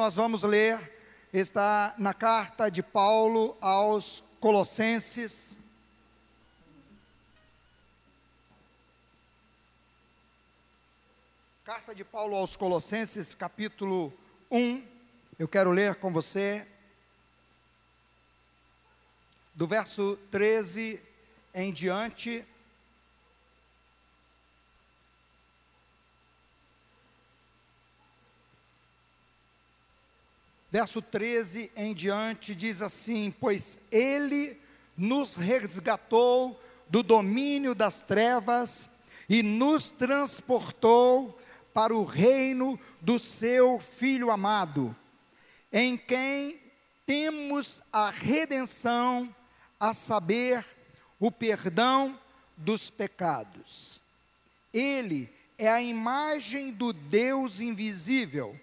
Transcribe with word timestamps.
nós 0.00 0.14
vamos 0.14 0.44
ler 0.44 0.80
está 1.32 1.92
na 1.98 2.14
carta 2.14 2.70
de 2.70 2.84
Paulo 2.84 3.58
aos 3.60 4.22
Colossenses. 4.38 5.58
Carta 11.64 11.96
de 11.96 12.04
Paulo 12.04 12.36
aos 12.36 12.54
Colossenses, 12.54 13.34
capítulo 13.34 14.12
1. 14.48 14.86
Eu 15.36 15.48
quero 15.48 15.72
ler 15.72 15.96
com 15.96 16.12
você 16.12 16.64
do 19.52 19.66
verso 19.66 20.16
13 20.30 21.02
em 21.52 21.72
diante. 21.72 22.44
Verso 30.78 31.02
13 31.02 31.72
em 31.74 31.92
diante 31.92 32.54
diz 32.54 32.80
assim: 32.80 33.34
Pois 33.40 33.80
ele 33.90 34.56
nos 34.96 35.34
resgatou 35.36 36.56
do 36.88 37.02
domínio 37.02 37.74
das 37.74 38.00
trevas 38.00 38.88
e 39.28 39.42
nos 39.42 39.88
transportou 39.90 41.36
para 41.74 41.92
o 41.92 42.04
reino 42.04 42.78
do 43.00 43.18
seu 43.18 43.80
Filho 43.80 44.30
amado, 44.30 44.94
em 45.72 45.96
quem 45.96 46.60
temos 47.04 47.82
a 47.92 48.10
redenção, 48.10 49.34
a 49.80 49.92
saber, 49.92 50.64
o 51.18 51.28
perdão 51.28 52.16
dos 52.56 52.88
pecados. 52.88 54.00
Ele 54.72 55.28
é 55.58 55.68
a 55.68 55.82
imagem 55.82 56.70
do 56.70 56.92
Deus 56.92 57.60
invisível 57.60 58.56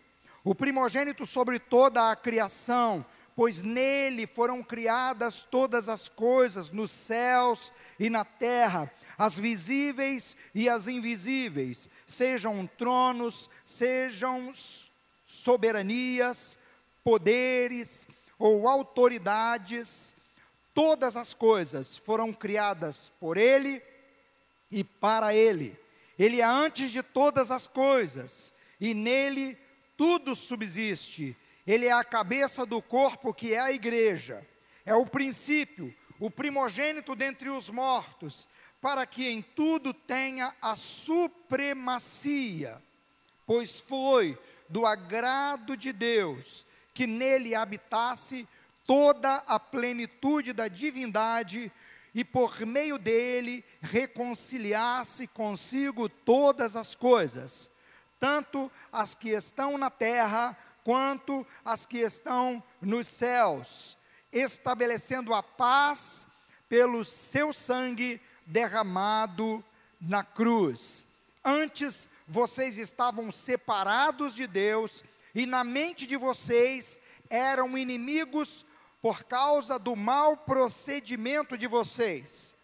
o 0.45 0.53
primogênito 0.53 1.25
sobre 1.25 1.57
toda 1.57 2.11
a 2.11 2.15
criação, 2.15 3.03
pois 3.35 3.63
nele 3.63 4.27
foram 4.27 4.61
criadas 4.61 5.41
todas 5.41 5.89
as 5.89 6.07
coisas, 6.07 6.69
nos 6.69 6.91
céus 6.91 7.73
e 7.99 8.11
na 8.11 8.23
terra, 8.23 8.89
as 9.17 9.39
visíveis 9.39 10.37
e 10.53 10.69
as 10.69 10.87
invisíveis, 10.87 11.89
sejam 12.05 12.69
tronos, 12.77 13.49
sejam 13.65 14.51
soberanias, 15.25 16.59
poderes 17.03 18.07
ou 18.37 18.67
autoridades, 18.67 20.13
todas 20.75 21.17
as 21.17 21.33
coisas 21.33 21.97
foram 21.97 22.31
criadas 22.31 23.11
por 23.19 23.35
ele 23.35 23.81
e 24.69 24.83
para 24.83 25.33
ele. 25.33 25.75
Ele 26.19 26.39
é 26.39 26.45
antes 26.45 26.91
de 26.91 27.01
todas 27.01 27.49
as 27.49 27.65
coisas, 27.65 28.53
e 28.79 28.93
nele 28.93 29.64
tudo 29.97 30.35
subsiste. 30.35 31.35
Ele 31.65 31.87
é 31.87 31.91
a 31.91 32.03
cabeça 32.03 32.65
do 32.65 32.81
corpo 32.81 33.33
que 33.33 33.53
é 33.53 33.59
a 33.59 33.71
igreja. 33.71 34.45
É 34.85 34.93
o 34.93 35.05
princípio, 35.05 35.93
o 36.19 36.29
primogênito 36.29 37.15
dentre 37.15 37.49
os 37.49 37.69
mortos, 37.69 38.47
para 38.79 39.05
que 39.05 39.27
em 39.27 39.41
tudo 39.41 39.93
tenha 39.93 40.53
a 40.61 40.75
supremacia, 40.75 42.81
pois 43.45 43.79
foi 43.79 44.37
do 44.69 44.85
agrado 44.85 45.75
de 45.75 45.91
Deus 45.91 46.65
que 46.93 47.07
nele 47.07 47.55
habitasse 47.55 48.47
toda 48.85 49.35
a 49.47 49.59
plenitude 49.59 50.53
da 50.53 50.67
divindade 50.67 51.71
e 52.13 52.23
por 52.23 52.65
meio 52.65 52.97
dele 52.97 53.65
reconciliasse 53.81 55.27
consigo 55.27 56.07
todas 56.07 56.75
as 56.75 56.95
coisas 56.95 57.71
tanto 58.19 58.71
as 58.91 59.15
que 59.15 59.29
estão 59.29 59.77
na 59.77 59.89
terra 59.89 60.57
quanto 60.83 61.45
as 61.63 61.85
que 61.85 61.97
estão 61.97 62.63
nos 62.79 63.07
céus, 63.07 63.97
estabelecendo 64.31 65.33
a 65.33 65.41
paz 65.41 66.27
pelo 66.69 67.03
seu 67.03 67.51
sangue 67.51 68.21
derramado 68.45 69.63
na 69.99 70.23
cruz. 70.23 71.07
Antes 71.43 72.09
vocês 72.27 72.77
estavam 72.77 73.31
separados 73.31 74.33
de 74.33 74.47
Deus 74.47 75.03
e 75.33 75.45
na 75.45 75.63
mente 75.63 76.07
de 76.07 76.15
vocês 76.15 76.99
eram 77.29 77.77
inimigos 77.77 78.65
por 79.01 79.23
causa 79.23 79.77
do 79.77 79.95
mau 79.95 80.37
procedimento 80.37 81.57
de 81.57 81.67
vocês. 81.67 82.55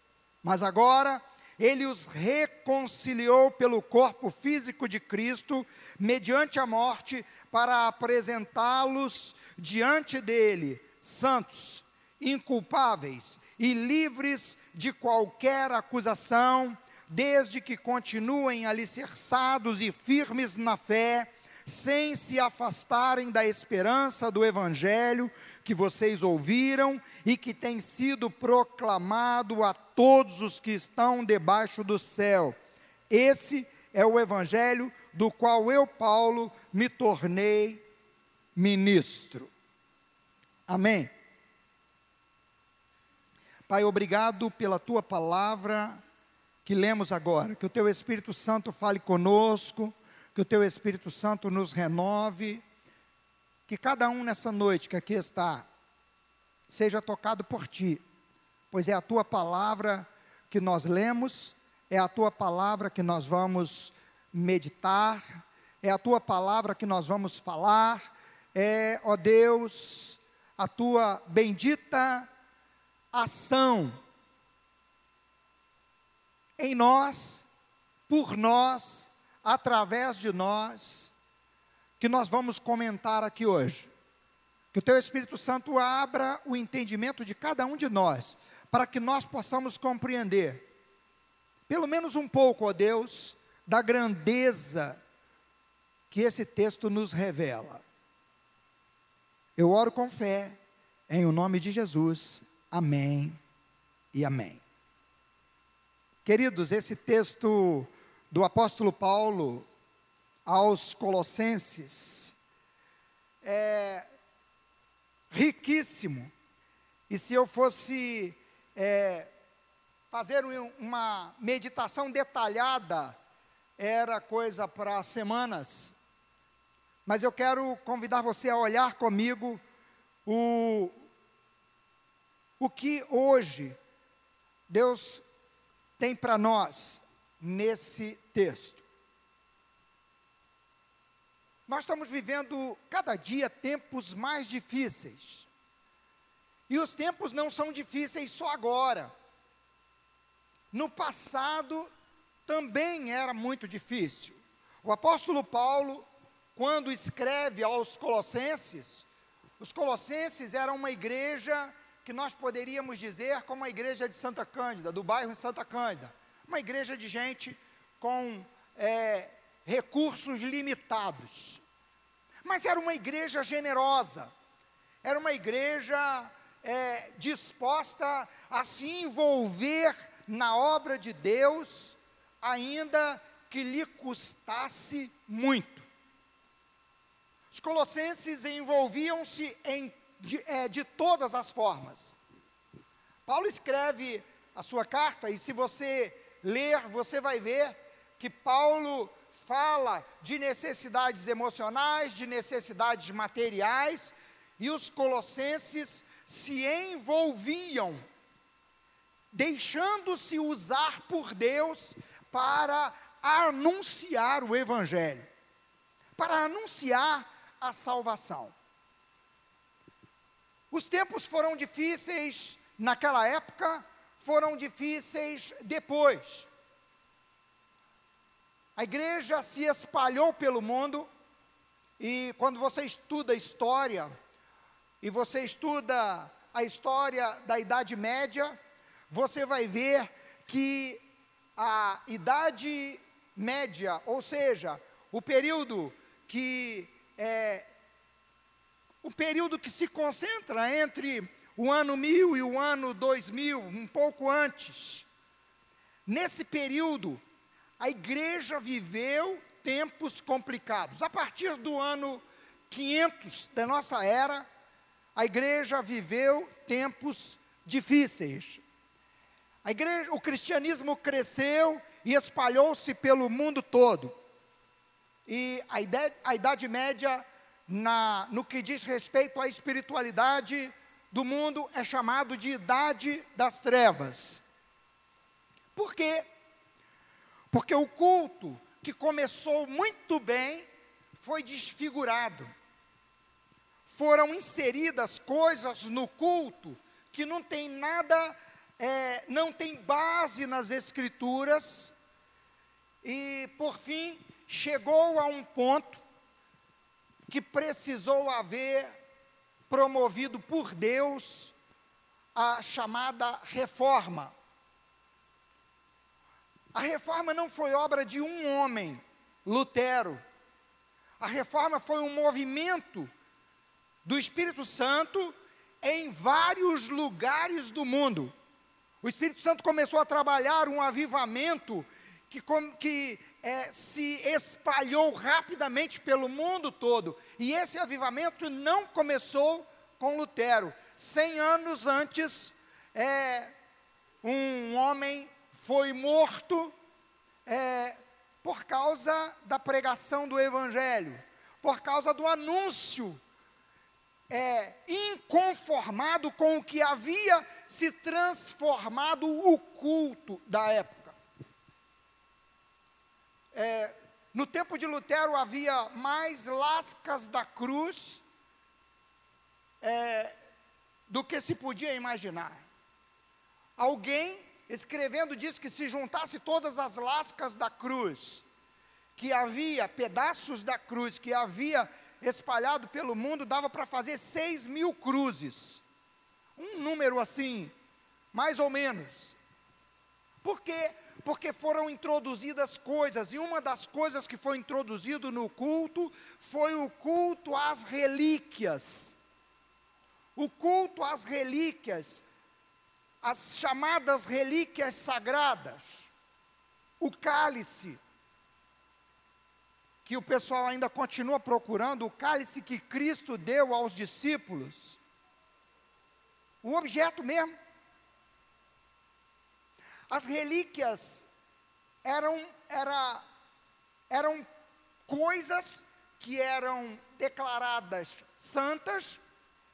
Mas 0.42 0.62
agora 0.62 1.22
ele 1.58 1.86
os 1.86 2.06
reconciliou 2.06 3.50
pelo 3.50 3.82
corpo 3.82 4.30
físico 4.30 4.88
de 4.88 4.98
Cristo, 4.98 5.66
mediante 5.98 6.58
a 6.58 6.66
morte, 6.66 7.24
para 7.50 7.86
apresentá-los 7.86 9.36
diante 9.58 10.20
dele, 10.20 10.80
santos, 10.98 11.84
inculpáveis 12.20 13.38
e 13.58 13.74
livres 13.74 14.56
de 14.74 14.92
qualquer 14.92 15.70
acusação, 15.70 16.76
desde 17.08 17.60
que 17.60 17.76
continuem 17.76 18.64
alicerçados 18.64 19.80
e 19.80 19.92
firmes 19.92 20.56
na 20.56 20.76
fé, 20.76 21.30
sem 21.64 22.16
se 22.16 22.40
afastarem 22.40 23.30
da 23.30 23.46
esperança 23.46 24.30
do 24.30 24.44
Evangelho 24.44 25.30
que 25.62 25.74
vocês 25.74 26.22
ouviram 26.22 27.00
e 27.24 27.36
que 27.36 27.54
tem 27.54 27.80
sido 27.80 28.30
proclamado 28.30 29.62
a 29.62 29.72
todos 29.72 30.40
os 30.40 30.60
que 30.60 30.72
estão 30.72 31.24
debaixo 31.24 31.84
do 31.84 31.98
céu. 31.98 32.54
Esse 33.08 33.66
é 33.94 34.04
o 34.04 34.18
evangelho 34.18 34.92
do 35.12 35.30
qual 35.30 35.70
eu, 35.70 35.86
Paulo, 35.86 36.50
me 36.72 36.88
tornei 36.88 37.82
ministro. 38.56 39.48
Amém. 40.66 41.08
Pai, 43.68 43.84
obrigado 43.84 44.50
pela 44.50 44.78
tua 44.78 45.02
palavra 45.02 45.96
que 46.64 46.74
lemos 46.74 47.12
agora. 47.12 47.54
Que 47.54 47.66
o 47.66 47.70
teu 47.70 47.88
Espírito 47.88 48.32
Santo 48.32 48.72
fale 48.72 48.98
conosco, 48.98 49.92
que 50.34 50.40
o 50.40 50.44
teu 50.44 50.62
Espírito 50.62 51.10
Santo 51.10 51.50
nos 51.50 51.72
renove 51.72 52.62
que 53.66 53.76
cada 53.76 54.08
um 54.08 54.24
nessa 54.24 54.50
noite 54.50 54.88
que 54.88 54.96
aqui 54.96 55.14
está 55.14 55.64
seja 56.68 57.02
tocado 57.02 57.44
por 57.44 57.66
ti, 57.66 58.00
pois 58.70 58.88
é 58.88 58.92
a 58.92 59.02
tua 59.02 59.24
palavra 59.24 60.06
que 60.48 60.60
nós 60.60 60.84
lemos, 60.84 61.54
é 61.90 61.98
a 61.98 62.08
tua 62.08 62.30
palavra 62.30 62.88
que 62.88 63.02
nós 63.02 63.26
vamos 63.26 63.92
meditar, 64.32 65.44
é 65.82 65.90
a 65.90 65.98
tua 65.98 66.20
palavra 66.20 66.74
que 66.74 66.86
nós 66.86 67.06
vamos 67.06 67.38
falar, 67.38 68.16
é, 68.54 69.00
ó 69.04 69.16
Deus, 69.16 70.18
a 70.56 70.66
tua 70.66 71.22
bendita 71.26 72.28
ação 73.12 73.92
em 76.58 76.74
nós, 76.74 77.46
por 78.08 78.36
nós, 78.36 79.08
através 79.44 80.16
de 80.16 80.32
nós 80.32 81.11
que 82.02 82.08
nós 82.08 82.28
vamos 82.28 82.58
comentar 82.58 83.22
aqui 83.22 83.46
hoje. 83.46 83.88
Que 84.72 84.80
o 84.80 84.82
Teu 84.82 84.98
Espírito 84.98 85.38
Santo 85.38 85.78
abra 85.78 86.40
o 86.44 86.56
entendimento 86.56 87.24
de 87.24 87.32
cada 87.32 87.64
um 87.64 87.76
de 87.76 87.88
nós, 87.88 88.36
para 88.72 88.88
que 88.88 88.98
nós 88.98 89.24
possamos 89.24 89.78
compreender, 89.78 90.68
pelo 91.68 91.86
menos 91.86 92.16
um 92.16 92.26
pouco, 92.26 92.64
ó 92.64 92.72
Deus, 92.72 93.36
da 93.64 93.80
grandeza 93.80 95.00
que 96.10 96.22
esse 96.22 96.44
texto 96.44 96.90
nos 96.90 97.12
revela. 97.12 97.80
Eu 99.56 99.70
oro 99.70 99.92
com 99.92 100.10
fé, 100.10 100.50
em 101.08 101.24
o 101.24 101.30
nome 101.30 101.60
de 101.60 101.70
Jesus. 101.70 102.42
Amém 102.68 103.32
e 104.12 104.24
amém. 104.24 104.60
Queridos, 106.24 106.72
esse 106.72 106.96
texto 106.96 107.86
do 108.28 108.42
apóstolo 108.42 108.92
Paulo 108.92 109.64
aos 110.44 110.94
Colossenses 110.94 112.36
é 113.42 114.04
riquíssimo. 115.30 116.30
E 117.08 117.18
se 117.18 117.34
eu 117.34 117.46
fosse 117.46 118.34
é, 118.76 119.26
fazer 120.10 120.44
uma 120.78 121.34
meditação 121.38 122.10
detalhada, 122.10 123.16
era 123.78 124.20
coisa 124.20 124.68
para 124.68 125.02
semanas. 125.02 125.94
Mas 127.04 127.22
eu 127.22 127.32
quero 127.32 127.76
convidar 127.84 128.22
você 128.22 128.48
a 128.48 128.56
olhar 128.56 128.94
comigo 128.94 129.60
o, 130.26 130.90
o 132.58 132.70
que 132.70 133.04
hoje 133.10 133.76
Deus 134.68 135.20
tem 135.98 136.14
para 136.14 136.38
nós 136.38 137.02
nesse 137.40 138.18
texto. 138.32 138.81
Nós 141.66 141.80
estamos 141.80 142.08
vivendo 142.08 142.76
cada 142.90 143.16
dia 143.16 143.48
tempos 143.48 144.14
mais 144.14 144.48
difíceis. 144.48 145.46
E 146.68 146.78
os 146.78 146.94
tempos 146.94 147.32
não 147.32 147.50
são 147.50 147.72
difíceis 147.72 148.30
só 148.30 148.48
agora. 148.48 149.10
No 150.72 150.88
passado 150.88 151.88
também 152.46 153.12
era 153.12 153.34
muito 153.34 153.68
difícil. 153.68 154.34
O 154.82 154.90
apóstolo 154.90 155.44
Paulo, 155.44 156.04
quando 156.56 156.90
escreve 156.90 157.62
aos 157.62 157.96
Colossenses, 157.96 159.06
os 159.60 159.72
Colossenses 159.72 160.54
eram 160.54 160.76
uma 160.76 160.90
igreja 160.90 161.72
que 162.04 162.12
nós 162.12 162.34
poderíamos 162.34 162.98
dizer 162.98 163.42
como 163.42 163.64
a 163.64 163.68
igreja 163.70 164.08
de 164.08 164.14
Santa 164.14 164.44
Cândida, 164.44 164.90
do 164.90 165.04
bairro 165.04 165.34
Santa 165.36 165.64
Cândida. 165.64 166.12
Uma 166.48 166.58
igreja 166.58 166.96
de 166.96 167.06
gente 167.06 167.56
com 168.00 168.44
é, 168.76 169.28
recursos 169.64 170.40
limitados. 170.40 171.60
Mas 172.44 172.64
era 172.64 172.78
uma 172.78 172.94
igreja 172.94 173.42
generosa, 173.42 174.30
era 175.02 175.18
uma 175.18 175.32
igreja 175.32 176.30
é, 176.62 177.10
disposta 177.18 178.28
a 178.50 178.64
se 178.64 178.86
envolver 178.86 179.94
na 180.26 180.56
obra 180.56 180.98
de 180.98 181.12
Deus, 181.12 181.96
ainda 182.40 183.20
que 183.50 183.62
lhe 183.62 183.84
custasse 183.84 185.10
muito. 185.28 185.82
Os 187.52 187.60
colossenses 187.60 188.44
envolviam-se 188.44 189.56
de, 190.20 190.42
é, 190.46 190.68
de 190.68 190.84
todas 190.84 191.34
as 191.34 191.50
formas. 191.50 192.14
Paulo 193.26 193.46
escreve 193.46 194.22
a 194.54 194.62
sua 194.62 194.84
carta, 194.84 195.30
e 195.30 195.38
se 195.38 195.52
você 195.52 196.14
ler, 196.42 196.80
você 196.88 197.20
vai 197.20 197.40
ver 197.40 197.76
que 198.18 198.30
Paulo 198.30 199.10
fala 199.46 200.04
de 200.22 200.38
necessidades 200.38 201.28
emocionais, 201.28 202.14
de 202.14 202.26
necessidades 202.26 203.10
materiais, 203.10 204.12
e 204.58 204.70
os 204.70 204.88
colossenses 204.88 206.04
se 206.26 206.64
envolviam, 206.64 207.98
deixando-se 209.32 210.38
usar 210.38 211.02
por 211.02 211.34
Deus 211.34 211.94
para 212.30 212.92
anunciar 213.22 214.44
o 214.44 214.56
Evangelho, 214.56 215.26
para 216.16 216.44
anunciar 216.44 217.28
a 217.60 217.72
salvação. 217.72 218.52
Os 220.70 220.86
tempos 220.86 221.26
foram 221.26 221.56
difíceis 221.56 222.58
naquela 222.78 223.28
época, 223.28 223.84
foram 224.24 224.56
difíceis 224.56 225.52
depois. 225.62 226.46
A 228.82 228.84
igreja 228.84 229.40
se 229.42 229.62
espalhou 229.62 230.32
pelo 230.32 230.60
mundo, 230.60 231.08
e 232.00 232.34
quando 232.36 232.58
você 232.58 232.82
estuda 232.82 233.32
história, 233.32 234.10
e 235.00 235.08
você 235.08 235.44
estuda 235.44 236.28
a 236.52 236.64
história 236.64 237.30
da 237.46 237.60
Idade 237.60 237.94
Média, 237.94 238.58
você 239.08 239.46
vai 239.46 239.68
ver 239.68 240.10
que 240.48 241.00
a 241.56 242.02
Idade 242.08 242.98
Média, 243.36 244.02
ou 244.04 244.20
seja, 244.20 244.82
o 245.12 245.22
período 245.22 245.92
que 246.26 246.88
é 247.16 247.64
o 249.00 249.12
período 249.12 249.60
que 249.60 249.70
se 249.70 249.86
concentra 249.86 250.76
entre 250.76 251.30
o 251.56 251.70
ano 251.70 251.96
1000 251.96 252.36
e 252.36 252.42
o 252.42 252.58
ano 252.58 252.92
2000, 252.92 253.60
um 253.60 253.86
pouco 253.86 254.28
antes. 254.28 255.06
Nesse 256.04 256.44
período, 256.44 257.22
a 257.82 257.90
igreja 257.90 258.60
viveu 258.60 259.42
tempos 259.64 260.20
complicados. 260.20 261.02
A 261.02 261.10
partir 261.10 261.56
do 261.56 261.80
ano 261.80 262.22
500 262.70 263.50
da 263.54 263.66
nossa 263.66 264.04
era, 264.04 264.46
a 265.16 265.24
igreja 265.24 265.82
viveu 265.82 266.48
tempos 266.64 267.40
difíceis. 267.66 268.60
A 269.64 269.72
igreja, 269.72 270.12
o 270.12 270.20
cristianismo 270.20 270.94
cresceu 270.94 271.82
e 272.04 272.14
espalhou-se 272.14 272.94
pelo 272.94 273.28
mundo 273.28 273.60
todo. 273.60 274.14
E 275.26 275.60
a, 275.68 275.78
a 276.30 276.34
Idade 276.36 276.68
Média, 276.68 277.26
na, 277.66 278.28
no 278.30 278.44
que 278.44 278.62
diz 278.62 278.84
respeito 278.84 279.40
à 279.40 279.48
espiritualidade 279.48 280.72
do 281.10 281.24
mundo, 281.24 281.68
é 281.74 281.82
chamado 281.82 282.36
de 282.36 282.52
Idade 282.52 283.24
das 283.34 283.58
Trevas. 283.58 284.40
Por 285.74 285.96
quê? 285.96 286.24
Porque 287.52 287.74
o 287.74 287.86
culto 287.86 288.58
que 288.82 288.94
começou 288.94 289.66
muito 289.66 290.18
bem 290.18 290.66
foi 291.20 291.42
desfigurado. 291.42 292.48
Foram 293.86 294.34
inseridas 294.34 295.18
coisas 295.18 295.84
no 295.84 296.08
culto 296.08 296.74
que 297.12 297.26
não 297.26 297.42
tem 297.42 297.68
nada, 297.68 298.36
é, 298.78 299.24
não 299.28 299.52
tem 299.52 299.76
base 299.82 300.46
nas 300.46 300.70
escrituras, 300.70 301.92
e 303.04 303.50
por 303.58 303.78
fim 303.78 304.18
chegou 304.48 305.20
a 305.20 305.26
um 305.26 305.44
ponto 305.44 305.98
que 307.30 307.42
precisou 307.42 308.30
haver 308.30 308.88
promovido 309.68 310.40
por 310.40 310.74
Deus 310.74 311.52
a 312.34 312.62
chamada 312.62 313.38
reforma. 313.44 314.34
A 316.74 316.80
reforma 316.80 317.34
não 317.34 317.48
foi 317.48 317.72
obra 317.74 318.04
de 318.04 318.20
um 318.20 318.56
homem, 318.56 319.00
Lutero. 319.46 320.18
A 321.20 321.26
reforma 321.26 321.78
foi 321.78 322.00
um 322.00 322.14
movimento 322.14 323.08
do 324.04 324.18
Espírito 324.18 324.64
Santo 324.64 325.34
em 325.82 326.10
vários 326.10 326.88
lugares 326.88 327.70
do 327.70 327.84
mundo. 327.84 328.32
O 329.02 329.08
Espírito 329.08 329.40
Santo 329.40 329.62
começou 329.62 330.00
a 330.00 330.06
trabalhar 330.06 330.68
um 330.68 330.80
avivamento 330.80 331.84
que, 332.30 332.42
que 332.78 333.18
é, 333.42 333.70
se 333.70 334.14
espalhou 334.28 335.12
rapidamente 335.12 336.00
pelo 336.00 336.28
mundo 336.28 336.72
todo. 336.72 337.16
E 337.38 337.52
esse 337.52 337.78
avivamento 337.78 338.48
não 338.48 338.86
começou 338.86 339.66
com 339.98 340.16
Lutero. 340.16 340.72
Cem 340.96 341.38
anos 341.38 341.86
antes, 341.86 342.52
é, 342.94 343.48
um 344.22 344.74
homem 344.76 345.28
foi 345.62 345.92
morto 345.92 346.74
é, 347.46 347.96
por 348.42 348.64
causa 348.64 349.32
da 349.44 349.60
pregação 349.60 350.26
do 350.26 350.40
Evangelho, 350.40 351.16
por 351.60 351.80
causa 351.80 352.12
do 352.12 352.26
anúncio 352.26 353.18
é, 354.28 354.74
inconformado 354.88 356.32
com 356.32 356.58
o 356.58 356.64
que 356.64 356.82
havia 356.82 357.46
se 357.64 357.92
transformado 357.92 359.24
o 359.24 359.56
culto 359.56 360.42
da 360.48 360.68
época. 360.72 361.14
É, 363.54 363.94
no 364.34 364.46
tempo 364.46 364.76
de 364.76 364.86
Lutero 364.88 365.36
havia 365.36 365.90
mais 365.90 366.46
lascas 366.46 367.28
da 367.28 367.44
cruz 367.44 368.20
é, 369.80 370.34
do 371.08 371.22
que 371.22 371.40
se 371.40 371.54
podia 371.54 371.94
imaginar. 371.94 372.52
Alguém 373.76 374.51
escrevendo 374.72 375.36
diz 375.36 375.58
que 375.58 375.68
se 375.68 375.86
juntasse 375.86 376.38
todas 376.40 376.78
as 376.78 376.96
lascas 376.96 377.54
da 377.54 377.68
cruz, 377.68 378.42
que 379.14 379.30
havia, 379.30 379.86
pedaços 379.86 380.62
da 380.64 380.78
cruz, 380.78 381.18
que 381.18 381.34
havia 381.34 381.86
espalhado 382.22 382.88
pelo 382.88 383.14
mundo, 383.14 383.44
dava 383.44 383.68
para 383.68 383.84
fazer 383.84 384.16
seis 384.16 384.66
mil 384.66 384.94
cruzes. 384.94 385.82
Um 386.56 386.78
número 386.80 387.20
assim, 387.20 387.70
mais 388.32 388.58
ou 388.58 388.70
menos. 388.70 389.36
Por 390.42 390.62
quê? 390.62 390.90
Porque 391.22 391.52
foram 391.52 391.90
introduzidas 391.90 392.78
coisas, 392.78 393.34
e 393.34 393.38
uma 393.38 393.60
das 393.60 393.84
coisas 393.84 394.26
que 394.26 394.38
foi 394.38 394.56
introduzido 394.56 395.30
no 395.30 395.50
culto 395.50 396.10
foi 396.40 396.74
o 396.74 396.88
culto 396.88 397.54
às 397.54 397.82
relíquias. 397.82 399.18
O 400.34 400.48
culto 400.48 401.04
às 401.04 401.24
relíquias 401.24 402.24
as 403.22 403.56
chamadas 403.58 404.26
relíquias 404.26 404.94
sagradas, 404.94 406.08
o 406.98 407.10
cálice, 407.10 407.98
que 410.04 410.16
o 410.16 410.22
pessoal 410.22 410.66
ainda 410.66 410.90
continua 410.90 411.38
procurando, 411.38 412.04
o 412.04 412.10
cálice 412.10 412.60
que 412.60 412.78
Cristo 412.78 413.38
deu 413.38 413.72
aos 413.72 413.94
discípulos, 413.94 414.98
o 416.62 416.74
objeto 416.74 417.22
mesmo. 417.22 417.56
As 420.10 420.26
relíquias 420.26 421.24
eram, 422.04 422.46
era, 422.68 423.22
eram 424.10 424.46
coisas 425.06 425.86
que 426.18 426.40
eram 426.40 426.98
declaradas 427.16 428.16
santas, 428.38 429.18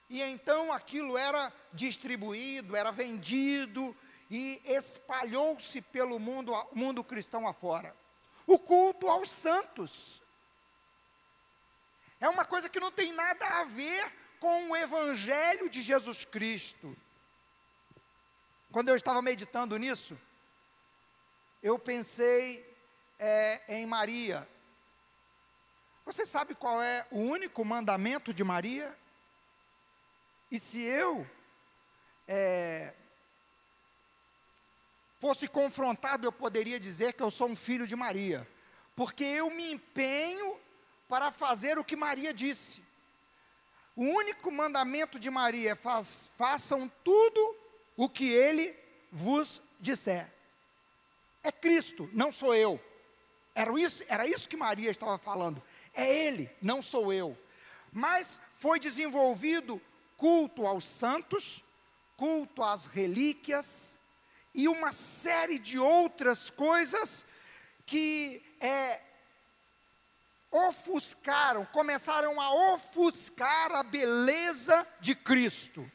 e 0.09 0.23
então 0.23 0.73
aquilo 0.73 1.19
era 1.19 1.53
distribuído, 1.73 2.75
era 2.75 2.91
vendido 2.91 3.95
e 4.31 4.61
espalhou-se 4.65 5.81
pelo 5.83 6.19
mundo, 6.19 6.53
mundo 6.73 7.05
cristão 7.05 7.47
afora. 7.47 7.95
O 8.47 8.59
culto 8.59 9.09
aos 9.09 9.29
santos 9.29 10.23
é 12.21 12.29
uma 12.29 12.45
coisa 12.45 12.69
que 12.69 12.81
não 12.81 12.91
tem 12.91 13.13
nada 13.13 13.47
a 13.47 13.65
ver 13.65 14.13
com 14.41 14.71
o 14.71 14.77
evangelho 14.77 15.69
de 15.69 15.83
Jesus 15.83 16.25
Cristo. 16.25 16.97
Quando 18.73 18.89
eu 18.89 18.97
estava 18.97 19.21
meditando 19.21 19.77
nisso, 19.77 20.19
eu 21.63 21.79
pensei 21.79 22.65
é, 23.19 23.63
em 23.69 23.87
Maria. 23.87 24.49
Você 26.05 26.25
sabe 26.25 26.55
qual 26.55 26.83
é 26.83 27.07
o 27.11 27.19
único 27.19 27.65
mandamento 27.65 28.33
de 28.33 28.43
Maria? 28.43 28.97
E 30.51 30.59
se 30.59 30.81
eu 30.81 31.27
é, 32.27 32.95
fosse 35.19 35.47
confrontado, 35.49 36.27
eu 36.27 36.33
poderia 36.33 36.79
dizer 36.81 37.13
que 37.13 37.23
eu 37.23 37.31
sou 37.31 37.49
um 37.49 37.57
filho 37.57 37.87
de 37.87 37.97
Maria, 37.97 38.49
porque 38.97 39.25
eu 39.25 39.51
me 39.51 39.73
empenho 39.73 40.57
para 41.09 41.31
fazer 41.31 41.79
o 41.79 41.85
que 41.85 41.97
Maria 41.97 42.33
disse. 42.33 42.83
O 43.97 44.05
único 44.05 44.51
mandamento 44.51 45.19
de 45.19 45.29
Maria 45.29 45.73
é 45.73 45.75
faz, 45.75 46.31
façam 46.37 46.91
tudo 47.03 47.57
o 47.97 48.09
que 48.09 48.31
ele 48.31 48.75
vos 49.11 49.63
disser. 49.81 50.31
É 51.43 51.51
Cristo, 51.51 52.09
não 52.13 52.31
sou 52.31 52.55
eu. 52.55 52.81
Era 53.55 53.77
isso, 53.81 54.05
era 54.09 54.27
isso 54.27 54.49
que 54.49 54.57
Maria 54.57 54.91
estava 54.91 55.19
falando. 55.19 55.61
É 55.93 56.27
Ele, 56.27 56.49
não 56.63 56.81
sou 56.81 57.13
eu. 57.13 57.37
Mas 57.93 58.41
foi 58.55 58.79
desenvolvido 58.79 59.83
culto 60.19 60.67
aos 60.67 60.85
santos, 60.85 61.65
culto 62.17 62.63
às 62.63 62.87
relíquias 62.87 63.97
e 64.53 64.69
uma 64.69 64.91
série 64.91 65.59
de 65.59 65.79
outras 65.79 66.51
coisas 66.51 67.25
que 67.87 68.43
é, 68.61 69.01
ofuscaram, 70.51 71.65
começaram 71.67 72.41
a 72.41 72.75
ofuscar 72.75 73.71
a 73.73 73.85
beleza 73.85 74.87
de 75.01 75.15
Cristo. 75.15 75.89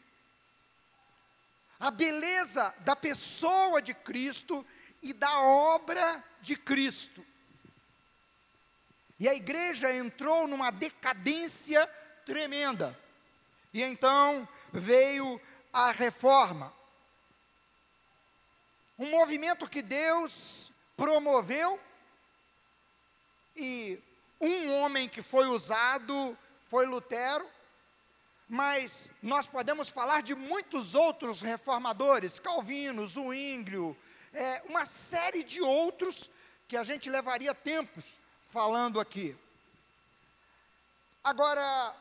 A 1.77 1.92
beleza 1.92 2.74
da 2.80 2.96
pessoa 2.96 3.82
de 3.82 3.94
Cristo 3.94 4.65
e 5.01 5.12
da 5.12 5.38
obra 5.42 6.24
de 6.42 6.56
Cristo. 6.56 7.25
E 9.20 9.27
a 9.27 9.36
igreja 9.36 9.92
entrou 9.92 10.48
numa 10.48 10.72
decadência 10.72 11.86
tremenda. 12.25 13.02
E 13.74 13.82
então 13.82 14.48
veio 14.72 15.42
a 15.72 15.92
reforma. 15.92 16.72
Um 18.98 19.10
movimento 19.10 19.68
que 19.68 19.82
Deus 19.82 20.72
promoveu 20.96 21.80
e 23.56 24.00
um 24.39 24.74
homem 24.75 25.10
que 25.10 25.22
foi 25.22 25.48
usado 25.48 26.38
foi 26.70 26.86
Lutero, 26.86 27.50
mas 28.48 29.12
nós 29.22 29.48
podemos 29.48 29.89
falar 29.89 30.22
de 30.22 30.36
muitos 30.36 30.94
outros 30.94 31.42
reformadores, 31.42 32.39
Calvino, 32.39 33.08
Zwinglio, 33.08 33.98
é, 34.34 34.62
uma 34.65 34.86
série 34.86 35.44
de 35.44 35.62
outros 35.62 36.30
que 36.68 36.77
a 36.77 36.84
gente 36.84 37.10
levaria 37.10 37.53
tempos 37.53 38.03
falando 38.51 39.00
aqui. 39.00 39.36
Agora, 41.24 41.96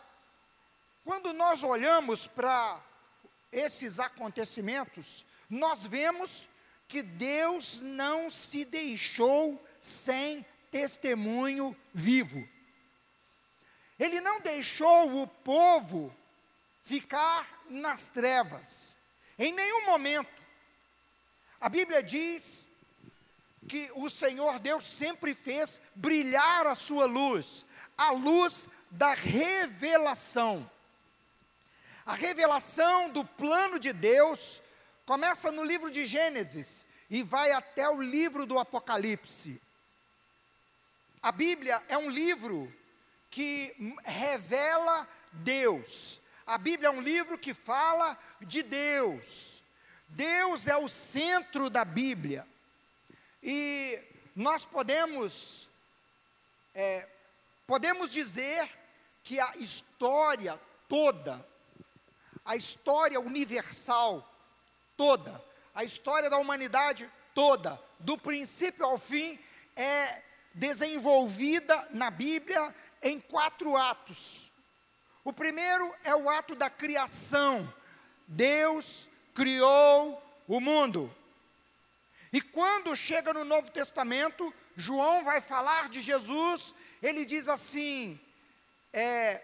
quando 1.05 1.33
nós 1.33 1.63
olhamos 1.63 2.27
para 2.27 2.81
esses 3.51 3.99
acontecimentos, 3.99 5.27
nós 5.49 5.85
vemos 5.85 6.49
que 6.89 7.03
Deus 7.03 7.81
não 7.81 8.31
se 8.31 8.65
deixou 8.65 9.63
sem 9.81 10.45
testemunho 10.71 11.77
vivo. 11.93 12.49
Ele 13.99 14.21
não 14.21 14.41
deixou 14.41 15.23
o 15.23 15.27
povo 15.27 16.15
ficar 16.83 17.47
nas 17.69 18.09
trevas, 18.09 18.97
em 19.39 19.53
nenhum 19.53 19.87
momento. 19.87 20.43
A 21.61 21.69
Bíblia 21.69 22.03
diz 22.03 22.67
que 23.69 23.91
o 23.95 24.11
Senhor 24.11 24.59
Deus 24.59 24.85
sempre 24.85 25.35
fez 25.35 25.81
brilhar 25.95 26.67
a 26.67 26.75
sua 26.75 27.07
luz, 27.07 27.65
a 27.97 28.11
luz 28.11 28.69
da 28.91 29.15
revelação. 29.15 30.69
A 32.05 32.15
revelação 32.15 33.11
do 33.11 33.25
plano 33.25 33.79
de 33.79 33.93
Deus 33.93 34.63
começa 35.07 35.53
no 35.53 35.65
livro 35.65 35.91
de 35.91 36.05
Gênesis 36.05 36.87
e 37.09 37.23
vai 37.23 37.53
até 37.53 37.89
o 37.89 38.01
livro 38.01 38.47
do 38.47 38.59
Apocalipse. 38.59 39.61
A 41.23 41.31
Bíblia 41.31 41.81
é 41.89 41.97
um 41.97 42.11
livro 42.11 42.73
que 43.31 43.95
revela 44.05 45.09
Deus. 45.33 46.21
A 46.47 46.59
Bíblia 46.59 46.89
é 46.89 46.91
um 46.91 47.01
livro 47.01 47.39
que 47.39 47.55
fala 47.55 48.19
de 48.41 48.63
Deus. 48.63 49.63
Deus 50.09 50.67
é 50.67 50.77
o 50.77 50.89
centro 50.89 51.71
da 51.71 51.85
Bíblia. 51.85 52.47
E 53.43 53.99
nós 54.35 54.65
podemos, 54.65 55.71
é, 56.75 57.07
podemos 57.67 58.11
dizer 58.11 58.69
que 59.23 59.39
a 59.39 59.57
história 59.57 60.59
toda, 60.89 61.47
a 62.45 62.57
história 62.57 63.21
universal 63.21 64.29
toda, 64.97 65.43
a 65.75 65.85
história 65.85 66.29
da 66.29 66.39
humanidade 66.39 67.09
toda, 67.35 67.81
do 67.99 68.19
princípio 68.19 68.85
ao 68.85 68.99
fim, 68.99 69.39
é 69.77 70.23
desenvolvida 70.55 71.89
na 71.91 72.11
Bíblia 72.11 72.75
em 73.03 73.19
quatro 73.19 73.77
atos. 73.77 74.53
O 75.25 75.33
primeiro 75.33 75.95
é 76.05 76.15
o 76.15 76.29
ato 76.29 76.55
da 76.55 76.69
criação. 76.69 77.73
Deus 78.27 79.09
criou 79.35 80.23
o 80.49 80.61
mundo. 80.61 81.15
E 82.33 82.41
quando 82.41 82.97
chega 82.97 83.33
no 83.33 83.45
Novo 83.45 83.71
Testamento, 83.71 84.53
João 84.77 85.23
vai 85.23 85.41
falar 85.41 85.89
de 85.89 86.01
Jesus, 86.01 86.75
ele 87.03 87.25
diz 87.25 87.49
assim: 87.49 88.19
é, 88.93 89.41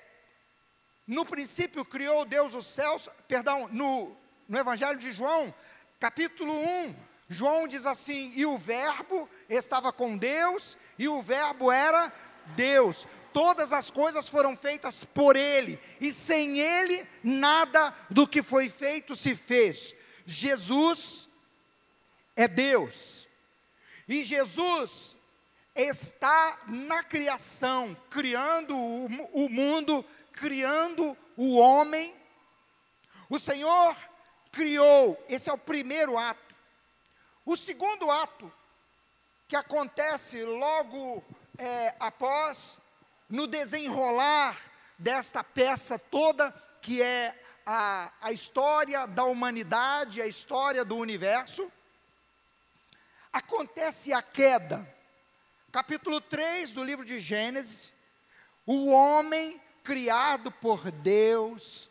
no 1.09 1.25
princípio 1.25 1.85
criou 1.87 2.27
Deus 2.27 2.53
os 2.53 2.67
céus, 2.67 3.09
perdão, 3.27 3.67
no, 3.73 4.15
no 4.47 4.59
Evangelho 4.59 4.99
de 4.99 5.11
João, 5.11 5.53
capítulo 5.99 6.53
1, 6.53 6.95
João 7.29 7.67
diz 7.67 7.87
assim: 7.87 8.31
e 8.37 8.45
o 8.45 8.59
Verbo 8.59 9.29
estava 9.49 9.91
com 9.91 10.17
Deus, 10.17 10.77
e 10.99 11.09
o 11.09 11.23
Verbo 11.23 11.73
era 11.73 12.13
Deus. 12.55 13.07
Todas 13.33 13.73
as 13.73 13.91
coisas 13.91 14.29
foram 14.29 14.55
feitas 14.55 15.03
por 15.03 15.35
Ele, 15.35 15.79
e 15.99 16.13
sem 16.13 16.59
Ele, 16.59 17.07
nada 17.25 17.95
do 18.11 18.27
que 18.27 18.43
foi 18.43 18.69
feito 18.69 19.17
se 19.17 19.35
fez. 19.35 19.95
Jesus 20.27 21.29
é 22.37 22.47
Deus. 22.47 23.27
E 24.07 24.25
Jesus 24.25 25.17
está 25.75 26.59
na 26.67 27.03
criação, 27.03 27.97
criando 28.11 28.77
o, 28.77 29.07
o 29.45 29.49
mundo, 29.49 30.05
criando 30.41 31.17
o 31.37 31.57
homem. 31.57 32.15
O 33.29 33.39
Senhor 33.39 33.97
criou, 34.53 35.23
esse 35.29 35.51
é 35.51 35.53
o 35.53 35.59
primeiro 35.59 36.17
ato. 36.17 36.55
O 37.45 37.57
segundo 37.57 38.11
ato, 38.11 38.53
que 39.47 39.57
acontece 39.57 40.43
logo 40.45 41.25
é, 41.59 41.95
após, 41.99 42.79
no 43.29 43.47
desenrolar 43.47 44.57
desta 44.99 45.43
peça 45.43 45.99
toda, 45.99 46.51
que 46.81 47.03
é 47.03 47.35
a, 47.67 48.11
a 48.23 48.33
história 48.33 49.07
da 49.07 49.25
humanidade, 49.25 50.23
a 50.23 50.27
história 50.27 50.85
do 50.85 50.97
universo, 50.97 51.71
acontece 53.33 54.13
a 54.13 54.23
queda. 54.23 54.87
Capítulo 55.71 56.21
3 56.21 56.73
do 56.73 56.83
livro 56.83 57.05
de 57.05 57.21
Gênesis, 57.21 57.93
o 58.67 58.91
homem 58.91 59.61
criado 59.89 60.53
por 60.53 60.91
Deus, 60.91 61.91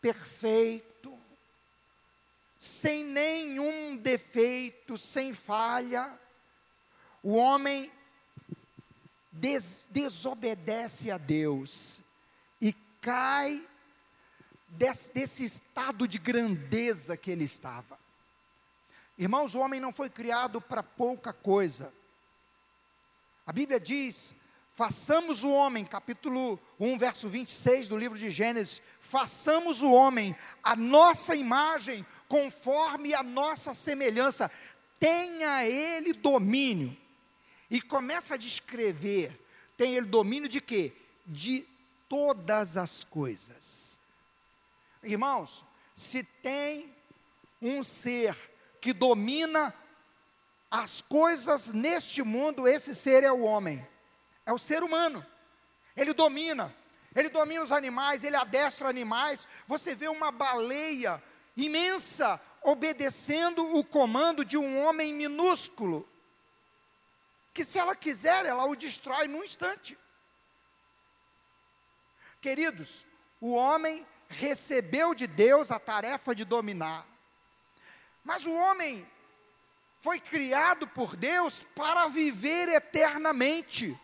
perfeito, 0.00 1.16
sem 2.58 3.04
nenhum 3.04 3.96
defeito, 3.96 4.98
sem 4.98 5.32
falha, 5.32 6.12
o 7.22 7.36
homem 7.36 7.88
des, 9.30 9.86
desobedece 9.90 11.08
a 11.08 11.18
Deus 11.18 12.00
e 12.60 12.72
cai 13.00 13.64
desse, 14.66 15.14
desse 15.14 15.44
estado 15.44 16.08
de 16.08 16.18
grandeza 16.18 17.16
que 17.16 17.30
ele 17.30 17.44
estava. 17.44 17.96
Irmãos, 19.16 19.54
o 19.54 19.60
homem 19.60 19.80
não 19.80 19.92
foi 19.92 20.10
criado 20.10 20.60
para 20.60 20.82
pouca 20.82 21.32
coisa. 21.32 21.94
A 23.46 23.52
Bíblia 23.52 23.78
diz: 23.78 24.34
façamos 24.76 25.42
o 25.42 25.50
homem, 25.50 25.86
capítulo 25.86 26.60
1, 26.78 26.98
verso 26.98 27.30
26 27.30 27.88
do 27.88 27.96
livro 27.96 28.18
de 28.18 28.30
Gênesis, 28.30 28.82
façamos 29.00 29.80
o 29.80 29.90
homem 29.90 30.36
a 30.62 30.76
nossa 30.76 31.34
imagem, 31.34 32.04
conforme 32.28 33.14
a 33.14 33.22
nossa 33.22 33.72
semelhança, 33.72 34.50
tenha 35.00 35.64
ele 35.66 36.12
domínio. 36.12 36.94
E 37.70 37.80
começa 37.80 38.34
a 38.34 38.36
descrever, 38.36 39.32
tem 39.78 39.96
ele 39.96 40.08
domínio 40.08 40.46
de 40.46 40.60
quê? 40.60 40.92
De 41.24 41.66
todas 42.06 42.76
as 42.76 43.02
coisas. 43.02 43.98
Irmãos, 45.02 45.64
se 45.94 46.22
tem 46.22 46.94
um 47.62 47.82
ser 47.82 48.36
que 48.78 48.92
domina 48.92 49.74
as 50.70 51.00
coisas 51.00 51.72
neste 51.72 52.22
mundo, 52.22 52.68
esse 52.68 52.94
ser 52.94 53.24
é 53.24 53.32
o 53.32 53.40
homem, 53.40 53.82
é 54.46 54.52
o 54.52 54.58
ser 54.58 54.82
humano. 54.82 55.26
ele 55.96 56.14
domina. 56.14 56.72
Ele 57.14 57.28
domina 57.30 57.64
os 57.64 57.72
animais, 57.72 58.24
ele 58.24 58.36
adestra 58.36 58.88
animais. 58.88 59.48
Você 59.66 59.94
vê 59.94 60.06
uma 60.06 60.30
baleia 60.30 61.22
imensa 61.56 62.40
obedecendo 62.62 63.76
o 63.76 63.82
comando 63.82 64.44
de 64.44 64.58
um 64.58 64.84
homem 64.84 65.14
minúsculo, 65.14 66.06
que 67.54 67.64
se 67.64 67.78
ela 67.78 67.96
quiser, 67.96 68.44
ela 68.44 68.66
o 68.66 68.76
destrói 68.76 69.28
num 69.28 69.42
instante. 69.42 69.96
Queridos, 72.40 73.06
o 73.40 73.52
homem 73.52 74.06
recebeu 74.28 75.14
de 75.14 75.26
Deus 75.26 75.70
a 75.70 75.78
tarefa 75.78 76.34
de 76.34 76.44
dominar, 76.44 77.06
mas 78.24 78.44
o 78.44 78.52
homem 78.52 79.08
foi 80.00 80.20
criado 80.20 80.86
por 80.88 81.16
Deus 81.16 81.62
para 81.62 82.08
viver 82.08 82.68
eternamente. 82.68 83.98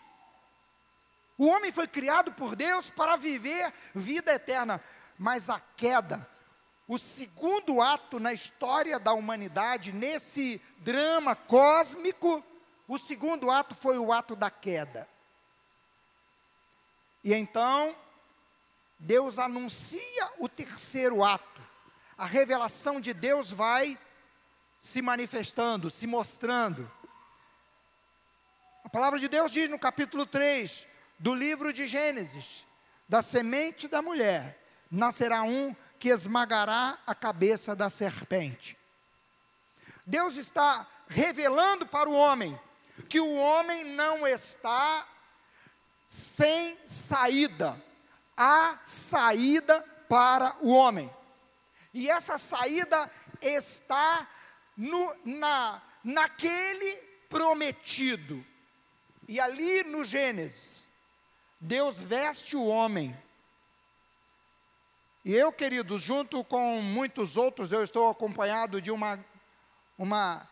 O 1.38 1.46
homem 1.46 1.72
foi 1.72 1.86
criado 1.86 2.32
por 2.32 2.54
Deus 2.54 2.90
para 2.90 3.16
viver 3.16 3.72
vida 3.94 4.32
eterna, 4.32 4.82
mas 5.18 5.48
a 5.48 5.60
queda, 5.76 6.26
o 6.86 6.98
segundo 6.98 7.80
ato 7.80 8.20
na 8.20 8.32
história 8.32 8.98
da 8.98 9.12
humanidade, 9.12 9.92
nesse 9.92 10.60
drama 10.78 11.34
cósmico, 11.34 12.44
o 12.86 12.98
segundo 12.98 13.50
ato 13.50 13.74
foi 13.74 13.98
o 13.98 14.12
ato 14.12 14.36
da 14.36 14.50
queda. 14.50 15.08
E 17.24 17.32
então, 17.32 17.96
Deus 18.98 19.38
anuncia 19.38 20.30
o 20.38 20.48
terceiro 20.48 21.24
ato. 21.24 21.62
A 22.18 22.26
revelação 22.26 23.00
de 23.00 23.14
Deus 23.14 23.50
vai 23.50 23.98
se 24.78 25.00
manifestando, 25.00 25.88
se 25.88 26.06
mostrando. 26.06 26.90
A 28.84 28.88
palavra 28.88 29.18
de 29.18 29.28
Deus 29.28 29.50
diz 29.50 29.70
no 29.70 29.78
capítulo 29.78 30.26
3: 30.26 30.86
do 31.22 31.32
livro 31.32 31.72
de 31.72 31.86
Gênesis: 31.86 32.66
da 33.08 33.22
semente 33.22 33.86
da 33.86 34.02
mulher 34.02 34.58
nascerá 34.90 35.42
um 35.44 35.74
que 35.98 36.08
esmagará 36.08 36.98
a 37.06 37.14
cabeça 37.14 37.76
da 37.76 37.88
serpente. 37.88 38.76
Deus 40.04 40.36
está 40.36 40.84
revelando 41.08 41.86
para 41.86 42.10
o 42.10 42.12
homem 42.12 42.58
que 43.08 43.20
o 43.20 43.36
homem 43.36 43.84
não 43.94 44.26
está 44.26 45.06
sem 46.08 46.76
saída. 46.86 47.80
Há 48.36 48.80
saída 48.84 49.80
para 50.08 50.56
o 50.60 50.70
homem. 50.70 51.08
E 51.94 52.10
essa 52.10 52.36
saída 52.36 53.08
está 53.40 54.26
no, 54.76 55.16
na, 55.24 55.80
naquele 56.02 56.96
prometido. 57.28 58.44
E 59.28 59.38
ali 59.38 59.84
no 59.84 60.04
Gênesis, 60.04 60.90
Deus 61.64 62.02
veste 62.02 62.56
o 62.56 62.66
homem. 62.66 63.16
E 65.24 65.32
eu, 65.32 65.52
queridos, 65.52 66.02
junto 66.02 66.42
com 66.42 66.82
muitos 66.82 67.36
outros, 67.36 67.70
eu 67.70 67.84
estou 67.84 68.10
acompanhado 68.10 68.82
de 68.82 68.90
uma, 68.90 69.24
uma 69.96 70.44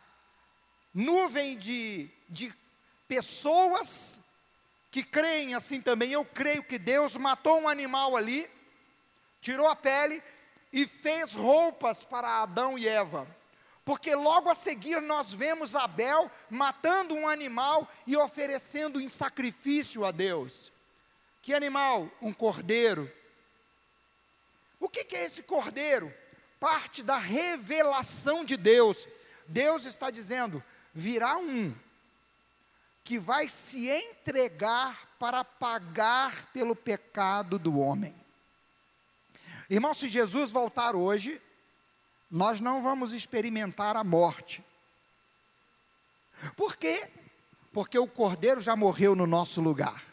nuvem 0.95 1.59
de, 1.59 2.09
de 2.29 2.55
pessoas 3.09 4.21
que 4.93 5.03
creem 5.03 5.53
assim 5.53 5.81
também. 5.81 6.13
Eu 6.13 6.25
creio 6.25 6.63
que 6.63 6.79
Deus 6.79 7.17
matou 7.17 7.59
um 7.59 7.69
animal 7.69 8.17
ali, 8.17 8.49
tirou 9.41 9.67
a 9.67 9.75
pele 9.75 10.23
e 10.73 10.87
fez 10.87 11.35
roupas 11.35 12.05
para 12.05 12.41
Adão 12.41 12.79
e 12.79 12.87
Eva. 12.87 13.27
Porque 13.85 14.15
logo 14.15 14.49
a 14.49 14.55
seguir 14.55 15.03
nós 15.03 15.35
vemos 15.35 15.75
Abel 15.75 16.31
matando 16.49 17.17
um 17.17 17.27
animal 17.27 17.91
e 18.07 18.17
oferecendo 18.17 19.01
em 19.01 19.09
sacrifício 19.09 20.05
a 20.05 20.13
Deus. 20.13 20.71
Que 21.43 21.55
animal? 21.55 22.11
Um 22.21 22.33
cordeiro. 22.33 23.11
O 24.79 24.89
que, 24.89 25.05
que 25.05 25.17
é 25.17 25.25
esse 25.25 25.43
cordeiro? 25.43 26.13
Parte 26.59 27.03
da 27.03 27.19
revelação 27.19 28.45
de 28.45 28.57
Deus. 28.57 29.09
Deus 29.47 29.87
está 29.87 30.11
dizendo: 30.11 30.63
virá 30.95 31.39
um 31.39 31.75
que 33.03 33.19
vai 33.19 33.49
se 33.49 33.89
entregar 33.89 35.09
para 35.19 35.43
pagar 35.43 36.47
pelo 36.53 36.77
pecado 36.77 37.59
do 37.59 37.79
homem. 37.79 38.15
Irmão, 39.69 39.95
se 39.95 40.09
Jesus 40.09 40.51
voltar 40.51 40.95
hoje, 40.95 41.41
nós 42.31 42.61
não 42.61 42.83
vamos 42.83 43.13
experimentar 43.13 43.97
a 43.97 44.05
morte. 44.05 44.63
Por 46.57 46.77
quê? 46.77 47.09
Porque 47.73 47.99
o 47.99 48.07
cordeiro 48.07 48.61
já 48.61 48.77
morreu 48.77 49.15
no 49.15 49.27
nosso 49.27 49.61
lugar 49.61 50.10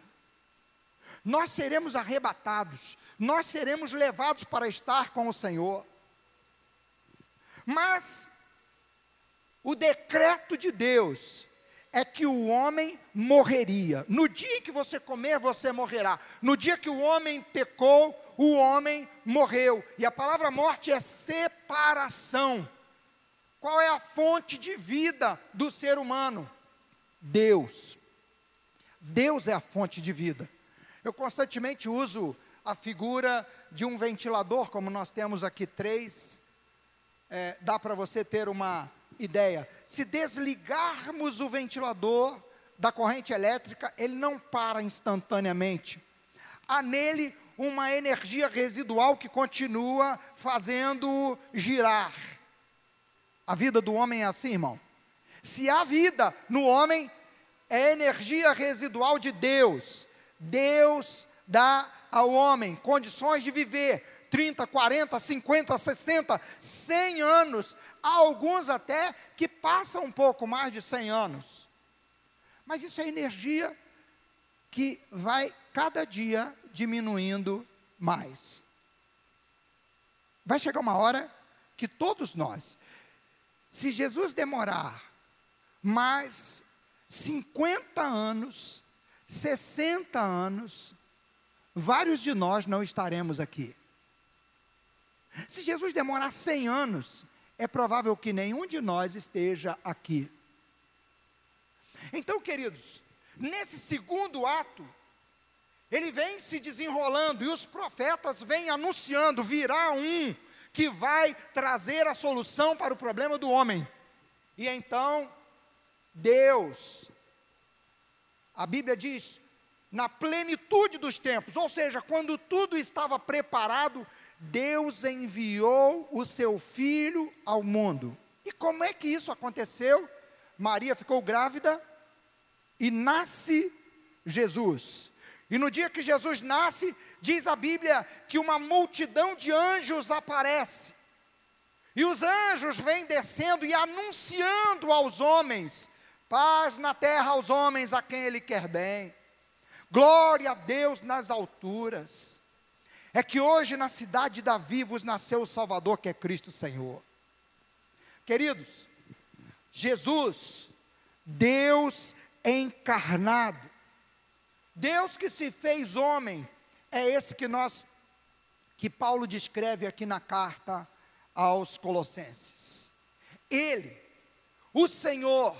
nós 1.27 1.51
seremos 1.51 1.93
arrebatados, 1.93 2.97
nós 3.19 3.45
seremos 3.45 3.91
levados 3.91 4.45
para 4.45 4.65
estar 4.65 5.09
com 5.09 5.27
o 5.27 5.33
Senhor. 5.33 5.85
Mas 7.65 8.29
o 9.61 9.75
decreto 9.75 10.57
de 10.57 10.71
Deus 10.71 11.45
é 11.91 12.05
que 12.05 12.25
o 12.25 12.47
homem 12.47 12.97
morreria. 13.13 14.05
No 14.07 14.29
dia 14.29 14.61
que 14.61 14.71
você 14.71 15.01
comer, 15.01 15.37
você 15.37 15.69
morrerá. 15.73 16.17
No 16.41 16.55
dia 16.55 16.77
que 16.77 16.89
o 16.89 16.99
homem 16.99 17.41
pecou, 17.41 18.17
o 18.37 18.53
homem 18.53 19.05
morreu. 19.25 19.83
E 19.97 20.05
a 20.05 20.11
palavra 20.11 20.49
morte 20.49 20.93
é 20.93 20.99
separação. 21.01 22.65
Qual 23.59 23.81
é 23.81 23.89
a 23.89 23.99
fonte 23.99 24.57
de 24.57 24.77
vida 24.77 25.37
do 25.53 25.69
ser 25.69 25.97
humano? 25.97 26.49
Deus. 27.19 27.97
Deus 29.01 29.49
é 29.49 29.53
a 29.53 29.59
fonte 29.59 29.99
de 29.99 30.13
vida. 30.13 30.49
Eu 31.07 31.13
constantemente 31.13 31.87
uso 31.87 32.35
a 32.65 32.75
figura 32.75 33.47
de 33.71 33.85
um 33.85 33.97
ventilador, 33.97 34.69
como 34.69 34.89
nós 34.89 35.09
temos 35.09 35.41
aqui 35.41 35.65
três, 35.65 36.41
é, 37.31 37.55
dá 37.61 37.79
para 37.79 37.95
você 37.95 38.25
ter 38.25 38.49
uma 38.49 38.91
ideia. 39.17 39.65
Se 39.85 40.03
desligarmos 40.03 41.39
o 41.39 41.47
ventilador 41.47 42.37
da 42.77 42.91
corrente 42.91 43.31
elétrica, 43.31 43.93
ele 43.97 44.15
não 44.15 44.37
para 44.37 44.81
instantaneamente. 44.81 46.03
Há 46.67 46.81
nele 46.81 47.33
uma 47.57 47.89
energia 47.89 48.49
residual 48.49 49.15
que 49.15 49.29
continua 49.29 50.19
fazendo 50.35 51.39
girar. 51.53 52.13
A 53.47 53.55
vida 53.55 53.79
do 53.79 53.93
homem 53.93 54.23
é 54.23 54.25
assim, 54.25 54.51
irmão. 54.51 54.77
Se 55.41 55.69
há 55.69 55.85
vida 55.85 56.35
no 56.49 56.63
homem, 56.63 57.09
é 57.69 57.93
energia 57.93 58.51
residual 58.51 59.17
de 59.17 59.31
Deus. 59.31 60.05
Deus 60.39 61.27
dá 61.47 61.89
ao 62.11 62.31
homem 62.31 62.75
condições 62.75 63.43
de 63.43 63.51
viver 63.51 64.27
30, 64.29 64.67
40, 64.67 65.19
50, 65.19 65.77
60, 65.77 66.41
100 66.59 67.21
anos, 67.21 67.75
há 68.03 68.15
alguns 68.15 68.69
até 68.69 69.13
que 69.35 69.47
passam 69.47 70.03
um 70.03 70.11
pouco 70.11 70.45
mais 70.45 70.71
de 70.71 70.81
100 70.81 71.09
anos. 71.09 71.67
Mas 72.65 72.83
isso 72.83 72.99
é 73.01 73.07
energia 73.07 73.77
que 74.69 75.01
vai 75.11 75.53
cada 75.73 76.05
dia 76.05 76.53
diminuindo 76.71 77.65
mais. 77.97 78.63
Vai 80.45 80.59
chegar 80.59 80.79
uma 80.79 80.97
hora 80.97 81.31
que 81.75 81.87
todos 81.87 82.35
nós, 82.35 82.77
se 83.69 83.91
Jesus 83.91 84.33
demorar 84.33 85.03
mais 85.81 86.63
50 87.07 88.01
anos, 88.01 88.83
60 89.27 90.19
anos, 90.19 90.95
vários 91.75 92.21
de 92.21 92.33
nós 92.33 92.65
não 92.65 92.81
estaremos 92.81 93.39
aqui. 93.39 93.75
Se 95.47 95.63
Jesus 95.63 95.93
demorar 95.93 96.31
100 96.31 96.67
anos, 96.67 97.25
é 97.57 97.67
provável 97.67 98.15
que 98.15 98.31
nenhum 98.31 98.65
de 98.65 98.79
nós 98.79 99.15
esteja 99.15 99.77
aqui. 99.83 100.31
Então, 102.13 102.39
queridos, 102.39 103.03
nesse 103.35 103.77
segundo 103.77 104.45
ato, 104.45 104.87
ele 105.91 106.11
vem 106.11 106.39
se 106.39 106.59
desenrolando 106.59 107.43
e 107.43 107.47
os 107.47 107.65
profetas 107.65 108.41
vêm 108.41 108.69
anunciando: 108.69 109.43
virá 109.43 109.91
um 109.91 110.35
que 110.71 110.89
vai 110.89 111.33
trazer 111.53 112.07
a 112.07 112.13
solução 112.13 112.75
para 112.75 112.93
o 112.93 112.97
problema 112.97 113.37
do 113.37 113.49
homem. 113.49 113.87
E 114.57 114.67
então, 114.67 115.29
Deus 116.13 117.11
a 118.57 118.65
Bíblia 118.65 118.97
diz, 118.97 119.39
na 119.91 120.09
plenitude 120.09 120.97
dos 120.97 121.19
tempos, 121.19 121.55
ou 121.55 121.69
seja, 121.69 122.01
quando 122.01 122.37
tudo 122.37 122.75
estava 122.75 123.19
preparado, 123.19 124.05
Deus 124.39 125.03
enviou 125.03 126.09
o 126.11 126.25
seu 126.25 126.57
filho 126.57 127.31
ao 127.45 127.61
mundo. 127.61 128.17
E 128.43 128.51
como 128.51 128.83
é 128.83 128.91
que 128.91 129.07
isso 129.07 129.31
aconteceu? 129.31 130.09
Maria 130.57 130.95
ficou 130.95 131.21
grávida 131.21 131.79
e 132.79 132.89
nasce 132.89 133.71
Jesus. 134.25 135.11
E 135.49 135.57
no 135.59 135.69
dia 135.69 135.89
que 135.89 136.01
Jesus 136.01 136.41
nasce, 136.41 136.95
diz 137.21 137.45
a 137.45 137.55
Bíblia 137.55 138.05
que 138.27 138.39
uma 138.39 138.57
multidão 138.57 139.35
de 139.35 139.51
anjos 139.51 140.09
aparece. 140.09 140.93
E 141.95 142.03
os 142.03 142.23
anjos 142.23 142.79
vêm 142.79 143.05
descendo 143.05 143.65
e 143.65 143.73
anunciando 143.73 144.91
aos 144.91 145.19
homens 145.19 145.89
Paz 146.29 146.77
na 146.77 146.93
terra 146.93 147.31
aos 147.31 147.49
homens 147.49 147.93
a 147.93 148.01
quem 148.01 148.21
ele 148.21 148.41
quer 148.41 148.67
bem. 148.67 149.13
Glória 149.89 150.51
a 150.51 150.55
Deus 150.55 151.01
nas 151.01 151.31
alturas. 151.31 152.41
É 153.13 153.23
que 153.23 153.39
hoje 153.39 153.77
na 153.77 153.87
cidade 153.87 154.35
de 154.35 154.41
Davi 154.41 154.83
vos 154.83 155.03
nasceu 155.03 155.41
o 155.41 155.47
Salvador, 155.47 155.97
que 155.97 156.09
é 156.09 156.13
Cristo 156.13 156.51
Senhor. 156.51 157.01
Queridos, 158.25 158.87
Jesus, 159.71 160.69
Deus 161.25 162.15
encarnado, 162.43 163.59
Deus 164.75 165.17
que 165.17 165.29
se 165.29 165.49
fez 165.49 165.95
homem, 165.95 166.47
é 166.91 167.09
esse 167.09 167.33
que 167.33 167.47
nós 167.47 167.87
que 168.77 168.89
Paulo 168.89 169.25
descreve 169.25 169.87
aqui 169.87 170.05
na 170.05 170.19
carta 170.19 170.87
aos 171.33 171.77
Colossenses. 171.77 172.91
Ele, 173.49 173.95
o 174.73 174.87
Senhor, 174.87 175.57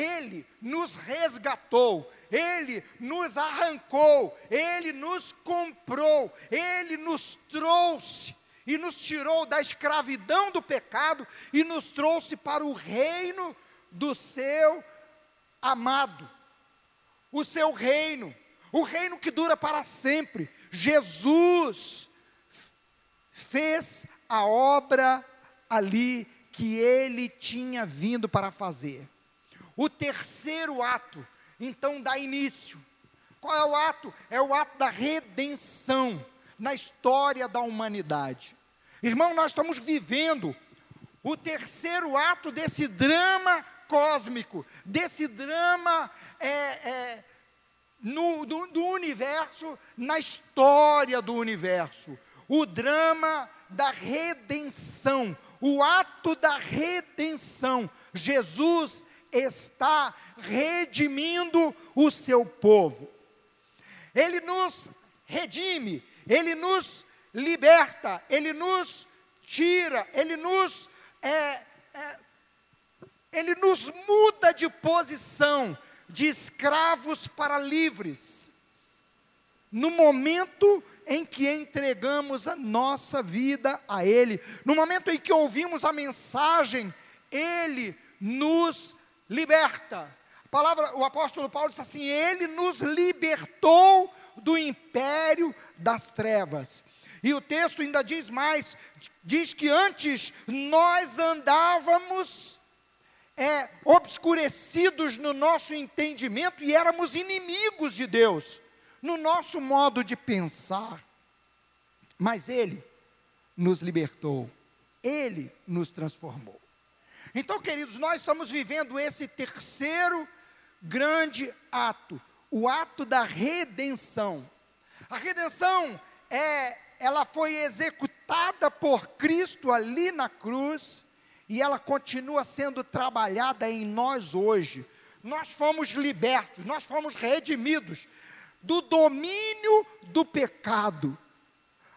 ele 0.00 0.46
nos 0.60 0.96
resgatou, 0.96 2.10
ele 2.30 2.84
nos 3.00 3.36
arrancou, 3.36 4.38
ele 4.50 4.92
nos 4.92 5.32
comprou, 5.32 6.32
ele 6.50 6.96
nos 6.96 7.36
trouxe 7.50 8.36
e 8.66 8.76
nos 8.76 8.96
tirou 8.96 9.46
da 9.46 9.60
escravidão 9.60 10.50
do 10.50 10.60
pecado 10.60 11.26
e 11.52 11.64
nos 11.64 11.88
trouxe 11.88 12.36
para 12.36 12.64
o 12.64 12.72
reino 12.72 13.56
do 13.90 14.14
seu 14.14 14.84
amado 15.60 16.38
o 17.30 17.44
seu 17.44 17.72
reino, 17.72 18.34
o 18.72 18.82
reino 18.82 19.18
que 19.18 19.30
dura 19.30 19.56
para 19.56 19.84
sempre. 19.84 20.48
Jesus 20.70 22.10
fez 23.30 24.06
a 24.28 24.44
obra 24.44 25.24
ali 25.68 26.26
que 26.52 26.76
ele 26.76 27.28
tinha 27.28 27.86
vindo 27.86 28.28
para 28.28 28.50
fazer. 28.50 29.06
O 29.78 29.88
terceiro 29.88 30.82
ato, 30.82 31.24
então, 31.60 32.02
dá 32.02 32.18
início. 32.18 32.84
Qual 33.40 33.54
é 33.54 33.64
o 33.64 33.76
ato? 33.76 34.14
É 34.28 34.42
o 34.42 34.52
ato 34.52 34.76
da 34.76 34.90
redenção 34.90 36.20
na 36.58 36.74
história 36.74 37.46
da 37.46 37.60
humanidade. 37.60 38.56
Irmão, 39.00 39.36
nós 39.36 39.52
estamos 39.52 39.78
vivendo 39.78 40.54
o 41.22 41.36
terceiro 41.36 42.16
ato 42.16 42.50
desse 42.50 42.88
drama 42.88 43.64
cósmico, 43.86 44.66
desse 44.84 45.28
drama 45.28 46.10
é, 46.40 46.48
é, 46.48 47.24
no, 48.02 48.44
do, 48.44 48.66
do 48.66 48.84
universo, 48.84 49.78
na 49.96 50.18
história 50.18 51.22
do 51.22 51.34
universo. 51.34 52.18
O 52.48 52.66
drama 52.66 53.48
da 53.68 53.92
redenção, 53.92 55.38
o 55.60 55.84
ato 55.84 56.34
da 56.34 56.56
redenção. 56.56 57.88
Jesus 58.12 59.04
está 59.32 60.14
redimindo 60.38 61.74
o 61.94 62.10
seu 62.10 62.44
povo. 62.44 63.10
Ele 64.14 64.40
nos 64.40 64.88
redime, 65.26 66.02
ele 66.28 66.54
nos 66.54 67.06
liberta, 67.34 68.22
ele 68.28 68.52
nos 68.52 69.06
tira, 69.46 70.08
ele 70.14 70.36
nos 70.36 70.88
é, 71.22 71.28
é, 71.94 72.18
ele 73.32 73.54
nos 73.56 73.90
muda 74.06 74.52
de 74.52 74.68
posição 74.68 75.76
de 76.08 76.26
escravos 76.26 77.28
para 77.28 77.58
livres. 77.58 78.50
No 79.70 79.90
momento 79.90 80.82
em 81.06 81.24
que 81.24 81.48
entregamos 81.50 82.48
a 82.48 82.56
nossa 82.56 83.22
vida 83.22 83.80
a 83.88 84.04
Ele, 84.04 84.40
no 84.64 84.74
momento 84.74 85.10
em 85.10 85.18
que 85.18 85.32
ouvimos 85.32 85.84
a 85.84 85.92
mensagem, 85.92 86.92
Ele 87.30 87.94
nos 88.20 88.96
liberta. 89.28 90.08
A 90.44 90.48
palavra, 90.50 90.96
o 90.96 91.04
apóstolo 91.04 91.48
Paulo 91.48 91.68
diz 91.68 91.80
assim: 91.80 92.02
Ele 92.02 92.46
nos 92.48 92.80
libertou 92.80 94.12
do 94.36 94.56
império 94.56 95.54
das 95.76 96.12
trevas. 96.12 96.84
E 97.22 97.34
o 97.34 97.40
texto 97.40 97.82
ainda 97.82 98.02
diz 98.02 98.30
mais: 98.30 98.76
diz 99.22 99.52
que 99.52 99.68
antes 99.68 100.32
nós 100.46 101.18
andávamos 101.18 102.60
é, 103.36 103.68
obscurecidos 103.84 105.16
no 105.16 105.32
nosso 105.32 105.74
entendimento 105.74 106.62
e 106.64 106.74
éramos 106.74 107.14
inimigos 107.14 107.94
de 107.94 108.06
Deus, 108.06 108.60
no 109.02 109.16
nosso 109.16 109.60
modo 109.60 110.02
de 110.02 110.16
pensar. 110.16 111.02
Mas 112.18 112.48
Ele 112.48 112.82
nos 113.56 113.80
libertou, 113.80 114.50
Ele 115.02 115.52
nos 115.66 115.90
transformou. 115.90 116.60
Então, 117.34 117.60
queridos, 117.60 117.98
nós 117.98 118.20
estamos 118.20 118.50
vivendo 118.50 118.98
esse 118.98 119.28
terceiro 119.28 120.26
grande 120.80 121.52
ato, 121.70 122.20
o 122.50 122.68
ato 122.68 123.04
da 123.04 123.22
redenção. 123.22 124.48
A 125.10 125.16
redenção 125.16 126.00
é, 126.30 126.76
ela 126.98 127.24
foi 127.24 127.54
executada 127.54 128.70
por 128.70 129.08
Cristo 129.10 129.72
ali 129.72 130.10
na 130.12 130.28
cruz 130.28 131.04
e 131.48 131.62
ela 131.62 131.78
continua 131.78 132.44
sendo 132.44 132.84
trabalhada 132.84 133.68
em 133.70 133.84
nós 133.84 134.34
hoje. 134.34 134.86
Nós 135.22 135.50
fomos 135.50 135.88
libertos, 135.90 136.64
nós 136.64 136.84
fomos 136.84 137.14
redimidos 137.14 138.06
do 138.62 138.80
domínio 138.82 139.86
do 140.04 140.24
pecado. 140.24 141.16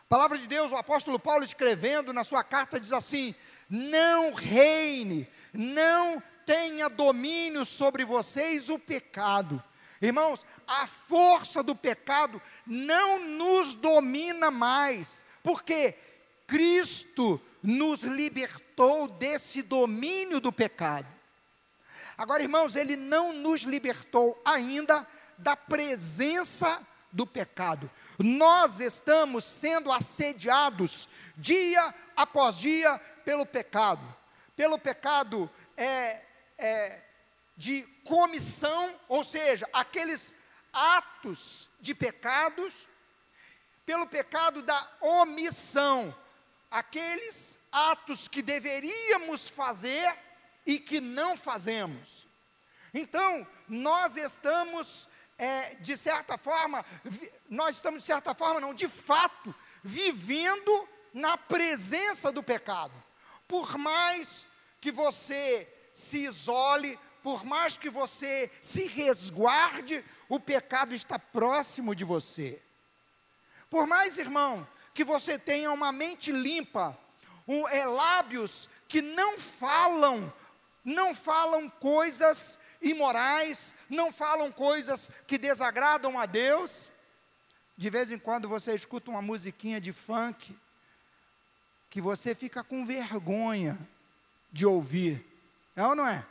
A 0.06 0.10
palavra 0.10 0.38
de 0.38 0.48
Deus, 0.48 0.72
o 0.72 0.78
apóstolo 0.78 1.20
Paulo 1.20 1.44
escrevendo 1.44 2.12
na 2.14 2.24
sua 2.24 2.44
carta 2.44 2.80
diz 2.80 2.92
assim: 2.92 3.34
"Não 3.72 4.34
reine, 4.34 5.28
não 5.54 6.22
tenha 6.46 6.90
domínio 6.90 7.66
sobre 7.66 8.06
vocês 8.06 8.70
o 8.70 8.78
pecado". 8.78 9.64
Irmãos, 10.02 10.46
a 10.68 10.86
força 10.86 11.64
do 11.64 11.76
pecado 11.76 12.42
não 12.68 13.20
nos 13.20 13.76
domina 13.76 14.52
mais, 14.52 15.24
porque 15.42 15.96
Cristo 16.46 17.42
nos 17.64 18.02
libertou 18.04 19.08
desse 19.08 19.62
domínio 19.62 20.40
do 20.40 20.52
pecado. 20.52 21.08
Agora, 22.18 22.44
irmãos, 22.44 22.76
ele 22.76 22.96
não 22.96 23.32
nos 23.34 23.62
libertou 23.62 24.40
ainda 24.44 25.08
da 25.38 25.56
presença 25.56 26.82
do 27.12 27.26
pecado. 27.26 27.90
Nós 28.18 28.80
estamos 28.80 29.44
sendo 29.44 29.92
assediados 29.92 31.10
dia 31.36 31.94
após 32.16 32.58
dia 32.58 33.00
pelo 33.24 33.46
pecado. 33.46 34.02
Pelo 34.56 34.78
pecado 34.78 35.50
é, 35.78 36.22
é, 36.58 37.02
de 37.58 37.84
comissão, 38.04 39.00
ou 39.08 39.24
seja, 39.24 39.68
aqueles 39.74 40.36
atos 40.74 41.70
de 41.80 41.94
pecados, 41.94 42.74
pelo 43.86 44.08
pecado 44.08 44.62
da 44.62 44.90
omissão, 45.02 46.16
aqueles 46.70 47.60
atos 47.72 48.28
que 48.28 48.42
deveríamos 48.42 49.50
fazer 49.50 50.16
e 50.66 50.80
que 50.80 51.02
não 51.02 51.36
fazemos. 51.36 52.28
Então, 52.94 53.48
nós 53.68 54.18
estamos, 54.18 55.10
é, 55.38 55.76
de 55.76 55.98
certa 55.98 56.38
forma, 56.38 56.86
nós 57.50 57.76
estamos, 57.76 58.02
de 58.02 58.08
certa 58.08 58.34
forma, 58.34 58.60
não, 58.60 58.74
de 58.74 58.88
fato, 58.88 59.54
vivendo 59.84 60.88
na 61.14 61.38
presença 61.38 62.32
do 62.32 62.44
pecado. 62.44 62.94
Por 63.52 63.78
mais 63.78 64.48
que 64.80 64.94
você 64.94 65.68
se 65.92 66.20
isole, 66.20 66.98
por 67.22 67.44
mais 67.44 67.76
que 67.76 67.90
você 67.90 68.50
se 68.62 68.88
resguarde, 68.88 70.06
o 70.30 70.40
pecado 70.40 70.96
está 70.96 71.20
próximo 71.20 71.94
de 71.94 72.06
você. 72.06 72.62
Por 73.70 73.86
mais, 73.86 74.18
irmão, 74.18 74.66
que 74.94 75.04
você 75.04 75.38
tenha 75.38 75.70
uma 75.70 75.92
mente 75.92 76.32
limpa, 76.32 76.98
um, 77.46 77.68
é, 77.68 77.86
lábios 77.86 78.70
que 78.88 79.02
não 79.02 79.38
falam, 79.38 80.34
não 80.86 81.14
falam 81.14 81.70
coisas 81.70 82.58
imorais, 82.82 83.76
não 83.90 84.14
falam 84.14 84.50
coisas 84.50 85.12
que 85.28 85.38
desagradam 85.38 86.18
a 86.18 86.26
Deus. 86.26 86.90
De 87.78 87.90
vez 87.90 88.14
em 88.14 88.18
quando 88.18 88.48
você 88.48 88.74
escuta 88.74 89.12
uma 89.12 89.22
musiquinha 89.22 89.82
de 89.82 89.92
funk 89.92 90.58
que 91.92 92.00
você 92.00 92.34
fica 92.34 92.64
com 92.64 92.86
vergonha 92.86 93.78
de 94.50 94.66
ouvir. 94.66 95.24
É 95.76 95.86
ou 95.86 95.94
não 95.94 96.08
é? 96.08 96.26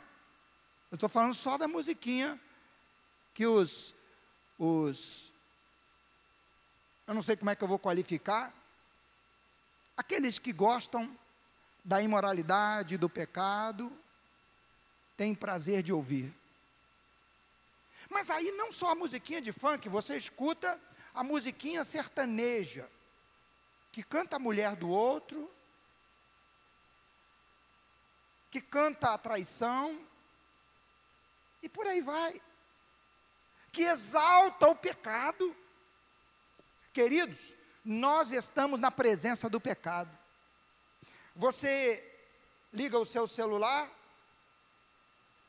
Eu 0.91 0.95
estou 0.95 1.07
falando 1.07 1.35
só 1.35 1.55
da 1.55 1.67
musiquinha 1.67 2.37
que 3.33 3.45
os, 3.45 3.95
os 4.57 5.31
eu 7.07 7.13
não 7.13 7.21
sei 7.21 7.35
como 7.35 7.51
é 7.51 7.55
que 7.55 7.63
eu 7.63 7.67
vou 7.67 7.77
qualificar, 7.77 8.51
aqueles 9.95 10.39
que 10.39 10.51
gostam 10.51 11.15
da 11.83 12.01
imoralidade, 12.01 12.97
do 12.97 13.07
pecado, 13.07 13.91
têm 15.15 15.35
prazer 15.35 15.83
de 15.83 15.93
ouvir. 15.93 16.33
Mas 18.09 18.31
aí 18.31 18.51
não 18.53 18.71
só 18.71 18.91
a 18.91 18.95
musiquinha 18.95 19.41
de 19.41 19.51
funk, 19.51 19.87
você 19.87 20.17
escuta 20.17 20.79
a 21.13 21.23
musiquinha 21.23 21.83
sertaneja, 21.83 22.89
que 23.91 24.03
canta 24.03 24.37
a 24.37 24.39
mulher 24.39 24.75
do 24.75 24.89
outro, 24.89 25.51
que 28.49 28.61
canta 28.61 29.13
a 29.13 29.17
traição, 29.17 29.99
e 31.61 31.69
por 31.69 31.85
aí 31.87 32.01
vai. 32.01 32.41
que 33.71 33.83
exalta 33.83 34.67
o 34.67 34.75
pecado. 34.75 35.55
Queridos, 36.91 37.55
nós 37.85 38.31
estamos 38.31 38.77
na 38.77 38.91
presença 38.91 39.49
do 39.49 39.61
pecado. 39.61 40.11
Você 41.33 42.03
liga 42.73 42.99
o 42.99 43.05
seu 43.05 43.25
celular, 43.27 43.89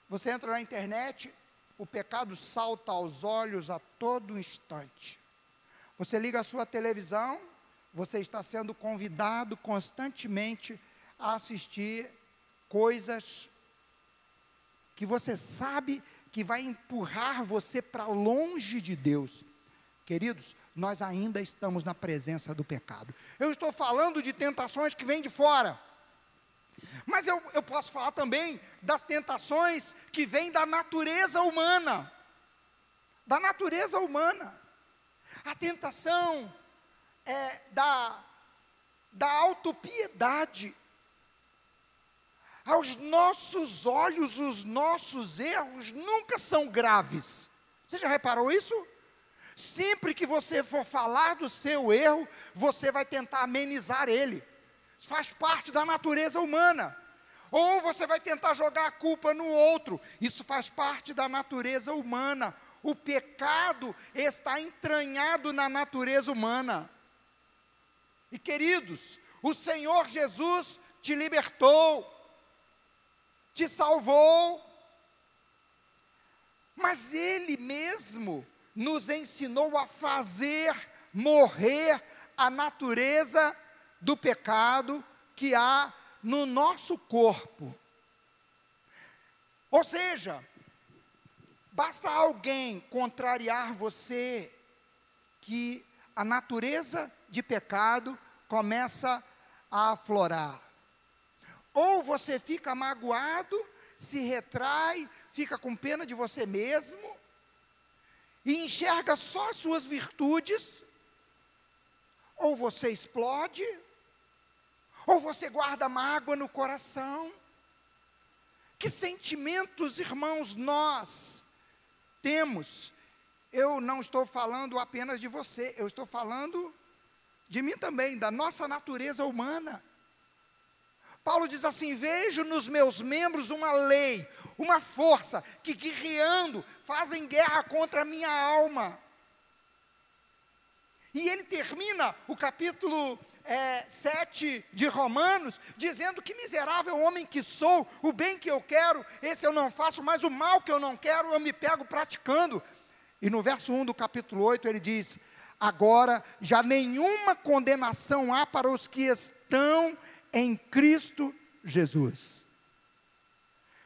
você 0.08 0.30
entra 0.30 0.52
na 0.52 0.60
internet, 0.60 1.34
o 1.76 1.84
pecado 1.84 2.36
salta 2.36 2.92
aos 2.92 3.24
olhos 3.24 3.70
a 3.70 3.80
todo 3.98 4.38
instante. 4.38 5.18
Você 5.98 6.16
liga 6.18 6.38
a 6.38 6.44
sua 6.44 6.64
televisão, 6.64 7.40
você 7.92 8.20
está 8.20 8.42
sendo 8.42 8.74
convidado 8.74 9.56
constantemente 9.56 10.80
a 11.18 11.34
assistir 11.34 12.08
coisas 12.68 13.48
que 14.96 15.04
você 15.04 15.36
sabe 15.36 16.02
que 16.30 16.42
vai 16.42 16.62
empurrar 16.62 17.44
você 17.44 17.82
para 17.82 18.06
longe 18.06 18.80
de 18.80 18.96
Deus. 18.96 19.44
Queridos, 20.06 20.56
nós 20.74 21.02
ainda 21.02 21.40
estamos 21.40 21.84
na 21.84 21.94
presença 21.94 22.54
do 22.54 22.64
pecado. 22.64 23.14
Eu 23.38 23.52
estou 23.52 23.70
falando 23.70 24.22
de 24.22 24.32
tentações 24.32 24.94
que 24.94 25.04
vêm 25.04 25.20
de 25.20 25.28
fora. 25.28 25.78
Mas 27.04 27.26
eu, 27.26 27.40
eu 27.52 27.62
posso 27.62 27.92
falar 27.92 28.12
também 28.12 28.58
das 28.80 29.02
tentações 29.02 29.94
que 30.10 30.24
vêm 30.24 30.50
da 30.50 30.64
natureza 30.64 31.42
humana. 31.42 32.10
Da 33.26 33.38
natureza 33.38 33.98
humana. 33.98 34.58
A 35.44 35.54
tentação 35.54 36.52
é, 37.24 37.60
da, 37.70 38.24
da 39.12 39.30
autopiedade. 39.30 40.74
Aos 42.64 42.94
nossos 42.96 43.86
olhos, 43.86 44.38
os 44.38 44.64
nossos 44.64 45.40
erros 45.40 45.90
nunca 45.92 46.38
são 46.38 46.68
graves. 46.68 47.48
Você 47.86 47.98
já 47.98 48.08
reparou 48.08 48.50
isso? 48.50 48.74
Sempre 49.56 50.14
que 50.14 50.26
você 50.26 50.62
for 50.62 50.84
falar 50.84 51.34
do 51.34 51.48
seu 51.48 51.92
erro, 51.92 52.26
você 52.54 52.90
vai 52.90 53.04
tentar 53.04 53.40
amenizar 53.40 54.08
ele. 54.08 54.42
Faz 55.00 55.32
parte 55.32 55.72
da 55.72 55.84
natureza 55.84 56.40
humana. 56.40 56.96
Ou 57.50 57.82
você 57.82 58.06
vai 58.06 58.18
tentar 58.18 58.54
jogar 58.54 58.86
a 58.86 58.90
culpa 58.90 59.34
no 59.34 59.46
outro. 59.46 60.00
Isso 60.20 60.42
faz 60.42 60.70
parte 60.70 61.12
da 61.12 61.28
natureza 61.28 61.92
humana. 61.92 62.54
O 62.82 62.94
pecado 62.94 63.94
está 64.14 64.60
entranhado 64.60 65.52
na 65.52 65.68
natureza 65.68 66.32
humana. 66.32 66.88
E 68.32 68.38
queridos, 68.38 69.20
o 69.42 69.52
Senhor 69.52 70.08
Jesus 70.08 70.80
te 71.02 71.14
libertou, 71.14 72.10
te 73.54 73.68
salvou, 73.68 74.64
mas 76.74 77.12
Ele 77.12 77.58
mesmo 77.58 78.46
nos 78.74 79.10
ensinou 79.10 79.76
a 79.76 79.86
fazer 79.86 80.74
morrer 81.12 82.02
a 82.34 82.48
natureza 82.48 83.54
do 84.00 84.16
pecado 84.16 85.04
que 85.36 85.54
há 85.54 85.92
no 86.22 86.46
nosso 86.46 86.96
corpo. 86.96 87.78
Ou 89.70 89.84
seja, 89.84 90.42
basta 91.70 92.10
alguém 92.10 92.80
contrariar 92.88 93.74
você 93.74 94.50
que 95.42 95.84
a 96.16 96.24
natureza 96.24 97.12
de 97.32 97.42
pecado 97.42 98.16
começa 98.46 99.24
a 99.70 99.92
aflorar. 99.92 100.60
Ou 101.72 102.02
você 102.02 102.38
fica 102.38 102.74
magoado, 102.74 103.58
se 103.96 104.20
retrai, 104.20 105.08
fica 105.32 105.56
com 105.56 105.74
pena 105.74 106.04
de 106.04 106.12
você 106.12 106.44
mesmo 106.44 107.16
e 108.44 108.58
enxerga 108.58 109.16
só 109.16 109.48
as 109.48 109.56
suas 109.56 109.86
virtudes, 109.86 110.84
ou 112.36 112.54
você 112.54 112.92
explode, 112.92 113.64
ou 115.06 115.18
você 115.18 115.48
guarda 115.48 115.88
mágoa 115.88 116.36
no 116.36 116.50
coração. 116.50 117.32
Que 118.78 118.90
sentimentos, 118.90 119.98
irmãos, 119.98 120.54
nós 120.54 121.46
temos? 122.20 122.92
Eu 123.50 123.80
não 123.80 124.00
estou 124.00 124.26
falando 124.26 124.78
apenas 124.78 125.18
de 125.18 125.28
você, 125.28 125.74
eu 125.78 125.86
estou 125.86 126.04
falando 126.04 126.74
de 127.52 127.60
mim 127.60 127.76
também, 127.76 128.16
da 128.16 128.30
nossa 128.30 128.66
natureza 128.66 129.26
humana. 129.26 129.84
Paulo 131.22 131.46
diz 131.46 131.66
assim: 131.66 131.94
Vejo 131.94 132.44
nos 132.44 132.66
meus 132.66 133.02
membros 133.02 133.50
uma 133.50 133.72
lei, 133.72 134.26
uma 134.56 134.80
força 134.80 135.44
que 135.62 135.74
guerreando 135.74 136.64
fazem 136.82 137.26
guerra 137.26 137.62
contra 137.64 138.00
a 138.00 138.04
minha 138.06 138.30
alma. 138.30 138.98
E 141.12 141.28
ele 141.28 141.44
termina 141.44 142.16
o 142.26 142.34
capítulo 142.34 143.18
é, 143.44 143.82
7 143.82 144.64
de 144.72 144.86
Romanos, 144.86 145.60
dizendo 145.76 146.22
que 146.22 146.34
miserável 146.34 146.98
homem 146.98 147.26
que 147.26 147.42
sou, 147.42 147.86
o 148.00 148.14
bem 148.14 148.38
que 148.38 148.50
eu 148.50 148.62
quero, 148.62 149.04
esse 149.20 149.46
eu 149.46 149.52
não 149.52 149.70
faço, 149.70 150.02
mas 150.02 150.22
o 150.22 150.30
mal 150.30 150.62
que 150.62 150.72
eu 150.72 150.80
não 150.80 150.96
quero, 150.96 151.34
eu 151.34 151.38
me 151.38 151.52
pego 151.52 151.84
praticando. 151.84 152.62
E 153.20 153.28
no 153.28 153.42
verso 153.42 153.74
1 153.74 153.84
do 153.84 153.92
capítulo 153.92 154.42
8 154.42 154.66
ele 154.66 154.80
diz: 154.80 155.20
agora 155.62 156.24
já 156.40 156.60
nenhuma 156.60 157.36
condenação 157.36 158.34
há 158.34 158.44
para 158.44 158.68
os 158.68 158.88
que 158.88 159.02
estão 159.02 159.96
em 160.32 160.56
Cristo 160.56 161.32
Jesus. 161.64 162.48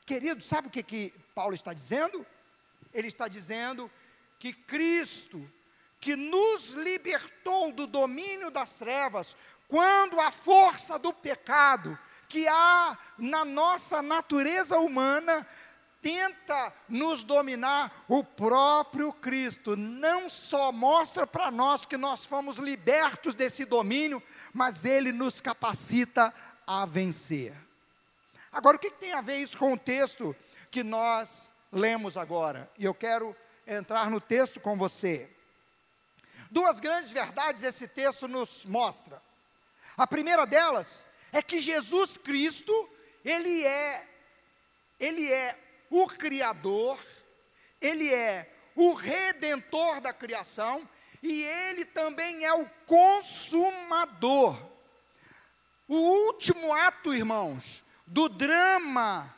Querido, 0.07 0.43
sabe 0.43 0.69
o 0.69 0.71
que, 0.71 0.83
que 0.83 1.13
Paulo 1.35 1.53
está 1.53 1.75
dizendo? 1.75 2.25
Ele 2.95 3.09
está 3.09 3.29
dizendo 3.29 3.91
que 4.39 4.55
Cristo, 4.55 5.47
que 6.01 6.17
nos 6.17 6.71
libertou 6.71 7.71
do 7.73 7.87
domínio 7.87 8.51
das 8.51 8.77
trevas, 8.77 9.37
quando 9.69 10.19
a 10.19 10.33
força 10.33 10.99
do 10.99 11.13
pecado 11.13 11.99
que 12.27 12.49
há 12.49 12.97
na 13.19 13.45
nossa 13.45 14.01
natureza 14.01 14.79
humana 14.79 15.47
tenta 16.03 16.73
nos 16.89 17.25
dominar, 17.25 18.05
o 18.09 18.23
próprio 18.23 19.13
Cristo 19.13 19.77
não 19.77 20.29
só 20.29 20.71
mostra 20.71 21.27
para 21.27 21.51
nós 21.51 21.85
que 21.85 21.97
nós 21.97 22.25
fomos 22.25 22.57
libertos 22.57 23.35
desse 23.35 23.65
domínio, 23.65 24.23
mas 24.53 24.85
ele 24.85 25.13
nos 25.13 25.41
capacita 25.41 26.33
a 26.67 26.87
vencer. 26.87 27.55
Agora, 28.53 28.77
o 28.77 28.81
que 28.81 28.91
tem 28.91 29.13
a 29.13 29.21
ver 29.21 29.37
isso 29.37 29.59
com 29.59 29.73
o 29.73 29.79
texto 29.79 30.35
que 30.71 30.83
nós 30.83 31.53
lemos 31.71 32.17
agora? 32.17 32.71
E 32.79 32.85
eu 32.85 32.95
quero 32.95 33.37
entrar 33.67 34.11
no 34.11 34.21
texto 34.21 34.61
com 34.61 34.79
você. 34.79 35.31
Duas 36.51 36.81
grandes 36.81 37.11
verdades 37.11 37.63
esse 37.63 37.89
texto 37.89 38.29
nos 38.29 38.65
mostra. 38.65 39.21
A 39.97 40.07
primeira 40.07 40.47
delas 40.47 41.07
é 41.33 41.43
que 41.43 41.61
Jesus 41.61 42.17
Cristo, 42.17 42.73
ele 43.25 43.65
é 43.65 44.09
ele 44.99 45.31
é 45.31 45.57
o 45.91 46.07
Criador, 46.07 46.99
Ele 47.81 48.13
é 48.13 48.51
o 48.75 48.93
Redentor 48.95 50.01
da 50.01 50.13
criação 50.13 50.89
e 51.23 51.43
Ele 51.43 51.85
também 51.85 52.45
é 52.45 52.53
o 52.53 52.67
Consumador. 52.87 54.57
O 55.89 55.97
último 55.97 56.73
ato, 56.73 57.15
irmãos, 57.15 57.83
do 58.07 58.29
drama 58.29 59.33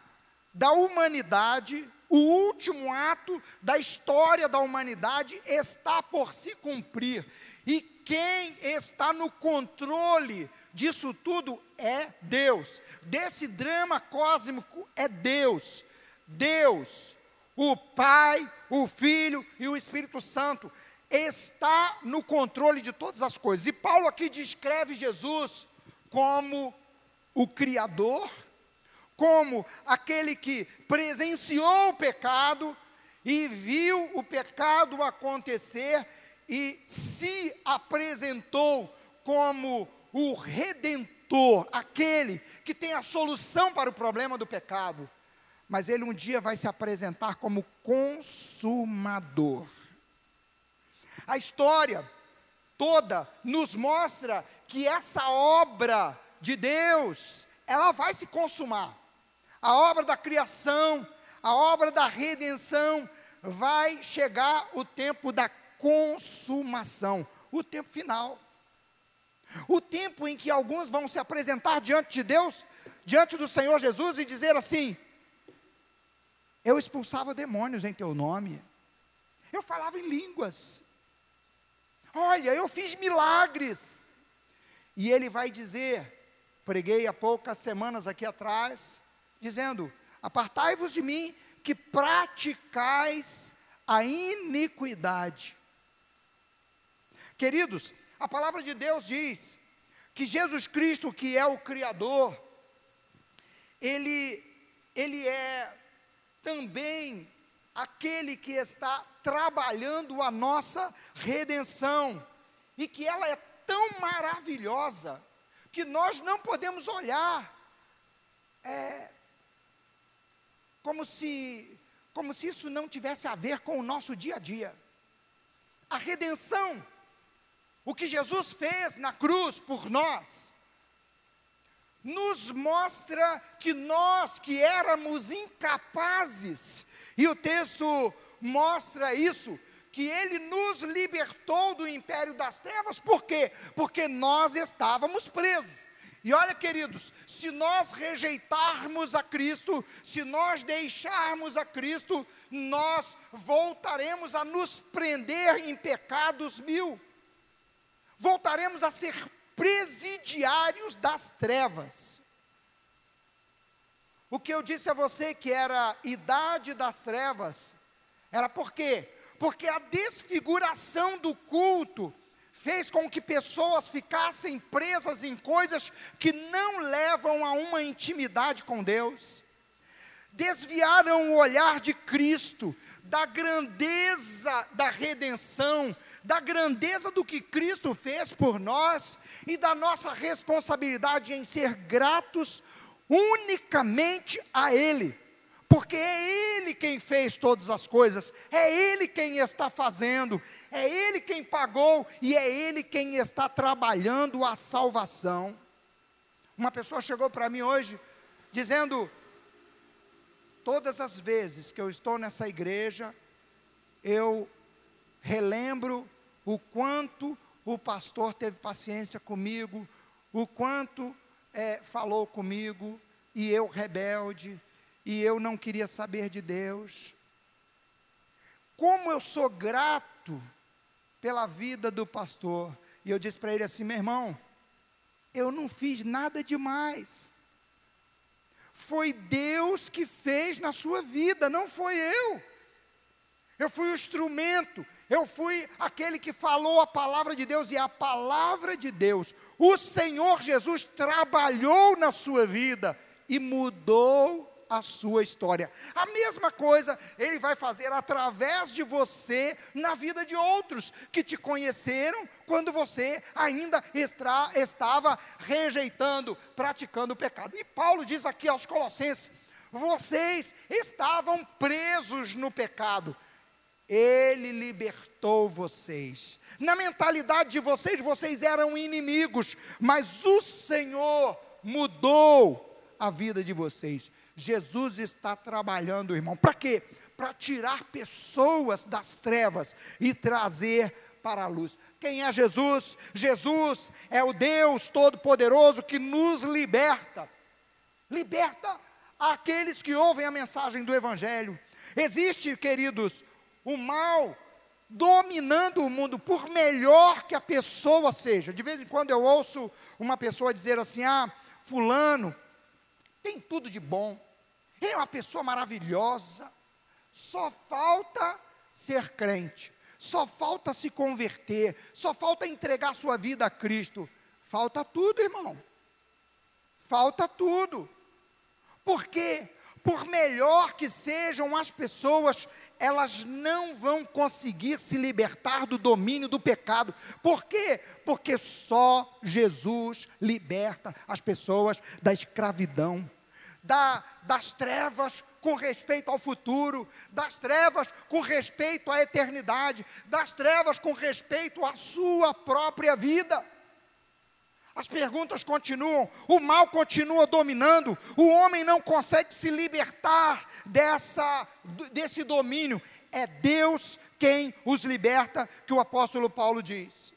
da 0.52 0.72
humanidade, 0.72 1.88
o 2.08 2.16
último 2.16 2.92
ato 2.92 3.42
da 3.60 3.76
história 3.76 4.48
da 4.48 4.58
humanidade 4.58 5.40
está 5.44 6.02
por 6.02 6.32
se 6.32 6.54
cumprir. 6.56 7.24
E 7.66 7.80
quem 7.80 8.56
está 8.62 9.12
no 9.12 9.30
controle 9.30 10.50
disso 10.72 11.12
tudo 11.12 11.62
é 11.76 12.08
Deus. 12.22 12.80
Desse 13.02 13.46
drama 13.46 14.00
cósmico 14.00 14.88
é 14.96 15.06
Deus. 15.06 15.84
Deus, 16.28 17.16
o 17.56 17.74
Pai, 17.74 18.48
o 18.68 18.86
Filho 18.86 19.44
e 19.58 19.66
o 19.66 19.76
Espírito 19.76 20.20
Santo, 20.20 20.70
está 21.10 21.98
no 22.02 22.22
controle 22.22 22.82
de 22.82 22.92
todas 22.92 23.22
as 23.22 23.38
coisas. 23.38 23.66
E 23.66 23.72
Paulo 23.72 24.06
aqui 24.06 24.28
descreve 24.28 24.94
Jesus 24.94 25.66
como 26.10 26.74
o 27.34 27.48
Criador, 27.48 28.30
como 29.16 29.64
aquele 29.86 30.36
que 30.36 30.66
presenciou 30.86 31.88
o 31.88 31.94
pecado 31.94 32.76
e 33.24 33.48
viu 33.48 34.10
o 34.14 34.22
pecado 34.22 35.02
acontecer 35.02 36.06
e 36.46 36.78
se 36.86 37.54
apresentou 37.64 38.94
como 39.24 39.88
o 40.12 40.34
redentor, 40.34 41.66
aquele 41.72 42.38
que 42.64 42.74
tem 42.74 42.92
a 42.92 43.02
solução 43.02 43.72
para 43.72 43.90
o 43.90 43.94
problema 43.94 44.36
do 44.36 44.46
pecado 44.46 45.08
mas 45.68 45.88
ele 45.88 46.04
um 46.04 46.14
dia 46.14 46.40
vai 46.40 46.56
se 46.56 46.66
apresentar 46.66 47.34
como 47.36 47.64
consumador. 47.82 49.66
A 51.26 51.36
história 51.36 52.02
toda 52.78 53.28
nos 53.44 53.74
mostra 53.74 54.44
que 54.66 54.86
essa 54.86 55.28
obra 55.28 56.18
de 56.40 56.56
Deus, 56.56 57.46
ela 57.66 57.92
vai 57.92 58.14
se 58.14 58.26
consumar. 58.26 58.96
A 59.60 59.74
obra 59.74 60.04
da 60.04 60.16
criação, 60.16 61.06
a 61.42 61.52
obra 61.52 61.90
da 61.90 62.06
redenção 62.06 63.08
vai 63.42 64.02
chegar 64.02 64.66
o 64.72 64.84
tempo 64.84 65.32
da 65.32 65.50
consumação, 65.76 67.26
o 67.52 67.62
tempo 67.62 67.90
final. 67.90 68.38
O 69.66 69.80
tempo 69.80 70.28
em 70.28 70.36
que 70.36 70.50
alguns 70.50 70.88
vão 70.90 71.08
se 71.08 71.18
apresentar 71.18 71.80
diante 71.80 72.12
de 72.14 72.22
Deus, 72.22 72.64
diante 73.04 73.36
do 73.36 73.48
Senhor 73.48 73.78
Jesus 73.78 74.18
e 74.18 74.24
dizer 74.24 74.54
assim: 74.54 74.96
Eu 76.64 76.78
expulsava 76.78 77.34
demônios 77.34 77.84
em 77.84 77.94
teu 77.94 78.14
nome, 78.14 78.62
eu 79.52 79.62
falava 79.62 79.98
em 79.98 80.08
línguas, 80.08 80.84
olha, 82.14 82.50
eu 82.50 82.68
fiz 82.68 82.94
milagres. 82.94 84.08
E 84.96 85.10
ele 85.10 85.30
vai 85.30 85.48
dizer: 85.50 86.12
Preguei 86.64 87.06
há 87.06 87.12
poucas 87.12 87.56
semanas 87.56 88.06
aqui 88.06 88.26
atrás, 88.26 89.00
dizendo: 89.40 89.92
Apartai-vos 90.20 90.92
de 90.92 91.00
mim, 91.00 91.34
que 91.62 91.74
praticais 91.74 93.54
a 93.86 94.04
iniquidade. 94.04 95.56
Queridos, 97.38 97.94
a 98.18 98.26
palavra 98.26 98.62
de 98.62 98.74
Deus 98.74 99.06
diz 99.06 99.58
que 100.14 100.26
Jesus 100.26 100.66
Cristo, 100.66 101.12
que 101.12 101.38
é 101.38 101.46
o 101.46 101.56
Criador, 101.56 102.36
ele, 103.80 104.44
ele 104.94 105.26
é 105.26 105.72
também 106.42 107.30
aquele 107.74 108.36
que 108.36 108.52
está 108.52 109.04
trabalhando 109.22 110.20
a 110.22 110.30
nossa 110.30 110.94
redenção, 111.14 112.24
e 112.76 112.86
que 112.88 113.06
ela 113.06 113.28
é 113.28 113.36
tão 113.66 114.00
maravilhosa, 114.00 115.22
que 115.70 115.84
nós 115.84 116.20
não 116.20 116.38
podemos 116.38 116.88
olhar 116.88 117.54
é, 118.64 119.10
como, 120.82 121.04
se, 121.04 121.78
como 122.14 122.32
se 122.32 122.48
isso 122.48 122.70
não 122.70 122.88
tivesse 122.88 123.28
a 123.28 123.34
ver 123.34 123.60
com 123.60 123.78
o 123.78 123.82
nosso 123.82 124.16
dia 124.16 124.36
a 124.36 124.38
dia. 124.38 124.74
A 125.90 125.98
redenção 125.98 126.84
o 127.88 127.94
que 127.94 128.06
Jesus 128.06 128.52
fez 128.52 128.96
na 128.96 129.14
cruz 129.14 129.58
por 129.58 129.88
nós, 129.88 130.52
nos 132.02 132.50
mostra 132.50 133.40
que 133.58 133.72
nós 133.72 134.38
que 134.38 134.60
éramos 134.60 135.30
incapazes, 135.30 136.86
e 137.16 137.26
o 137.26 137.34
texto 137.34 138.12
mostra 138.40 139.14
isso, 139.14 139.58
que 139.90 140.06
ele 140.06 140.38
nos 140.38 140.82
libertou 140.82 141.74
do 141.74 141.88
império 141.88 142.34
das 142.34 142.60
trevas, 142.60 143.00
por 143.00 143.24
quê? 143.24 143.50
Porque 143.74 144.06
nós 144.06 144.54
estávamos 144.54 145.28
presos. 145.28 145.88
E 146.22 146.32
olha, 146.32 146.54
queridos, 146.54 147.12
se 147.26 147.50
nós 147.50 147.92
rejeitarmos 147.92 149.14
a 149.14 149.22
Cristo, 149.22 149.84
se 150.02 150.24
nós 150.24 150.62
deixarmos 150.62 151.56
a 151.56 151.64
Cristo, 151.64 152.26
nós 152.50 153.16
voltaremos 153.32 154.34
a 154.34 154.44
nos 154.44 154.80
prender 154.80 155.68
em 155.68 155.76
pecados 155.76 156.60
mil 156.60 157.00
voltaremos 158.18 158.82
a 158.82 158.90
ser 158.90 159.14
presidiários 159.58 160.94
das 160.94 161.30
trevas. 161.30 162.22
O 164.30 164.38
que 164.38 164.54
eu 164.54 164.62
disse 164.62 164.88
a 164.88 164.94
você 164.94 165.34
que 165.34 165.52
era 165.52 165.96
idade 166.04 166.74
das 166.74 167.00
trevas, 167.00 167.74
era 168.30 168.48
por 168.48 168.72
quê? 168.72 169.08
Porque 169.38 169.66
a 169.66 169.80
desfiguração 169.80 171.18
do 171.18 171.34
culto 171.34 172.14
fez 172.52 172.90
com 172.90 173.10
que 173.10 173.20
pessoas 173.20 173.88
ficassem 173.88 174.60
presas 174.60 175.24
em 175.24 175.34
coisas 175.34 175.90
que 176.18 176.32
não 176.32 176.78
levam 176.78 177.44
a 177.44 177.52
uma 177.52 177.82
intimidade 177.82 178.62
com 178.62 178.82
Deus. 178.82 179.44
Desviaram 180.32 181.32
o 181.32 181.36
olhar 181.36 181.80
de 181.80 181.94
Cristo, 181.94 182.76
da 183.04 183.24
grandeza 183.26 184.66
da 184.72 184.90
redenção, 184.90 185.96
da 186.22 186.38
grandeza 186.40 187.10
do 187.10 187.24
que 187.24 187.40
Cristo 187.40 187.94
fez 187.94 188.32
por 188.32 188.60
nós 188.60 189.18
e 189.48 189.56
da 189.56 189.74
nossa 189.74 190.12
responsabilidade 190.12 191.32
em 191.32 191.44
ser 191.44 191.74
gratos 191.74 192.62
unicamente 193.08 194.38
a 194.52 194.74
Ele, 194.74 195.18
porque 195.68 195.96
é 195.96 196.58
Ele 196.58 196.74
quem 196.74 197.00
fez 197.00 197.36
todas 197.36 197.70
as 197.70 197.86
coisas, 197.86 198.34
é 198.50 198.92
Ele 198.92 199.08
quem 199.08 199.38
está 199.38 199.70
fazendo, 199.70 200.40
é 200.70 200.88
Ele 200.88 201.20
quem 201.20 201.42
pagou 201.42 202.06
e 202.20 202.36
é 202.36 202.50
Ele 202.50 202.82
quem 202.82 203.16
está 203.16 203.48
trabalhando 203.48 204.44
a 204.44 204.54
salvação. 204.54 205.56
Uma 206.56 206.70
pessoa 206.70 207.00
chegou 207.00 207.30
para 207.30 207.48
mim 207.48 207.62
hoje 207.62 207.98
dizendo: 208.52 209.10
todas 210.64 211.00
as 211.00 211.18
vezes 211.18 211.72
que 211.72 211.80
eu 211.80 211.88
estou 211.88 212.18
nessa 212.18 212.46
igreja, 212.46 213.14
eu 214.04 214.48
relembro 215.22 216.08
o 216.44 216.58
quanto 216.58 217.36
o 217.72 217.78
pastor 217.78 218.34
teve 218.34 218.56
paciência 218.58 219.18
comigo, 219.18 219.86
o 220.32 220.46
quanto 220.46 221.14
é, 221.52 221.78
falou 221.78 222.26
comigo, 222.26 223.00
e 223.34 223.50
eu 223.50 223.66
rebelde, 223.66 224.60
e 225.04 225.22
eu 225.22 225.38
não 225.38 225.56
queria 225.56 225.86
saber 225.86 226.30
de 226.30 226.40
Deus. 226.40 227.14
Como 228.76 229.10
eu 229.10 229.20
sou 229.20 229.48
grato 229.48 230.40
pela 231.20 231.46
vida 231.46 231.90
do 231.90 232.06
pastor. 232.06 232.76
E 233.04 233.10
eu 233.10 233.18
disse 233.18 233.38
para 233.38 233.52
ele 233.52 233.64
assim: 233.64 233.84
meu 233.84 233.96
irmão, 233.96 234.38
eu 235.34 235.50
não 235.50 235.68
fiz 235.68 236.04
nada 236.04 236.42
demais. 236.42 237.34
Foi 238.72 239.12
Deus 239.12 239.88
que 239.88 240.06
fez 240.06 240.58
na 240.58 240.72
sua 240.72 241.02
vida, 241.02 241.50
não 241.50 241.68
foi 241.68 241.98
eu. 241.98 242.42
Eu 243.58 243.68
fui 243.68 243.90
o 243.90 243.94
instrumento, 243.94 244.86
eu 245.08 245.26
fui 245.26 245.68
aquele 245.78 246.18
que 246.18 246.32
falou 246.32 246.80
a 246.80 246.86
palavra 246.86 247.34
de 247.34 247.46
Deus, 247.46 247.70
e 247.70 247.76
a 247.76 247.88
palavra 247.88 248.76
de 248.76 248.90
Deus, 248.90 249.34
o 249.58 249.76
Senhor 249.76 250.42
Jesus 250.42 250.84
trabalhou 250.84 251.96
na 251.96 252.12
sua 252.12 252.46
vida 252.46 252.98
e 253.28 253.38
mudou 253.38 254.54
a 254.68 254.82
sua 254.82 255.22
história. 255.22 255.72
A 255.94 256.04
mesma 256.06 256.50
coisa 256.50 256.98
ele 257.18 257.38
vai 257.38 257.56
fazer 257.56 257.90
através 257.92 258.70
de 258.70 258.82
você 258.82 259.56
na 259.74 259.94
vida 259.94 260.26
de 260.26 260.36
outros 260.36 260.92
que 261.10 261.24
te 261.24 261.36
conheceram 261.36 262.28
quando 262.46 262.70
você 262.70 263.22
ainda 263.34 263.82
estava 264.54 265.18
rejeitando, 265.38 266.36
praticando 266.54 267.14
o 267.14 267.16
pecado. 267.16 267.56
E 267.56 267.64
Paulo 267.64 268.04
diz 268.04 268.26
aqui 268.26 268.46
aos 268.46 268.66
Colossenses: 268.66 269.30
vocês 269.72 270.54
estavam 270.68 271.42
presos 271.58 272.34
no 272.34 272.50
pecado 272.50 273.16
ele 273.88 274.52
libertou 274.52 275.48
vocês. 275.48 276.38
Na 276.58 276.76
mentalidade 276.76 277.50
de 277.50 277.60
vocês, 277.60 278.00
vocês 278.00 278.42
eram 278.42 278.76
inimigos, 278.76 279.56
mas 279.80 280.24
o 280.24 280.42
Senhor 280.42 281.38
mudou 281.62 282.64
a 282.98 283.10
vida 283.10 283.42
de 283.42 283.52
vocês. 283.52 284.10
Jesus 284.36 284.98
está 284.98 285.34
trabalhando, 285.34 286.14
irmão. 286.14 286.36
Para 286.36 286.54
quê? 286.54 286.82
Para 287.16 287.32
tirar 287.32 287.84
pessoas 287.84 288.84
das 288.84 289.16
trevas 289.16 289.74
e 290.00 290.12
trazer 290.12 290.92
para 291.22 291.44
a 291.44 291.48
luz. 291.48 291.78
Quem 292.00 292.22
é 292.22 292.30
Jesus? 292.30 292.96
Jesus 293.12 293.92
é 294.10 294.22
o 294.22 294.32
Deus 294.32 294.88
Todo-Poderoso 294.88 295.82
que 295.82 295.98
nos 295.98 296.42
liberta. 296.42 297.28
Liberta 298.10 298.78
aqueles 299.18 299.82
que 299.82 299.94
ouvem 299.94 300.24
a 300.24 300.30
mensagem 300.30 300.84
do 300.84 300.94
Evangelho. 300.94 301.58
Existe, 301.96 302.56
queridos, 302.56 303.24
o 303.68 303.76
mal 303.76 304.34
dominando 304.88 305.84
o 305.84 305.90
mundo, 305.90 306.18
por 306.18 306.48
melhor 306.48 307.24
que 307.24 307.34
a 307.34 307.40
pessoa 307.40 308.10
seja. 308.12 308.50
De 308.50 308.62
vez 308.62 308.80
em 308.80 308.86
quando 308.86 309.10
eu 309.10 309.22
ouço 309.22 309.70
uma 309.98 310.16
pessoa 310.16 310.54
dizer 310.54 310.78
assim: 310.78 311.04
ah, 311.04 311.30
Fulano 311.62 312.34
tem 313.22 313.38
tudo 313.38 313.68
de 313.70 313.78
bom, 313.78 314.18
ele 314.80 314.92
é 314.92 314.96
uma 314.96 315.06
pessoa 315.06 315.44
maravilhosa, 315.44 316.50
só 317.12 317.50
falta 317.50 318.38
ser 318.72 319.10
crente, 319.10 319.70
só 319.98 320.26
falta 320.26 320.72
se 320.72 320.88
converter, 320.88 321.76
só 321.92 322.14
falta 322.14 322.46
entregar 322.46 322.94
sua 322.94 323.18
vida 323.18 323.44
a 323.44 323.50
Cristo. 323.50 324.08
Falta 324.44 324.82
tudo, 324.82 325.20
irmão. 325.20 325.62
Falta 326.78 327.28
tudo. 327.28 327.86
Por 328.82 329.06
quê? 329.06 329.46
Por 329.82 330.06
melhor 330.06 330.72
que 330.72 330.88
sejam 330.88 331.54
as 331.56 331.70
pessoas, 331.70 332.48
elas 332.78 333.24
não 333.24 333.74
vão 333.74 334.04
conseguir 334.04 334.78
se 334.78 334.96
libertar 334.96 335.66
do 335.66 335.78
domínio 335.78 336.28
do 336.28 336.38
pecado. 336.38 336.94
Por 337.22 337.44
quê? 337.44 337.80
Porque 338.04 338.38
só 338.38 339.18
Jesus 339.22 340.08
liberta 340.20 340.94
as 341.06 341.20
pessoas 341.20 341.80
da 342.02 342.12
escravidão, 342.12 343.08
da, 343.62 344.02
das 344.22 344.52
trevas 344.52 345.22
com 345.40 345.54
respeito 345.54 346.10
ao 346.10 346.18
futuro, 346.18 346.88
das 347.10 347.34
trevas 347.34 347.88
com 348.08 348.20
respeito 348.20 348.90
à 348.90 349.02
eternidade, 349.02 349.84
das 350.06 350.32
trevas 350.32 350.78
com 350.78 350.92
respeito 350.92 351.64
à 351.64 351.76
sua 351.76 352.34
própria 352.34 352.96
vida. 352.96 353.44
As 354.78 354.86
perguntas 354.86 355.42
continuam, 355.42 356.08
o 356.28 356.38
mal 356.38 356.68
continua 356.68 357.26
dominando, 357.26 357.98
o 358.16 358.28
homem 358.28 358.62
não 358.62 358.80
consegue 358.80 359.34
se 359.34 359.50
libertar 359.50 360.48
dessa, 360.66 361.48
desse 361.90 362.22
domínio. 362.22 362.80
é 363.10 363.26
Deus 363.26 363.98
quem 364.20 364.54
os 364.64 364.84
liberta, 364.84 365.48
que 365.66 365.72
o 365.72 365.80
apóstolo 365.80 366.30
Paulo 366.30 366.62
diz. 366.62 367.12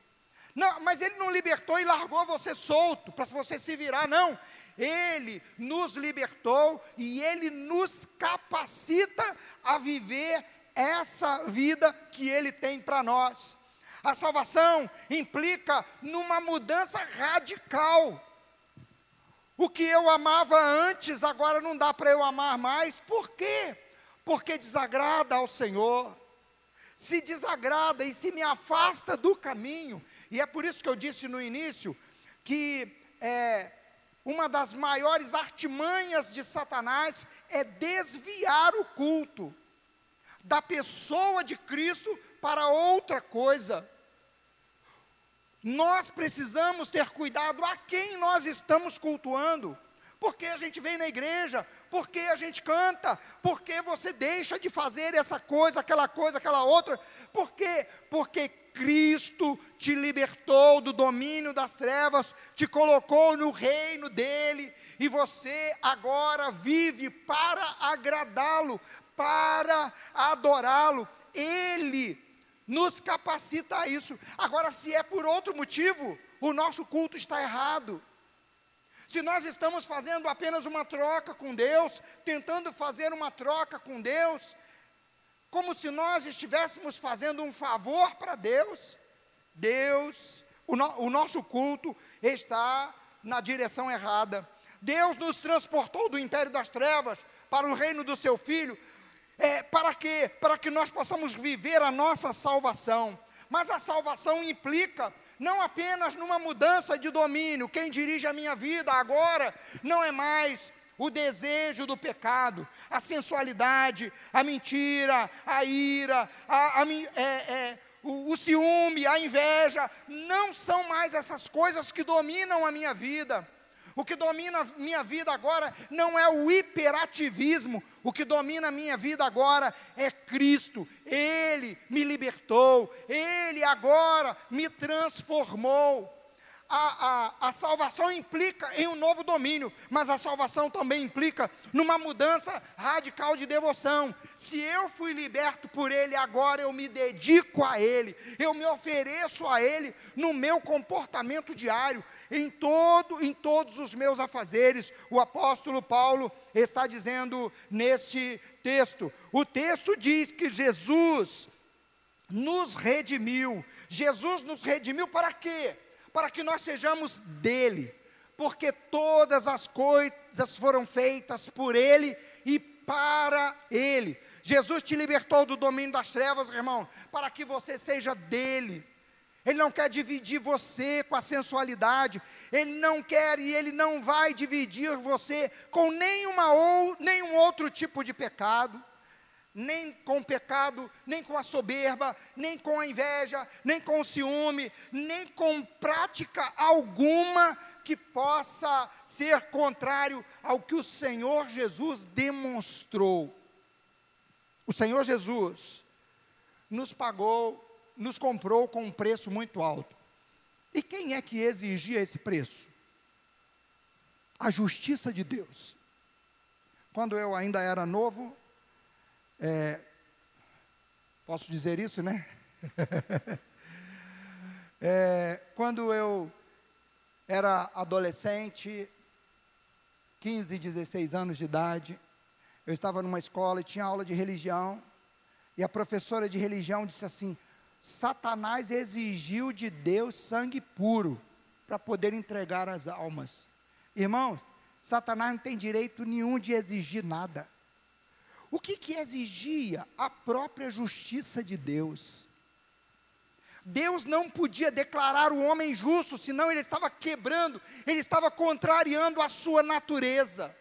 Não, 0.56 0.80
mas 0.80 1.02
ele 1.02 1.14
não 1.18 1.30
libertou 1.30 1.80
e 1.80 1.86
largou 1.86 2.26
você 2.26 2.56
solto 2.56 3.12
para 3.12 3.26
você 3.26 3.60
se 3.60 3.76
virar, 3.76 4.08
não. 4.08 4.36
Ele 4.76 5.40
nos 5.56 5.96
libertou 5.96 6.84
e 6.98 7.22
ele 7.22 7.52
nos 7.52 8.08
capacita 8.18 9.38
a 9.64 9.78
viver 9.78 10.44
essa 10.74 11.44
vida 11.44 11.94
que 12.12 12.28
ele 12.28 12.52
tem 12.52 12.82
para 12.82 13.04
nós. 13.04 13.56
A 14.04 14.16
salvação 14.16 14.90
implica 15.10 15.86
numa 16.02 16.42
mudança 16.42 16.98
radical. 17.18 18.20
O 19.58 19.70
que 19.70 19.84
eu 19.84 20.10
amava 20.10 20.60
antes, 20.60 21.24
agora 21.24 21.62
não 21.62 21.78
dá 21.78 21.94
para 21.94 22.10
eu 22.10 22.24
amar 22.24 22.58
mais. 22.58 22.96
Por 22.96 23.30
quê? 23.32 23.78
Porque 24.26 24.58
desagrada 24.58 25.36
ao 25.36 25.48
Senhor. 25.48 26.18
Se 26.98 27.22
desagrada 27.22 28.04
e 28.04 28.14
se 28.14 28.32
me 28.32 28.42
afasta 28.42 29.16
do 29.16 29.36
caminho. 29.36 30.04
E 30.32 30.42
é 30.42 30.46
por 30.46 30.66
isso 30.66 30.82
que 30.82 30.90
eu 30.90 30.96
disse 30.96 31.28
no 31.28 31.42
início 31.42 31.96
que 32.44 32.92
é, 33.20 33.72
uma 34.26 34.50
das 34.50 34.74
maiores 34.74 35.36
artimanhas 35.36 36.32
de 36.32 36.44
Satanás 36.44 37.28
é 37.50 37.64
desviar 37.64 38.74
o 38.76 38.86
culto 38.86 39.54
da 40.44 40.62
pessoa 40.62 41.44
de 41.44 41.56
Cristo 41.56 42.18
para 42.40 42.68
outra 42.68 43.22
coisa. 43.22 43.88
Nós 45.64 46.10
precisamos 46.10 46.90
ter 46.90 47.10
cuidado 47.10 47.64
a 47.64 47.78
quem 47.78 48.18
nós 48.18 48.46
estamos 48.46 48.98
cultuando. 48.98 49.78
Porque 50.20 50.46
a 50.46 50.58
gente 50.58 50.80
vem 50.80 50.98
na 50.98 51.08
igreja, 51.08 51.66
porque 51.90 52.20
a 52.20 52.36
gente 52.36 52.62
canta, 52.62 53.18
porque 53.42 53.82
você 53.82 54.14
deixa 54.14 54.60
de 54.60 54.70
fazer 54.70 55.16
essa 55.16 55.40
coisa, 55.40 55.80
aquela 55.80 56.08
coisa, 56.08 56.38
aquela 56.38 56.64
outra. 56.64 57.00
Por 57.34 57.52
quê? 57.54 57.88
Porque 58.10 58.48
Cristo 58.48 59.60
te 59.80 59.96
libertou 59.96 60.80
do 60.80 60.94
domínio 60.94 61.54
das 61.54 61.74
trevas, 61.74 62.36
te 62.56 62.68
colocou 62.68 63.36
no 63.36 63.50
reino 63.50 64.10
dele, 64.10 64.72
e 65.00 65.08
você 65.08 65.76
agora 65.82 66.52
vive 66.52 67.10
para 67.10 67.76
agradá-lo, 67.80 68.80
para 69.16 69.92
adorá-lo. 70.14 71.08
Ele 71.34 72.14
nos 72.68 73.00
capacita 73.00 73.78
a 73.80 73.88
isso. 73.88 74.20
Agora, 74.38 74.72
se 74.72 74.94
é 74.94 75.04
por 75.04 75.26
outro 75.26 75.56
motivo, 75.56 76.18
o 76.40 76.54
nosso 76.54 76.86
culto 76.86 77.18
está 77.18 77.42
errado. 77.42 78.02
Se 79.08 79.22
nós 79.22 79.44
estamos 79.44 79.86
fazendo 79.86 80.28
apenas 80.28 80.66
uma 80.66 80.86
troca 80.86 81.34
com 81.34 81.54
Deus, 81.54 82.02
tentando 82.24 82.72
fazer 82.72 83.12
uma 83.12 83.30
troca 83.30 83.78
com 83.78 84.02
Deus, 84.02 84.56
como 85.50 85.76
se 85.76 85.92
nós 85.92 86.26
estivéssemos 86.26 86.98
fazendo 86.98 87.44
um 87.44 87.52
favor 87.52 88.16
para 88.16 88.36
Deus, 88.36 88.98
Deus, 89.54 90.46
o, 90.66 90.78
no, 90.78 91.02
o 91.02 91.10
nosso 91.10 91.44
culto 91.44 91.96
está 92.24 92.96
na 93.22 93.42
direção 93.42 93.92
errada. 93.92 94.48
Deus 94.82 95.18
nos 95.18 95.36
transportou 95.38 96.10
do 96.10 96.18
império 96.18 96.52
das 96.52 96.70
trevas 96.70 97.20
para 97.50 97.68
o 97.68 97.74
reino 97.74 98.04
do 98.04 98.16
seu 98.16 98.38
Filho, 98.38 98.78
é, 99.42 99.64
para 99.64 99.94
quê? 99.96 100.30
Para 100.40 100.58
que 100.58 100.70
nós 100.70 100.92
possamos 100.92 101.34
viver 101.34 101.82
a 101.82 101.90
nossa 101.90 102.32
salvação. 102.32 103.18
Mas 103.50 103.70
a 103.70 103.80
salvação 103.80 104.44
implica 104.44 105.12
não 105.40 105.60
apenas 105.60 106.14
numa 106.14 106.38
mudança 106.38 106.98
de 106.98 107.10
domínio. 107.10 107.68
Quem 107.68 107.90
dirige 107.90 108.28
a 108.28 108.34
minha 108.34 108.56
vida 108.56 108.92
agora 108.94 109.52
não 109.82 110.04
é 110.04 110.12
mais 110.12 110.72
o 110.96 111.10
desejo 111.10 111.88
do 111.88 111.98
pecado, 111.98 112.68
a 112.88 113.00
sensualidade, 113.00 114.14
a 114.32 114.44
mentira, 114.44 115.28
a 115.44 115.66
ira, 115.66 116.30
a, 116.48 116.82
a 116.82 116.88
é, 116.88 117.22
é, 117.22 117.80
o, 118.04 118.32
o 118.32 118.38
ciúme, 118.38 119.08
a 119.08 119.20
inveja. 119.20 119.90
Não 120.08 120.54
são 120.54 120.88
mais 120.88 121.16
essas 121.16 121.48
coisas 121.48 121.92
que 121.92 122.04
dominam 122.04 122.64
a 122.64 122.72
minha 122.72 122.94
vida. 122.94 123.48
O 123.96 124.06
que 124.06 124.16
domina 124.16 124.60
a 124.60 124.64
minha 124.78 125.04
vida 125.04 125.32
agora 125.32 125.74
não 125.90 126.18
é 126.18 126.30
o 126.30 126.50
hiperativismo, 126.52 127.84
o 128.04 128.12
que 128.12 128.26
domina 128.26 128.70
a 128.70 128.72
minha 128.72 128.98
vida 128.98 129.26
agora 129.26 129.74
é 129.96 130.10
Cristo. 130.10 130.88
Ele 131.06 131.78
me 131.90 132.04
libertou, 132.04 132.94
Ele 133.08 133.64
agora 133.64 134.36
me 134.50 134.70
transformou. 134.70 136.18
A, 136.74 137.34
a, 137.42 137.50
a, 137.50 137.52
salvação 137.52 138.10
implica 138.10 138.66
em 138.78 138.88
um 138.88 138.96
novo 138.96 139.26
domínio, 139.26 139.74
mas 139.90 140.10
a 140.10 140.18
salvação 140.18 140.70
também 140.70 141.04
implica 141.04 141.52
numa 141.74 141.98
mudança 141.98 142.64
radical 142.78 143.36
de 143.36 143.46
devoção. 143.46 144.16
Se 144.38 144.58
eu 144.58 144.88
fui 144.88 145.12
liberto 145.12 145.68
por 145.68 145.92
Ele, 145.92 146.16
agora 146.16 146.62
eu 146.62 146.72
me 146.72 146.88
dedico 146.88 147.62
a 147.66 147.78
Ele, 147.78 148.16
eu 148.40 148.54
me 148.54 148.66
ofereço 148.66 149.46
a 149.46 149.62
Ele 149.62 149.94
no 150.16 150.34
meu 150.34 150.62
comportamento 150.62 151.54
diário, 151.54 152.02
em, 152.32 152.50
todo, 152.50 153.22
em 153.22 153.34
todos 153.34 153.78
os 153.78 153.94
meus 153.94 154.20
afazeres. 154.20 154.94
O 155.10 155.20
apóstolo 155.20 155.82
Paulo 155.82 156.32
está 156.56 156.88
dizendo 156.88 157.52
neste 157.70 158.40
texto. 158.64 159.12
O 159.32 159.46
texto 159.46 159.96
diz 159.98 160.32
que 160.32 160.50
Jesus 160.50 161.50
nos 162.30 162.76
redimiu. 162.76 163.64
Jesus 163.90 164.42
nos 164.44 164.64
redimiu 164.64 165.08
para 165.08 165.34
quê? 165.34 165.76
Para 166.14 166.30
que 166.30 166.42
nós 166.42 166.62
sejamos 166.62 167.20
dele. 167.20 167.94
Porque 168.38 168.72
todas 168.72 169.46
as 169.46 169.68
coisas 169.68 170.56
foram 170.58 170.88
feitas 170.88 171.50
por 171.50 171.76
ele 171.76 172.18
e 172.46 172.58
para 172.58 173.56
ele. 173.70 174.18
Jesus 174.42 174.82
te 174.82 174.96
libertou 174.96 175.46
do 175.46 175.56
domínio 175.56 175.92
das 175.92 176.10
trevas, 176.10 176.50
irmão, 176.50 176.88
para 177.12 177.30
que 177.30 177.46
você 177.46 177.78
seja 177.78 178.16
dele. 178.16 178.84
Ele 179.46 179.58
não 179.58 179.72
quer 179.72 179.90
dividir 179.90 180.40
você 180.40 181.04
com 181.04 181.16
a 181.16 181.22
sensualidade. 181.22 182.22
Ele 182.52 182.76
não 182.76 183.02
quer 183.02 183.40
e 183.40 183.54
ele 183.54 183.72
não 183.72 184.02
vai 184.02 184.34
dividir 184.34 184.96
você 184.98 185.52
com 185.72 185.92
nenhuma 185.92 186.54
ou 186.54 186.96
nenhum 187.00 187.36
outro 187.36 187.70
tipo 187.70 188.04
de 188.04 188.14
pecado. 188.14 188.82
Nem 189.54 189.92
com 189.92 190.20
o 190.20 190.24
pecado, 190.24 190.90
nem 191.06 191.24
com 191.24 191.38
a 191.38 191.44
soberba, 191.44 192.16
nem 192.36 192.58
com 192.58 192.80
a 192.80 192.88
inveja, 192.88 193.46
nem 193.64 193.82
com 193.82 194.00
o 194.00 194.06
ciúme, 194.06 194.72
nem 194.92 195.28
com 195.28 195.62
prática 195.64 196.54
alguma 196.56 197.58
que 197.84 197.98
possa 197.98 198.90
ser 199.04 199.42
contrário 199.50 200.24
ao 200.44 200.62
que 200.62 200.76
o 200.76 200.84
Senhor 200.84 201.50
Jesus 201.50 202.06
demonstrou. 202.06 203.36
O 204.68 204.72
Senhor 204.72 205.04
Jesus 205.04 205.84
nos 206.70 206.94
pagou 206.94 207.71
nos 207.98 208.18
comprou 208.18 208.68
com 208.68 208.84
um 208.84 208.92
preço 208.92 209.30
muito 209.30 209.62
alto. 209.62 209.96
E 210.74 210.82
quem 210.82 211.14
é 211.14 211.22
que 211.22 211.40
exigia 211.40 212.00
esse 212.00 212.20
preço? 212.20 212.70
A 214.40 214.50
justiça 214.50 215.12
de 215.12 215.24
Deus. 215.24 215.76
Quando 216.94 217.18
eu 217.18 217.36
ainda 217.36 217.62
era 217.62 217.86
novo, 217.86 218.36
é, 219.40 219.80
posso 221.26 221.50
dizer 221.52 221.80
isso, 221.80 222.02
né? 222.04 222.26
é, 224.82 225.42
quando 225.56 225.94
eu 225.94 226.32
era 227.28 227.70
adolescente, 227.74 228.90
15, 230.20 230.60
16 230.60 231.14
anos 231.16 231.38
de 231.38 231.46
idade, 231.46 232.00
eu 232.68 232.74
estava 232.74 233.02
numa 233.02 233.20
escola 233.20 233.62
e 233.62 233.64
tinha 233.64 233.86
aula 233.86 234.06
de 234.06 234.14
religião, 234.14 234.82
e 235.58 235.64
a 235.64 235.70
professora 235.70 236.30
de 236.30 236.38
religião 236.38 236.86
disse 236.86 237.06
assim: 237.06 237.38
Satanás 237.82 238.70
exigiu 238.70 239.52
de 239.52 239.72
Deus 239.72 240.14
sangue 240.14 240.62
puro 240.62 241.20
para 241.66 241.80
poder 241.80 242.14
entregar 242.14 242.70
as 242.70 242.88
almas. 242.88 243.50
Irmãos, 243.96 244.40
Satanás 244.80 245.32
não 245.32 245.40
tem 245.40 245.58
direito 245.58 246.06
nenhum 246.06 246.38
de 246.38 246.54
exigir 246.54 247.04
nada. 247.04 247.50
O 248.52 248.60
que, 248.60 248.78
que 248.78 248.94
exigia? 248.94 249.88
A 249.98 250.12
própria 250.12 250.70
justiça 250.70 251.44
de 251.44 251.58
Deus. 251.58 252.28
Deus 253.66 254.06
não 254.06 254.30
podia 254.30 254.70
declarar 254.70 255.32
o 255.32 255.44
homem 255.44 255.74
justo, 255.74 256.18
senão 256.20 256.52
ele 256.52 256.60
estava 256.60 256.90
quebrando, 256.90 257.60
ele 257.88 258.00
estava 258.00 258.30
contrariando 258.30 259.22
a 259.22 259.30
sua 259.30 259.64
natureza. 259.64 260.56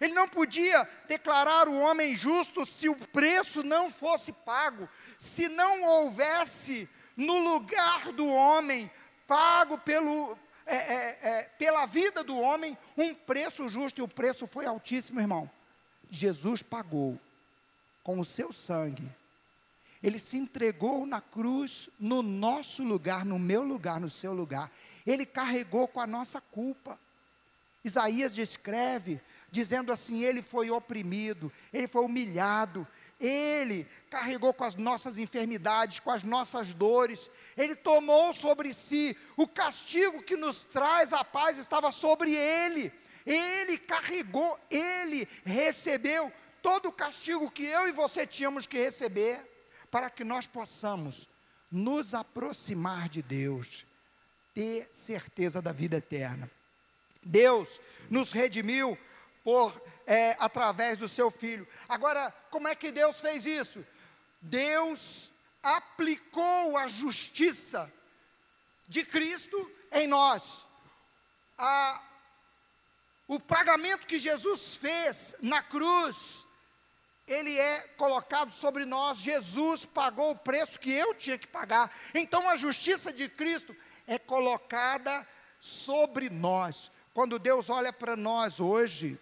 Ele 0.00 0.14
não 0.14 0.26
podia 0.26 0.88
declarar 1.06 1.68
o 1.68 1.78
homem 1.78 2.14
justo 2.14 2.64
se 2.64 2.88
o 2.88 2.96
preço 2.96 3.62
não 3.62 3.90
fosse 3.90 4.32
pago, 4.32 4.88
se 5.20 5.50
não 5.50 5.82
houvesse 5.82 6.88
no 7.14 7.38
lugar 7.40 8.10
do 8.12 8.26
homem, 8.26 8.90
pago 9.26 9.76
pelo, 9.76 10.34
é, 10.64 10.74
é, 10.74 11.18
é, 11.22 11.42
pela 11.58 11.84
vida 11.84 12.24
do 12.24 12.38
homem, 12.38 12.76
um 12.96 13.14
preço 13.14 13.68
justo, 13.68 14.00
e 14.00 14.02
o 14.02 14.08
preço 14.08 14.46
foi 14.46 14.64
altíssimo, 14.64 15.20
irmão. 15.20 15.48
Jesus 16.08 16.62
pagou 16.62 17.20
com 18.02 18.18
o 18.18 18.24
seu 18.24 18.50
sangue. 18.50 19.06
Ele 20.02 20.18
se 20.18 20.38
entregou 20.38 21.04
na 21.04 21.20
cruz 21.20 21.90
no 22.00 22.22
nosso 22.22 22.82
lugar, 22.82 23.22
no 23.22 23.38
meu 23.38 23.62
lugar, 23.62 24.00
no 24.00 24.08
seu 24.08 24.32
lugar. 24.32 24.72
Ele 25.06 25.26
carregou 25.26 25.86
com 25.86 26.00
a 26.00 26.06
nossa 26.06 26.40
culpa. 26.40 26.98
Isaías 27.84 28.34
descreve 28.34 29.20
dizendo 29.50 29.92
assim: 29.92 30.24
ele 30.24 30.40
foi 30.40 30.70
oprimido, 30.70 31.52
ele 31.74 31.86
foi 31.86 32.02
humilhado, 32.06 32.88
Ele 33.20 33.86
carregou 34.10 34.52
com 34.52 34.64
as 34.64 34.74
nossas 34.74 35.16
enfermidades, 35.16 36.00
com 36.00 36.10
as 36.10 36.24
nossas 36.24 36.74
dores, 36.74 37.30
Ele 37.56 37.76
tomou 37.76 38.32
sobre 38.32 38.74
si 38.74 39.16
o 39.36 39.46
castigo 39.46 40.22
que 40.22 40.36
nos 40.36 40.64
traz 40.64 41.12
a 41.12 41.24
paz, 41.24 41.56
estava 41.56 41.92
sobre 41.92 42.34
Ele. 42.34 42.92
Ele 43.24 43.78
carregou, 43.78 44.58
Ele 44.68 45.28
recebeu 45.44 46.32
todo 46.60 46.88
o 46.88 46.92
castigo 46.92 47.50
que 47.50 47.64
eu 47.64 47.88
e 47.88 47.92
você 47.92 48.26
tínhamos 48.26 48.66
que 48.66 48.76
receber, 48.76 49.40
para 49.90 50.10
que 50.10 50.24
nós 50.24 50.46
possamos 50.46 51.28
nos 51.70 52.12
aproximar 52.12 53.08
de 53.08 53.22
Deus, 53.22 53.86
ter 54.52 54.88
certeza 54.90 55.62
da 55.62 55.72
vida 55.72 55.96
eterna. 55.96 56.50
Deus 57.22 57.80
nos 58.08 58.32
redimiu 58.32 58.98
por 59.44 59.80
é, 60.06 60.36
através 60.40 60.98
do 60.98 61.08
seu 61.08 61.30
filho. 61.30 61.66
Agora, 61.88 62.32
como 62.50 62.66
é 62.68 62.74
que 62.74 62.90
Deus 62.90 63.20
fez 63.20 63.46
isso? 63.46 63.84
Deus 64.40 65.30
aplicou 65.62 66.76
a 66.76 66.86
justiça 66.86 67.92
de 68.88 69.04
Cristo 69.04 69.70
em 69.92 70.06
nós. 70.06 70.66
A, 71.58 72.02
o 73.28 73.38
pagamento 73.38 74.06
que 74.06 74.18
Jesus 74.18 74.74
fez 74.74 75.36
na 75.40 75.62
cruz, 75.62 76.46
ele 77.26 77.56
é 77.56 77.80
colocado 77.96 78.50
sobre 78.50 78.84
nós. 78.84 79.18
Jesus 79.18 79.84
pagou 79.84 80.32
o 80.32 80.38
preço 80.38 80.80
que 80.80 80.90
eu 80.90 81.14
tinha 81.14 81.38
que 81.38 81.46
pagar. 81.46 81.94
Então 82.14 82.48
a 82.48 82.56
justiça 82.56 83.12
de 83.12 83.28
Cristo 83.28 83.76
é 84.06 84.18
colocada 84.18 85.26
sobre 85.60 86.30
nós. 86.30 86.90
Quando 87.12 87.38
Deus 87.38 87.68
olha 87.68 87.92
para 87.92 88.16
nós 88.16 88.58
hoje, 88.58 89.20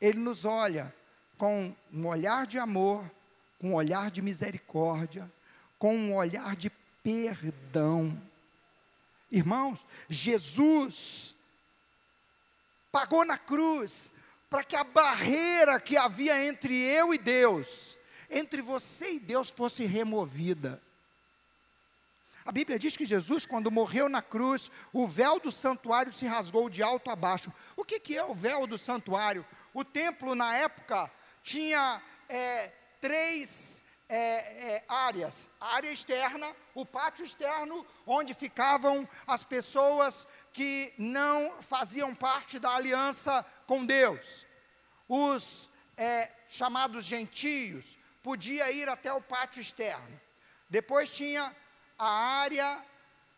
Ele 0.00 0.18
nos 0.18 0.44
olha 0.44 0.94
com 1.38 1.74
um 1.92 2.06
olhar 2.06 2.46
de 2.46 2.58
amor, 2.58 3.08
com 3.58 3.70
um 3.70 3.74
olhar 3.74 4.10
de 4.10 4.22
misericórdia, 4.22 5.30
com 5.78 5.94
um 5.94 6.14
olhar 6.14 6.56
de 6.56 6.70
perdão. 7.02 8.20
Irmãos, 9.30 9.84
Jesus 10.08 11.36
pagou 12.90 13.24
na 13.24 13.36
cruz 13.36 14.12
para 14.48 14.64
que 14.64 14.76
a 14.76 14.84
barreira 14.84 15.78
que 15.78 15.96
havia 15.96 16.42
entre 16.46 16.74
eu 16.74 17.12
e 17.12 17.18
Deus, 17.18 17.98
entre 18.30 18.62
você 18.62 19.14
e 19.14 19.20
Deus, 19.20 19.50
fosse 19.50 19.84
removida. 19.84 20.80
A 22.48 22.52
Bíblia 22.52 22.78
diz 22.78 22.96
que 22.96 23.04
Jesus, 23.04 23.44
quando 23.44 23.70
morreu 23.70 24.08
na 24.08 24.22
cruz, 24.22 24.70
o 24.90 25.06
véu 25.06 25.38
do 25.38 25.52
santuário 25.52 26.10
se 26.10 26.26
rasgou 26.26 26.70
de 26.70 26.82
alto 26.82 27.10
a 27.10 27.16
baixo. 27.16 27.52
O 27.76 27.84
que, 27.84 28.00
que 28.00 28.16
é 28.16 28.24
o 28.24 28.34
véu 28.34 28.66
do 28.66 28.78
santuário? 28.78 29.44
O 29.74 29.84
templo, 29.84 30.34
na 30.34 30.54
época, 30.54 31.10
tinha 31.44 32.00
é, 32.26 32.70
três 33.00 33.84
é, 34.08 34.16
é, 34.16 34.84
áreas: 34.88 35.48
a 35.60 35.74
área 35.74 35.92
externa, 35.92 36.54
o 36.74 36.84
pátio 36.86 37.24
externo, 37.24 37.86
onde 38.06 38.34
ficavam 38.34 39.08
as 39.26 39.44
pessoas 39.44 40.26
que 40.52 40.92
não 40.98 41.60
faziam 41.60 42.14
parte 42.14 42.58
da 42.58 42.70
aliança 42.74 43.44
com 43.66 43.84
Deus. 43.84 44.46
Os 45.08 45.70
é, 45.96 46.30
chamados 46.48 47.04
gentios 47.04 47.98
podia 48.22 48.70
ir 48.72 48.88
até 48.88 49.12
o 49.12 49.22
pátio 49.22 49.60
externo. 49.60 50.20
Depois 50.68 51.10
tinha 51.10 51.54
a 51.98 52.08
área 52.40 52.82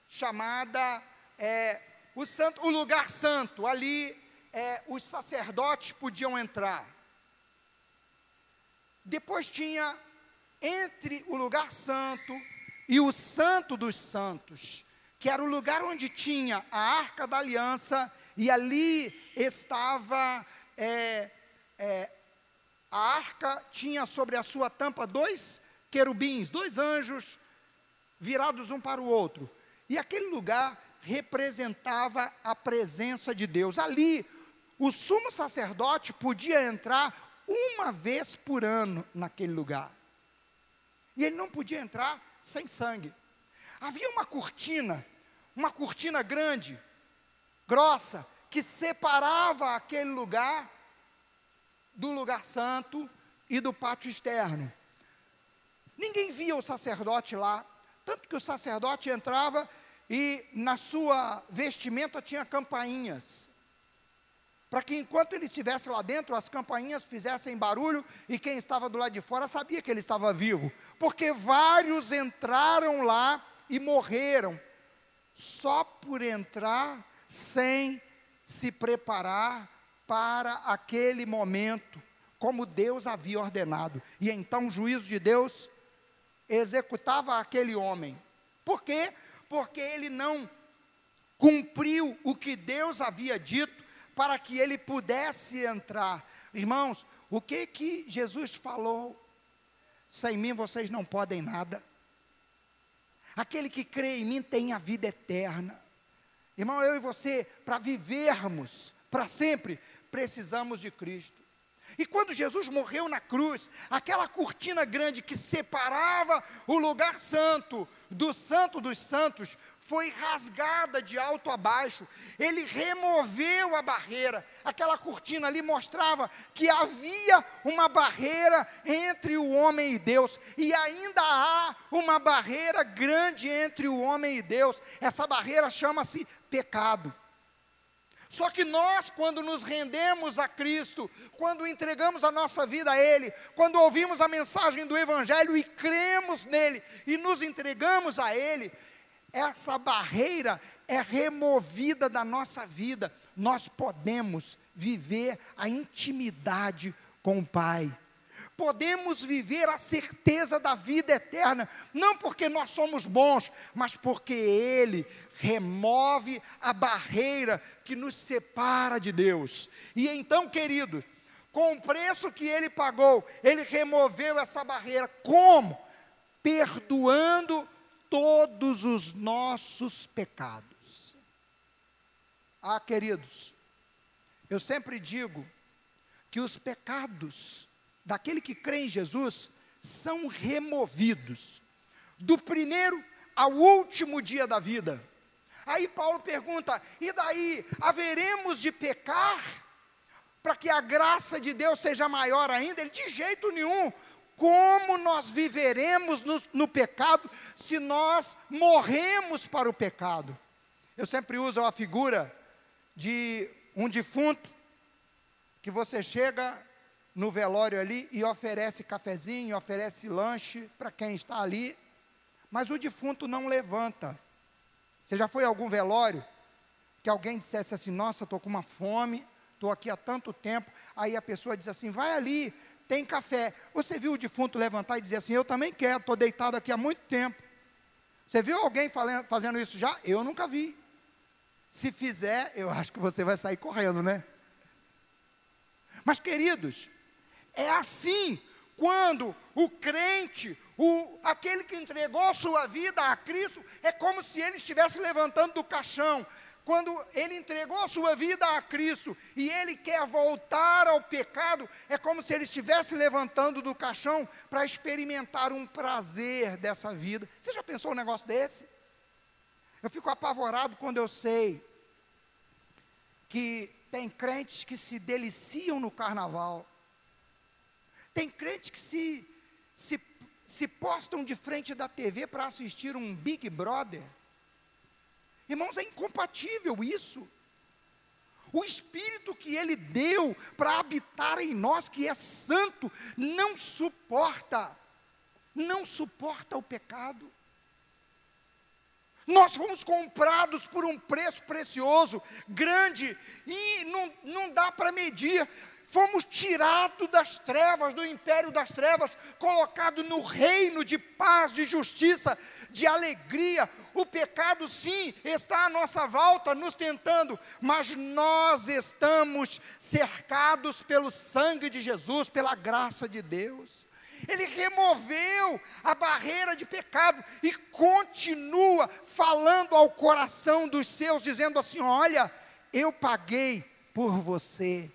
chamada 0.09 1.03
é, 1.39 1.81
o, 2.15 2.27
santo, 2.27 2.65
o 2.67 2.71
lugar 2.71 3.09
santo. 3.09 3.67
Ali 3.67 4.17
é, 4.53 4.83
os 4.89 5.03
sacerdotes 5.03 5.93
podiam 5.93 6.39
entrar. 6.39 6.87
Depois 9.05 9.47
tinha 9.47 9.99
entre 10.61 11.25
o 11.29 11.37
lugar 11.37 11.71
santo 11.71 12.41
e 12.89 13.01
o 13.01 13.13
santo 13.13 13.77
dos 13.77 13.97
santos, 13.97 14.85
que 15.19 15.31
era 15.31 15.43
o 15.43 15.47
lugar 15.47 15.83
onde 15.85 16.09
tinha 16.09 16.65
a 16.71 16.99
arca 16.99 17.27
da 17.27 17.39
aliança, 17.39 18.13
e 18.37 18.51
ali 18.51 19.07
estava 19.37 20.45
é, 20.77 21.31
é, 21.79 22.11
a 22.91 22.99
arca, 23.17 23.65
tinha 23.71 24.05
sobre 24.07 24.37
a 24.37 24.43
sua 24.43 24.69
tampa 24.69 25.07
dois 25.07 25.63
querubins, 25.91 26.49
dois 26.49 26.79
anjos 26.79 27.39
virados 28.19 28.71
um 28.71 28.81
para 28.81 29.01
o 29.01 29.07
outro. 29.07 29.49
E 29.89 29.99
aquele 29.99 30.27
lugar 30.27 30.79
representava 31.01 32.33
a 32.45 32.55
presença 32.55 33.35
de 33.35 33.47
Deus. 33.47 33.79
Ali, 33.79 34.27
o 34.79 34.91
sumo 34.91 35.31
sacerdote 35.31 36.13
podia 36.13 36.63
entrar 36.63 37.30
uma 37.51 37.91
vez 37.91 38.37
por 38.37 38.65
ano 38.65 39.05
naquele 39.13 39.53
lugar. 39.53 39.93
E 41.17 41.25
ele 41.25 41.37
não 41.37 41.51
podia 41.51 41.81
entrar 41.81 42.21
sem 42.41 42.67
sangue. 42.67 43.13
Havia 43.81 44.09
uma 44.11 44.25
cortina, 44.25 45.05
uma 45.57 45.71
cortina 45.71 46.23
grande, 46.23 46.79
grossa, 47.67 48.27
que 48.49 48.63
separava 48.63 49.75
aquele 49.75 50.11
lugar 50.11 50.71
do 51.95 52.13
lugar 52.13 52.45
santo 52.45 53.09
e 53.49 53.61
do 53.61 53.73
pátio 53.73 54.11
externo. 54.11 54.73
Ninguém 55.99 56.33
via 56.33 56.57
o 56.57 56.63
sacerdote 56.63 57.37
lá, 57.37 57.65
tanto 58.05 58.29
que 58.29 58.37
o 58.37 58.41
sacerdote 58.41 59.11
entrava 59.11 59.69
e 60.09 60.45
na 60.53 60.77
sua 60.77 61.43
vestimenta 61.51 62.23
tinha 62.23 62.45
campainhas. 62.45 63.50
Para 64.71 64.83
que 64.83 64.97
enquanto 64.97 65.33
ele 65.33 65.47
estivesse 65.47 65.89
lá 65.89 66.01
dentro, 66.01 66.35
as 66.35 66.49
campainhas 66.49 67.03
fizessem 67.03 67.57
barulho 67.57 68.05
e 68.29 68.39
quem 68.39 68.57
estava 68.57 68.89
do 68.89 68.97
lado 68.97 69.13
de 69.13 69.21
fora 69.21 69.49
sabia 69.49 69.83
que 69.83 69.91
ele 69.91 70.01
estava 70.01 70.33
vivo 70.33 70.73
porque 71.01 71.33
vários 71.33 72.13
entraram 72.13 73.01
lá 73.01 73.43
e 73.71 73.81
morreram, 73.81 74.61
só 75.33 75.83
por 75.83 76.21
entrar 76.21 77.03
sem 77.27 78.03
se 78.45 78.71
preparar 78.71 79.67
para 80.07 80.53
aquele 80.67 81.25
momento, 81.25 82.03
como 82.39 82.67
Deus 82.67 83.07
havia 83.07 83.41
ordenado. 83.41 84.03
E 84.21 84.31
então 84.31 84.67
o 84.67 84.71
juízo 84.71 85.07
de 85.07 85.19
Deus 85.19 85.71
executava 86.47 87.39
aquele 87.39 87.75
homem. 87.75 88.21
Por 88.63 88.83
quê? 88.83 89.11
Porque 89.49 89.81
ele 89.81 90.11
não 90.11 90.51
cumpriu 91.39 92.19
o 92.23 92.35
que 92.35 92.57
Deus 92.57 93.01
havia 93.01 93.39
dito 93.39 93.80
para 94.21 94.39
que 94.39 94.59
ele 94.59 94.77
pudesse 94.77 95.65
entrar. 95.65 96.23
Irmãos, 96.53 97.07
o 97.31 97.41
que 97.41 97.67
que 97.67 98.05
Jesus 98.07 98.55
falou 98.55 99.19
sem 100.11 100.37
mim 100.37 100.53
vocês 100.53 100.91
não 100.91 101.03
podem 101.03 101.41
nada. 101.41 101.83
Aquele 103.35 103.71
que 103.71 103.83
crê 103.83 104.19
em 104.19 104.27
mim 104.27 104.43
tem 104.43 104.75
a 104.75 104.79
vida 104.79 105.07
eterna. 105.07 105.81
Irmão, 106.59 106.83
eu 106.83 106.97
e 106.97 106.99
você, 106.99 107.47
para 107.65 107.79
vivermos 107.79 108.93
para 109.11 109.27
sempre, 109.27 109.81
precisamos 110.11 110.81
de 110.81 110.91
Cristo. 110.91 111.41
E 111.99 112.05
quando 112.05 112.35
Jesus 112.35 112.69
morreu 112.69 113.09
na 113.09 113.21
cruz, 113.21 113.71
aquela 113.89 114.29
cortina 114.29 114.85
grande 114.85 115.23
que 115.23 115.37
separava 115.37 116.45
o 116.67 116.79
lugar 116.79 117.19
santo 117.19 117.89
do 118.11 118.35
santo 118.35 118.83
dos 118.83 118.99
santos 118.99 119.57
foi 119.91 120.09
rasgada 120.11 121.03
de 121.03 121.19
alto 121.19 121.51
a 121.51 121.57
baixo. 121.57 122.07
Ele 122.39 122.65
removeu 122.65 123.75
a 123.75 123.83
barreira. 123.83 124.47
Aquela 124.65 124.97
cortina 124.97 125.49
ali 125.49 125.63
mostrava 125.63 126.31
que 126.55 126.71
havia 126.71 127.45
uma 127.65 127.89
barreira 127.89 128.69
entre 128.87 129.37
o 129.37 129.51
homem 129.51 129.95
e 129.95 129.99
Deus, 129.99 130.39
e 130.57 130.73
ainda 130.73 131.21
há 131.21 131.75
uma 131.91 132.21
barreira 132.21 132.85
grande 132.85 133.49
entre 133.49 133.89
o 133.89 134.01
homem 134.01 134.37
e 134.37 134.43
Deus. 134.43 134.81
Essa 135.01 135.27
barreira 135.27 135.69
chama-se 135.69 136.25
pecado. 136.49 137.13
Só 138.29 138.49
que 138.49 138.65
nós, 138.65 139.11
quando 139.11 139.43
nos 139.43 139.65
rendemos 139.65 140.39
a 140.39 140.47
Cristo, 140.47 141.11
quando 141.33 141.67
entregamos 141.67 142.23
a 142.23 142.31
nossa 142.31 142.65
vida 142.65 142.93
a 142.93 142.97
Ele, 142.97 143.33
quando 143.57 143.75
ouvimos 143.75 144.21
a 144.21 144.29
mensagem 144.29 144.87
do 144.87 144.97
Evangelho 144.97 145.57
e 145.57 145.65
cremos 145.65 146.45
nele 146.45 146.81
e 147.09 147.17
nos 147.17 147.43
entregamos 147.43 148.21
a 148.21 148.37
Ele, 148.37 148.71
essa 149.33 149.79
barreira 149.79 150.61
é 150.89 151.01
removida 151.01 152.09
da 152.09 152.25
nossa 152.25 152.67
vida, 152.67 153.13
nós 153.37 153.69
podemos 153.69 154.59
viver 154.75 155.39
a 155.57 155.69
intimidade 155.69 156.95
com 157.23 157.39
o 157.39 157.47
Pai. 157.47 157.91
Podemos 158.57 159.23
viver 159.23 159.69
a 159.69 159.79
certeza 159.79 160.61
da 160.61 160.75
vida 160.75 161.15
eterna, 161.15 161.69
não 161.95 162.17
porque 162.17 162.49
nós 162.49 162.71
somos 162.71 163.07
bons, 163.07 163.51
mas 163.75 163.97
porque 163.97 164.35
Ele 164.35 165.07
remove 165.37 166.43
a 166.61 166.73
barreira 166.73 167.63
que 167.85 167.97
nos 167.97 168.15
separa 168.15 168.99
de 168.99 169.13
Deus. 169.13 169.71
E 169.97 170.09
então, 170.09 170.49
queridos, 170.49 171.03
com 171.53 171.75
o 171.75 171.81
preço 171.81 172.31
que 172.31 172.47
Ele 172.47 172.69
pagou, 172.69 173.27
Ele 173.43 173.63
removeu 173.63 174.39
essa 174.39 174.63
barreira. 174.63 175.09
Como? 175.09 175.79
Perdoando 176.43 177.67
todos 178.11 178.85
os 178.85 179.15
nossos 179.15 180.07
pecados. 180.07 181.17
Ah, 182.61 182.81
queridos, 182.81 183.55
eu 184.51 184.61
sempre 184.61 184.99
digo 184.99 185.47
que 186.31 186.41
os 186.41 186.59
pecados 186.59 187.69
daquele 188.05 188.41
que 188.41 188.55
crê 188.55 188.85
em 188.85 188.89
Jesus 188.89 189.51
são 189.83 190.27
removidos, 190.27 191.63
do 192.19 192.37
primeiro 192.37 193.03
ao 193.35 193.53
último 193.53 194.21
dia 194.21 194.47
da 194.47 194.59
vida. 194.61 195.03
Aí 195.65 195.89
Paulo 195.89 196.21
pergunta: 196.21 196.83
e 197.01 197.13
daí, 197.13 197.65
haveremos 197.81 198.59
de 198.59 198.71
pecar 198.73 199.43
para 200.43 200.57
que 200.57 200.69
a 200.69 200.81
graça 200.81 201.41
de 201.41 201.55
Deus 201.55 201.81
seja 201.81 202.09
maior 202.09 202.51
ainda? 202.51 202.81
Ele, 202.81 202.91
de 202.91 203.09
jeito 203.11 203.51
nenhum. 203.53 203.93
Como 204.37 204.97
nós 204.97 205.29
viveremos 205.29 206.23
no, 206.23 206.43
no 206.53 206.67
pecado 206.67 207.31
se 207.61 207.79
nós 207.79 208.39
morremos 208.49 209.47
para 209.47 209.69
o 209.69 209.73
pecado? 209.73 210.37
Eu 210.97 211.07
sempre 211.07 211.39
uso 211.39 211.63
a 211.63 211.71
figura 211.71 212.35
de 212.97 213.49
um 213.77 213.89
defunto 213.89 214.49
que 215.63 215.71
você 215.71 216.03
chega 216.03 216.59
no 217.15 217.31
velório 217.31 217.79
ali 217.79 218.09
e 218.11 218.25
oferece 218.25 218.83
cafezinho, 218.83 219.57
oferece 219.57 220.09
lanche 220.09 220.71
para 220.79 220.91
quem 220.91 221.15
está 221.15 221.41
ali, 221.43 221.77
mas 222.51 222.71
o 222.71 222.79
defunto 222.79 223.29
não 223.29 223.47
levanta. 223.47 224.19
Você 225.05 225.17
já 225.17 225.29
foi 225.29 225.45
a 225.45 225.49
algum 225.49 225.69
velório 225.69 226.25
que 227.03 227.11
alguém 227.11 227.39
dissesse 227.39 227.75
assim: 227.75 227.91
Nossa, 227.91 228.25
estou 228.25 228.41
com 228.41 228.49
uma 228.49 228.63
fome, 228.63 229.27
estou 229.55 229.71
aqui 229.71 229.91
há 229.91 229.97
tanto 229.97 230.33
tempo. 230.33 230.71
Aí 230.97 231.15
a 231.15 231.23
pessoa 231.23 231.57
diz 231.57 231.69
assim: 231.69 231.91
Vai 231.91 232.13
ali, 232.13 232.55
tem 232.89 233.05
café. 233.05 233.55
Você 233.75 233.99
viu 233.99 234.15
o 234.15 234.19
defunto 234.19 234.59
levantar 234.59 234.99
e 234.99 235.03
dizer 235.03 235.17
assim: 235.17 235.35
Eu 235.35 235.45
também 235.45 235.73
quero, 235.73 236.01
estou 236.01 236.17
deitado 236.17 236.57
aqui 236.57 236.73
há 236.73 236.77
muito 236.77 237.01
tempo. 237.09 237.50
Você 238.31 238.43
viu 238.43 238.57
alguém 238.59 238.89
fazendo 239.29 239.59
isso 239.59 239.77
já? 239.77 239.93
Eu 240.05 240.23
nunca 240.23 240.47
vi. 240.47 240.79
Se 241.69 241.91
fizer, 241.91 242.53
eu 242.55 242.71
acho 242.71 242.93
que 242.93 243.01
você 243.01 243.25
vai 243.25 243.37
sair 243.37 243.57
correndo, 243.57 244.05
né? 244.05 244.23
Mas, 246.05 246.21
queridos, 246.21 246.89
é 247.55 247.69
assim 247.71 248.41
quando 248.77 249.35
o 249.53 249.69
crente, 249.69 250.57
o, 250.79 251.19
aquele 251.25 251.65
que 251.65 251.75
entregou 251.75 252.33
sua 252.33 252.69
vida 252.69 253.03
a 253.03 253.17
Cristo, 253.17 253.65
é 253.83 253.91
como 253.91 254.23
se 254.23 254.41
ele 254.41 254.59
estivesse 254.59 255.01
levantando 255.01 255.55
do 255.55 255.65
caixão. 255.65 256.25
Quando 256.71 257.05
ele 257.15 257.35
entregou 257.35 257.89
sua 257.89 258.15
vida 258.15 258.47
a 258.57 258.63
Cristo 258.63 259.17
e 259.35 259.51
ele 259.51 259.75
quer 259.75 260.07
voltar 260.07 260.87
ao 260.87 261.03
pecado, 261.03 261.69
é 261.89 261.99
como 261.99 262.23
se 262.23 262.33
ele 262.33 262.45
estivesse 262.45 262.95
levantando 262.95 263.61
do 263.61 263.75
caixão 263.75 264.29
para 264.49 264.65
experimentar 264.65 265.53
um 265.53 265.67
prazer 265.67 266.57
dessa 266.59 266.95
vida. 266.95 267.29
Você 267.41 267.53
já 267.53 267.61
pensou 267.61 267.91
um 267.91 267.97
negócio 267.97 268.25
desse? 268.25 268.69
Eu 269.83 269.91
fico 269.91 270.09
apavorado 270.11 270.77
quando 270.77 270.99
eu 270.99 271.09
sei 271.09 271.61
que 273.29 273.69
tem 273.91 274.09
crentes 274.09 274.63
que 274.63 274.77
se 274.77 275.01
deliciam 275.01 275.81
no 275.81 275.91
carnaval. 275.91 276.65
Tem 278.15 278.31
crentes 278.31 278.71
que 278.71 278.79
se, 278.79 279.29
se, 279.75 280.01
se 280.47 280.69
postam 280.69 281.25
de 281.25 281.35
frente 281.35 281.75
da 281.75 281.89
TV 281.89 282.29
para 282.29 282.47
assistir 282.47 282.97
um 282.97 283.13
Big 283.13 283.51
Brother. 283.51 284.05
Irmãos, 285.51 285.77
é 285.77 285.83
incompatível 285.83 286.77
isso. 286.85 287.29
O 288.53 288.65
Espírito 288.65 289.35
que 289.35 289.57
Ele 289.57 289.75
deu 289.75 290.37
para 290.57 290.79
habitar 290.79 291.41
em 291.41 291.53
nós, 291.53 291.89
que 291.89 292.07
é 292.07 292.15
santo, 292.15 292.91
não 293.17 293.57
suporta, 293.57 294.71
não 295.53 295.85
suporta 295.85 296.57
o 296.57 296.63
pecado. 296.63 297.29
Nós 299.27 299.57
fomos 299.57 299.83
comprados 299.83 300.69
por 300.69 300.85
um 300.85 300.97
preço 300.97 301.43
precioso, 301.43 302.23
grande, 302.49 303.19
e 303.45 303.85
não, 303.87 304.13
não 304.23 304.51
dá 304.51 304.71
para 304.71 304.93
medir. 304.93 305.49
Fomos 305.89 306.23
tirados 306.23 307.09
das 307.09 307.41
trevas, 307.41 307.93
do 307.93 308.07
império 308.07 308.53
das 308.53 308.69
trevas, 308.69 309.11
colocados 309.37 310.05
no 310.09 310.23
reino 310.23 310.85
de 310.85 310.97
paz, 310.97 311.53
de 311.53 311.65
justiça, 311.65 312.39
de 312.73 312.87
alegria. 312.87 313.69
O 313.93 314.07
pecado, 314.07 314.69
sim, 314.69 315.13
está 315.25 315.67
à 315.67 315.71
nossa 315.71 316.07
volta, 316.07 316.55
nos 316.55 316.75
tentando, 316.75 317.39
mas 317.61 317.95
nós 317.95 318.69
estamos 318.69 319.61
cercados 319.79 320.83
pelo 320.83 321.11
sangue 321.11 321.69
de 321.69 321.83
Jesus, 321.83 322.29
pela 322.29 322.55
graça 322.55 323.09
de 323.09 323.21
Deus. 323.21 323.87
Ele 324.29 324.45
removeu 324.47 325.61
a 325.83 325.95
barreira 325.95 326.55
de 326.55 326.65
pecado 326.65 327.23
e 327.43 327.53
continua 327.53 328.89
falando 329.07 329.75
ao 329.75 329.91
coração 329.91 330.69
dos 330.69 330.87
seus, 330.87 331.23
dizendo 331.23 331.59
assim: 331.59 331.81
Olha, 331.81 332.31
eu 332.73 332.93
paguei 332.93 333.65
por 333.95 334.19
você. 334.21 334.91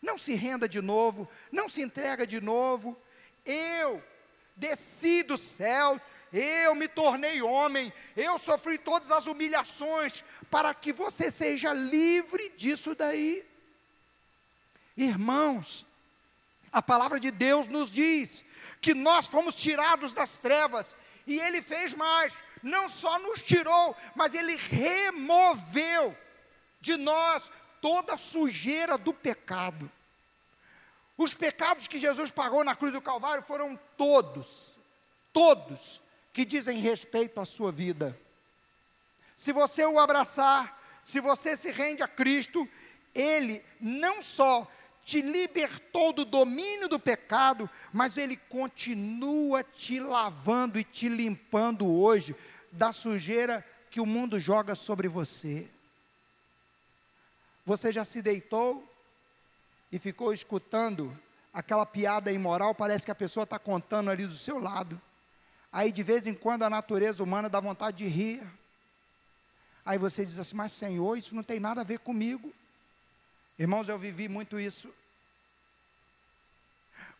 Não 0.00 0.16
se 0.16 0.34
renda 0.34 0.68
de 0.68 0.80
novo, 0.80 1.28
não 1.50 1.68
se 1.68 1.82
entrega 1.82 2.26
de 2.26 2.40
novo. 2.40 2.96
Eu 3.44 4.02
desci 4.56 5.22
do 5.22 5.36
céu, 5.36 6.00
eu 6.32 6.74
me 6.74 6.88
tornei 6.88 7.40
homem, 7.40 7.92
eu 8.16 8.38
sofri 8.38 8.78
todas 8.78 9.10
as 9.10 9.26
humilhações 9.26 10.24
para 10.50 10.74
que 10.74 10.92
você 10.92 11.30
seja 11.30 11.72
livre 11.72 12.50
disso 12.56 12.94
daí. 12.94 13.44
Irmãos, 14.96 15.86
a 16.72 16.82
palavra 16.82 17.20
de 17.20 17.30
Deus 17.30 17.66
nos 17.66 17.90
diz 17.90 18.44
que 18.80 18.94
nós 18.94 19.26
fomos 19.26 19.54
tirados 19.54 20.12
das 20.12 20.38
trevas, 20.38 20.96
e 21.26 21.38
Ele 21.38 21.60
fez 21.60 21.94
mais, 21.94 22.32
não 22.62 22.88
só 22.88 23.18
nos 23.18 23.42
tirou, 23.42 23.96
mas 24.14 24.34
Ele 24.34 24.56
removeu 24.56 26.16
de 26.80 26.96
nós 26.96 27.50
toda 27.80 28.14
a 28.14 28.18
sujeira 28.18 28.96
do 28.96 29.12
pecado. 29.12 29.90
Os 31.16 31.34
pecados 31.34 31.86
que 31.86 31.98
Jesus 31.98 32.30
pagou 32.30 32.62
na 32.62 32.76
cruz 32.76 32.92
do 32.92 33.00
Calvário 33.00 33.42
foram 33.42 33.78
todos, 33.96 34.78
todos, 35.32 36.02
que 36.36 36.44
dizem 36.44 36.80
respeito 36.80 37.40
à 37.40 37.46
sua 37.46 37.72
vida. 37.72 38.14
Se 39.34 39.52
você 39.52 39.86
o 39.86 39.98
abraçar, 39.98 40.78
se 41.02 41.18
você 41.18 41.56
se 41.56 41.70
rende 41.70 42.02
a 42.02 42.08
Cristo, 42.08 42.68
Ele 43.14 43.64
não 43.80 44.20
só 44.20 44.70
te 45.02 45.22
libertou 45.22 46.12
do 46.12 46.26
domínio 46.26 46.90
do 46.90 47.00
pecado, 47.00 47.70
mas 47.90 48.18
Ele 48.18 48.36
continua 48.36 49.64
te 49.64 49.98
lavando 49.98 50.78
e 50.78 50.84
te 50.84 51.08
limpando 51.08 51.90
hoje 51.90 52.36
da 52.70 52.92
sujeira 52.92 53.66
que 53.90 53.98
o 53.98 54.04
mundo 54.04 54.38
joga 54.38 54.74
sobre 54.74 55.08
você. 55.08 55.66
Você 57.64 57.90
já 57.90 58.04
se 58.04 58.20
deitou 58.20 58.86
e 59.90 59.98
ficou 59.98 60.34
escutando 60.34 61.18
aquela 61.50 61.86
piada 61.86 62.30
imoral, 62.30 62.74
parece 62.74 63.06
que 63.06 63.10
a 63.10 63.14
pessoa 63.14 63.44
está 63.44 63.58
contando 63.58 64.10
ali 64.10 64.26
do 64.26 64.36
seu 64.36 64.58
lado. 64.58 65.00
Aí 65.76 65.92
de 65.92 66.02
vez 66.02 66.26
em 66.26 66.32
quando 66.32 66.62
a 66.62 66.70
natureza 66.70 67.22
humana 67.22 67.50
dá 67.50 67.60
vontade 67.60 67.98
de 67.98 68.06
rir. 68.06 68.42
Aí 69.84 69.98
você 69.98 70.24
diz 70.24 70.38
assim, 70.38 70.56
mas 70.56 70.72
Senhor, 70.72 71.18
isso 71.18 71.34
não 71.34 71.42
tem 71.42 71.60
nada 71.60 71.82
a 71.82 71.84
ver 71.84 71.98
comigo. 71.98 72.50
Irmãos, 73.58 73.86
eu 73.86 73.98
vivi 73.98 74.26
muito 74.26 74.58
isso. 74.58 74.90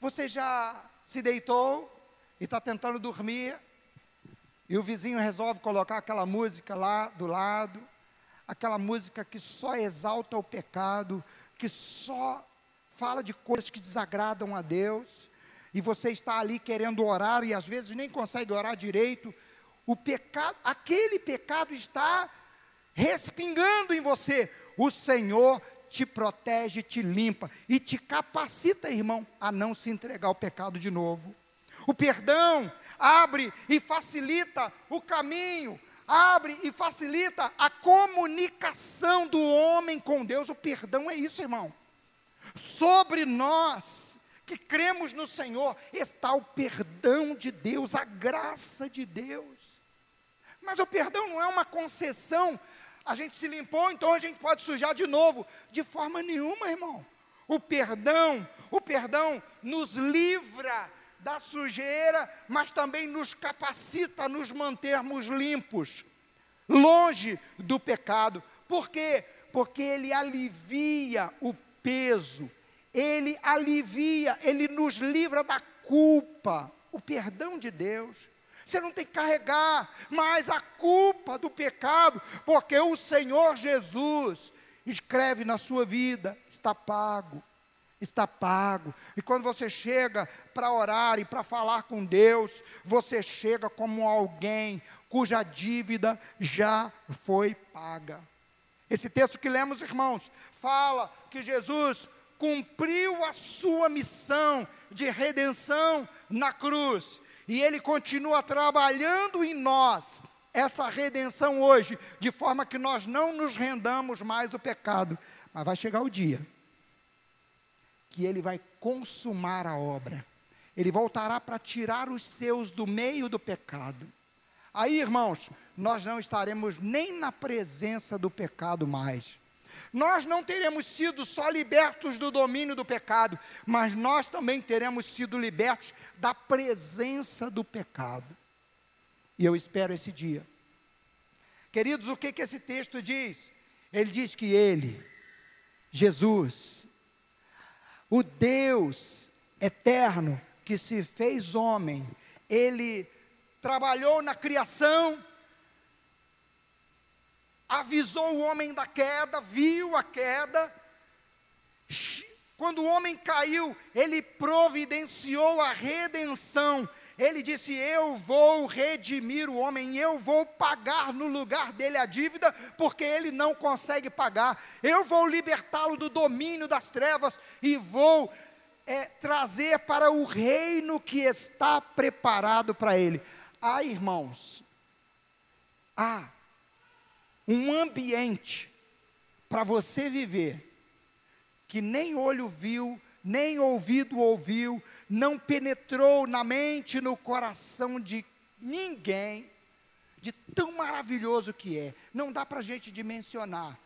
Você 0.00 0.26
já 0.26 0.74
se 1.04 1.20
deitou 1.20 1.94
e 2.40 2.44
está 2.44 2.58
tentando 2.58 2.98
dormir, 2.98 3.54
e 4.70 4.78
o 4.78 4.82
vizinho 4.82 5.18
resolve 5.18 5.60
colocar 5.60 5.98
aquela 5.98 6.24
música 6.24 6.74
lá 6.74 7.08
do 7.08 7.26
lado, 7.26 7.78
aquela 8.48 8.78
música 8.78 9.22
que 9.22 9.38
só 9.38 9.76
exalta 9.76 10.34
o 10.34 10.42
pecado, 10.42 11.22
que 11.58 11.68
só 11.68 12.42
fala 12.96 13.22
de 13.22 13.34
coisas 13.34 13.68
que 13.68 13.80
desagradam 13.80 14.56
a 14.56 14.62
Deus, 14.62 15.28
e 15.76 15.80
você 15.82 16.10
está 16.10 16.38
ali 16.38 16.58
querendo 16.58 17.04
orar 17.04 17.44
e 17.44 17.52
às 17.52 17.68
vezes 17.68 17.94
nem 17.94 18.08
consegue 18.08 18.50
orar 18.50 18.74
direito, 18.74 19.32
o 19.84 19.94
pecado, 19.94 20.56
aquele 20.64 21.18
pecado 21.18 21.74
está 21.74 22.30
respingando 22.94 23.92
em 23.92 24.00
você. 24.00 24.50
O 24.78 24.90
Senhor 24.90 25.60
te 25.90 26.06
protege, 26.06 26.80
te 26.80 27.02
limpa 27.02 27.50
e 27.68 27.78
te 27.78 27.98
capacita, 27.98 28.88
irmão, 28.88 29.26
a 29.38 29.52
não 29.52 29.74
se 29.74 29.90
entregar 29.90 30.28
ao 30.28 30.34
pecado 30.34 30.78
de 30.78 30.90
novo. 30.90 31.34
O 31.86 31.92
perdão 31.92 32.72
abre 32.98 33.52
e 33.68 33.78
facilita 33.78 34.72
o 34.88 34.98
caminho, 34.98 35.78
abre 36.08 36.58
e 36.62 36.72
facilita 36.72 37.52
a 37.58 37.68
comunicação 37.68 39.26
do 39.26 39.42
homem 39.42 40.00
com 40.00 40.24
Deus. 40.24 40.48
O 40.48 40.54
perdão 40.54 41.10
é 41.10 41.14
isso, 41.14 41.42
irmão. 41.42 41.70
Sobre 42.54 43.26
nós 43.26 44.15
que 44.46 44.56
cremos 44.56 45.12
no 45.12 45.26
Senhor 45.26 45.76
está 45.92 46.32
o 46.32 46.40
perdão 46.40 47.34
de 47.34 47.50
Deus, 47.50 47.94
a 47.94 48.04
graça 48.04 48.88
de 48.88 49.04
Deus. 49.04 49.58
Mas 50.62 50.78
o 50.78 50.86
perdão 50.86 51.28
não 51.28 51.42
é 51.42 51.46
uma 51.46 51.64
concessão 51.64 52.58
a 53.06 53.14
gente 53.14 53.36
se 53.36 53.46
limpou, 53.46 53.88
então 53.92 54.12
a 54.12 54.18
gente 54.18 54.40
pode 54.40 54.62
sujar 54.62 54.92
de 54.92 55.06
novo. 55.06 55.46
De 55.70 55.84
forma 55.84 56.20
nenhuma, 56.24 56.68
irmão. 56.68 57.06
O 57.46 57.60
perdão, 57.60 58.46
o 58.68 58.80
perdão 58.80 59.40
nos 59.62 59.94
livra 59.94 60.90
da 61.20 61.38
sujeira, 61.38 62.28
mas 62.48 62.72
também 62.72 63.06
nos 63.06 63.32
capacita 63.32 64.24
a 64.24 64.28
nos 64.28 64.50
mantermos 64.50 65.26
limpos, 65.26 66.04
longe 66.68 67.38
do 67.56 67.78
pecado. 67.78 68.42
Por 68.66 68.88
quê? 68.88 69.24
Porque 69.52 69.82
ele 69.82 70.12
alivia 70.12 71.32
o 71.40 71.54
peso, 71.80 72.50
ele 72.96 73.38
alivia, 73.42 74.38
ele 74.42 74.66
nos 74.68 74.94
livra 74.94 75.44
da 75.44 75.60
culpa, 75.82 76.72
o 76.90 76.98
perdão 76.98 77.58
de 77.58 77.70
Deus. 77.70 78.16
Você 78.64 78.80
não 78.80 78.90
tem 78.90 79.04
que 79.04 79.12
carregar 79.12 79.88
mais 80.10 80.48
a 80.48 80.60
culpa 80.60 81.38
do 81.38 81.50
pecado, 81.50 82.20
porque 82.44 82.76
o 82.78 82.96
Senhor 82.96 83.54
Jesus 83.54 84.52
escreve 84.86 85.44
na 85.44 85.58
sua 85.58 85.84
vida: 85.84 86.36
está 86.48 86.74
pago, 86.74 87.42
está 88.00 88.26
pago. 88.26 88.94
E 89.14 89.20
quando 89.20 89.44
você 89.44 89.68
chega 89.68 90.26
para 90.54 90.72
orar 90.72 91.18
e 91.18 91.24
para 91.24 91.42
falar 91.42 91.82
com 91.82 92.04
Deus, 92.04 92.64
você 92.82 93.22
chega 93.22 93.68
como 93.68 94.08
alguém 94.08 94.82
cuja 95.08 95.42
dívida 95.42 96.18
já 96.40 96.90
foi 97.24 97.54
paga. 97.54 98.20
Esse 98.88 99.10
texto 99.10 99.38
que 99.38 99.48
lemos, 99.48 99.82
irmãos, 99.82 100.30
fala 100.52 101.12
que 101.30 101.42
Jesus 101.42 102.08
cumpriu 102.38 103.24
a 103.24 103.32
sua 103.32 103.88
missão 103.88 104.66
de 104.90 105.10
redenção 105.10 106.08
na 106.28 106.52
cruz. 106.52 107.20
E 107.48 107.60
ele 107.62 107.80
continua 107.80 108.42
trabalhando 108.42 109.44
em 109.44 109.54
nós 109.54 110.22
essa 110.52 110.88
redenção 110.88 111.60
hoje, 111.60 111.98
de 112.18 112.30
forma 112.30 112.64
que 112.64 112.78
nós 112.78 113.06
não 113.06 113.32
nos 113.32 113.56
rendamos 113.56 114.22
mais 114.22 114.54
o 114.54 114.58
pecado. 114.58 115.18
Mas 115.52 115.64
vai 115.64 115.76
chegar 115.76 116.02
o 116.02 116.10
dia 116.10 116.40
que 118.16 118.24
ele 118.24 118.40
vai 118.40 118.58
consumar 118.80 119.66
a 119.66 119.76
obra. 119.76 120.24
Ele 120.74 120.90
voltará 120.90 121.38
para 121.38 121.58
tirar 121.58 122.08
os 122.08 122.22
seus 122.22 122.70
do 122.70 122.86
meio 122.86 123.28
do 123.28 123.38
pecado. 123.38 124.10
Aí, 124.72 124.98
irmãos, 124.98 125.50
nós 125.76 126.02
não 126.06 126.18
estaremos 126.18 126.78
nem 126.78 127.18
na 127.18 127.30
presença 127.30 128.18
do 128.18 128.30
pecado 128.30 128.86
mais. 128.86 129.38
Nós 129.92 130.24
não 130.24 130.42
teremos 130.42 130.86
sido 130.86 131.24
só 131.24 131.48
libertos 131.48 132.18
do 132.18 132.30
domínio 132.30 132.74
do 132.74 132.84
pecado, 132.84 133.38
mas 133.64 133.94
nós 133.94 134.26
também 134.26 134.60
teremos 134.60 135.06
sido 135.06 135.38
libertos 135.38 135.92
da 136.18 136.34
presença 136.34 137.50
do 137.50 137.64
pecado. 137.64 138.36
E 139.38 139.44
eu 139.44 139.54
espero 139.54 139.92
esse 139.92 140.10
dia. 140.10 140.46
Queridos, 141.70 142.08
o 142.08 142.16
que, 142.16 142.32
que 142.32 142.42
esse 142.42 142.58
texto 142.58 143.02
diz? 143.02 143.52
Ele 143.92 144.10
diz 144.10 144.34
que 144.34 144.46
Ele, 144.46 145.02
Jesus, 145.90 146.86
o 148.08 148.22
Deus 148.22 149.30
eterno 149.60 150.40
que 150.64 150.76
se 150.76 151.02
fez 151.02 151.54
homem, 151.54 152.06
Ele 152.48 153.06
trabalhou 153.60 154.22
na 154.22 154.34
criação, 154.34 155.22
avisou 157.68 158.34
o 158.34 158.40
homem 158.40 158.72
da 158.72 158.86
queda, 158.86 159.40
viu 159.40 159.96
a 159.96 160.02
queda. 160.02 160.72
Quando 162.56 162.82
o 162.82 162.86
homem 162.86 163.16
caiu, 163.16 163.76
ele 163.94 164.22
providenciou 164.22 165.60
a 165.60 165.72
redenção. 165.72 166.88
Ele 167.18 167.42
disse: 167.42 167.74
Eu 167.74 168.16
vou 168.16 168.66
redimir 168.66 169.48
o 169.48 169.56
homem, 169.56 169.96
eu 169.96 170.18
vou 170.18 170.44
pagar 170.44 171.12
no 171.12 171.26
lugar 171.26 171.72
dele 171.72 171.96
a 171.96 172.06
dívida, 172.06 172.52
porque 172.76 173.04
ele 173.04 173.30
não 173.30 173.54
consegue 173.54 174.10
pagar. 174.10 174.62
Eu 174.82 175.04
vou 175.04 175.26
libertá-lo 175.26 175.96
do 175.96 176.08
domínio 176.08 176.68
das 176.68 176.88
trevas 176.88 177.38
e 177.62 177.76
vou 177.76 178.32
é, 178.86 179.06
trazer 179.06 179.78
para 179.80 180.10
o 180.10 180.24
reino 180.24 181.00
que 181.00 181.20
está 181.20 181.80
preparado 181.80 182.74
para 182.74 182.98
ele. 182.98 183.20
Ah, 183.60 183.82
irmãos, 183.82 184.62
há 185.96 186.28
um 187.46 187.72
ambiente 187.72 188.70
para 189.48 189.64
você 189.64 190.10
viver 190.10 190.66
que 191.68 191.80
nem 191.80 192.14
olho 192.14 192.48
viu, 192.48 193.00
nem 193.22 193.58
ouvido 193.58 194.18
ouviu, 194.18 194.82
não 195.08 195.38
penetrou 195.38 196.26
na 196.26 196.44
mente, 196.44 197.00
no 197.00 197.16
coração 197.16 198.00
de 198.00 198.24
ninguém, 198.60 199.50
de 200.20 200.32
tão 200.32 200.72
maravilhoso 200.72 201.52
que 201.52 201.78
é. 201.78 201.94
Não 202.14 202.32
dá 202.32 202.46
para 202.46 202.58
a 202.58 202.62
gente 202.62 202.90
dimensionar. 202.92 203.78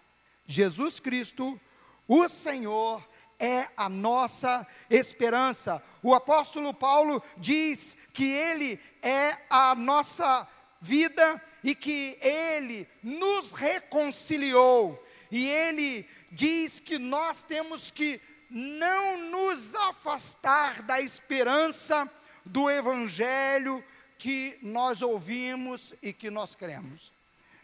Jesus 0.46 1.00
Cristo, 1.00 1.58
o 2.06 2.28
Senhor, 2.28 3.06
é 3.38 3.68
a 3.76 3.88
nossa 3.88 4.66
esperança. 4.90 5.82
O 6.02 6.14
apóstolo 6.14 6.74
Paulo 6.74 7.22
diz 7.38 7.96
que 8.12 8.24
Ele 8.24 8.78
é 9.02 9.36
a 9.48 9.74
nossa 9.74 10.46
vida 10.80 11.42
e 11.62 11.74
que 11.74 12.18
Ele 12.20 12.88
nos 13.02 13.52
reconciliou, 13.52 15.02
e 15.30 15.48
Ele 15.48 16.08
diz 16.32 16.80
que 16.80 16.98
nós 16.98 17.42
temos 17.42 17.90
que 17.90 18.20
não 18.50 19.30
nos 19.30 19.74
afastar 19.74 20.82
da 20.82 21.00
esperança 21.00 22.10
do 22.44 22.68
Evangelho 22.70 23.84
que 24.18 24.58
nós 24.60 25.02
ouvimos 25.02 25.94
e 26.02 26.12
que 26.12 26.30
nós 26.30 26.54
cremos. 26.54 27.12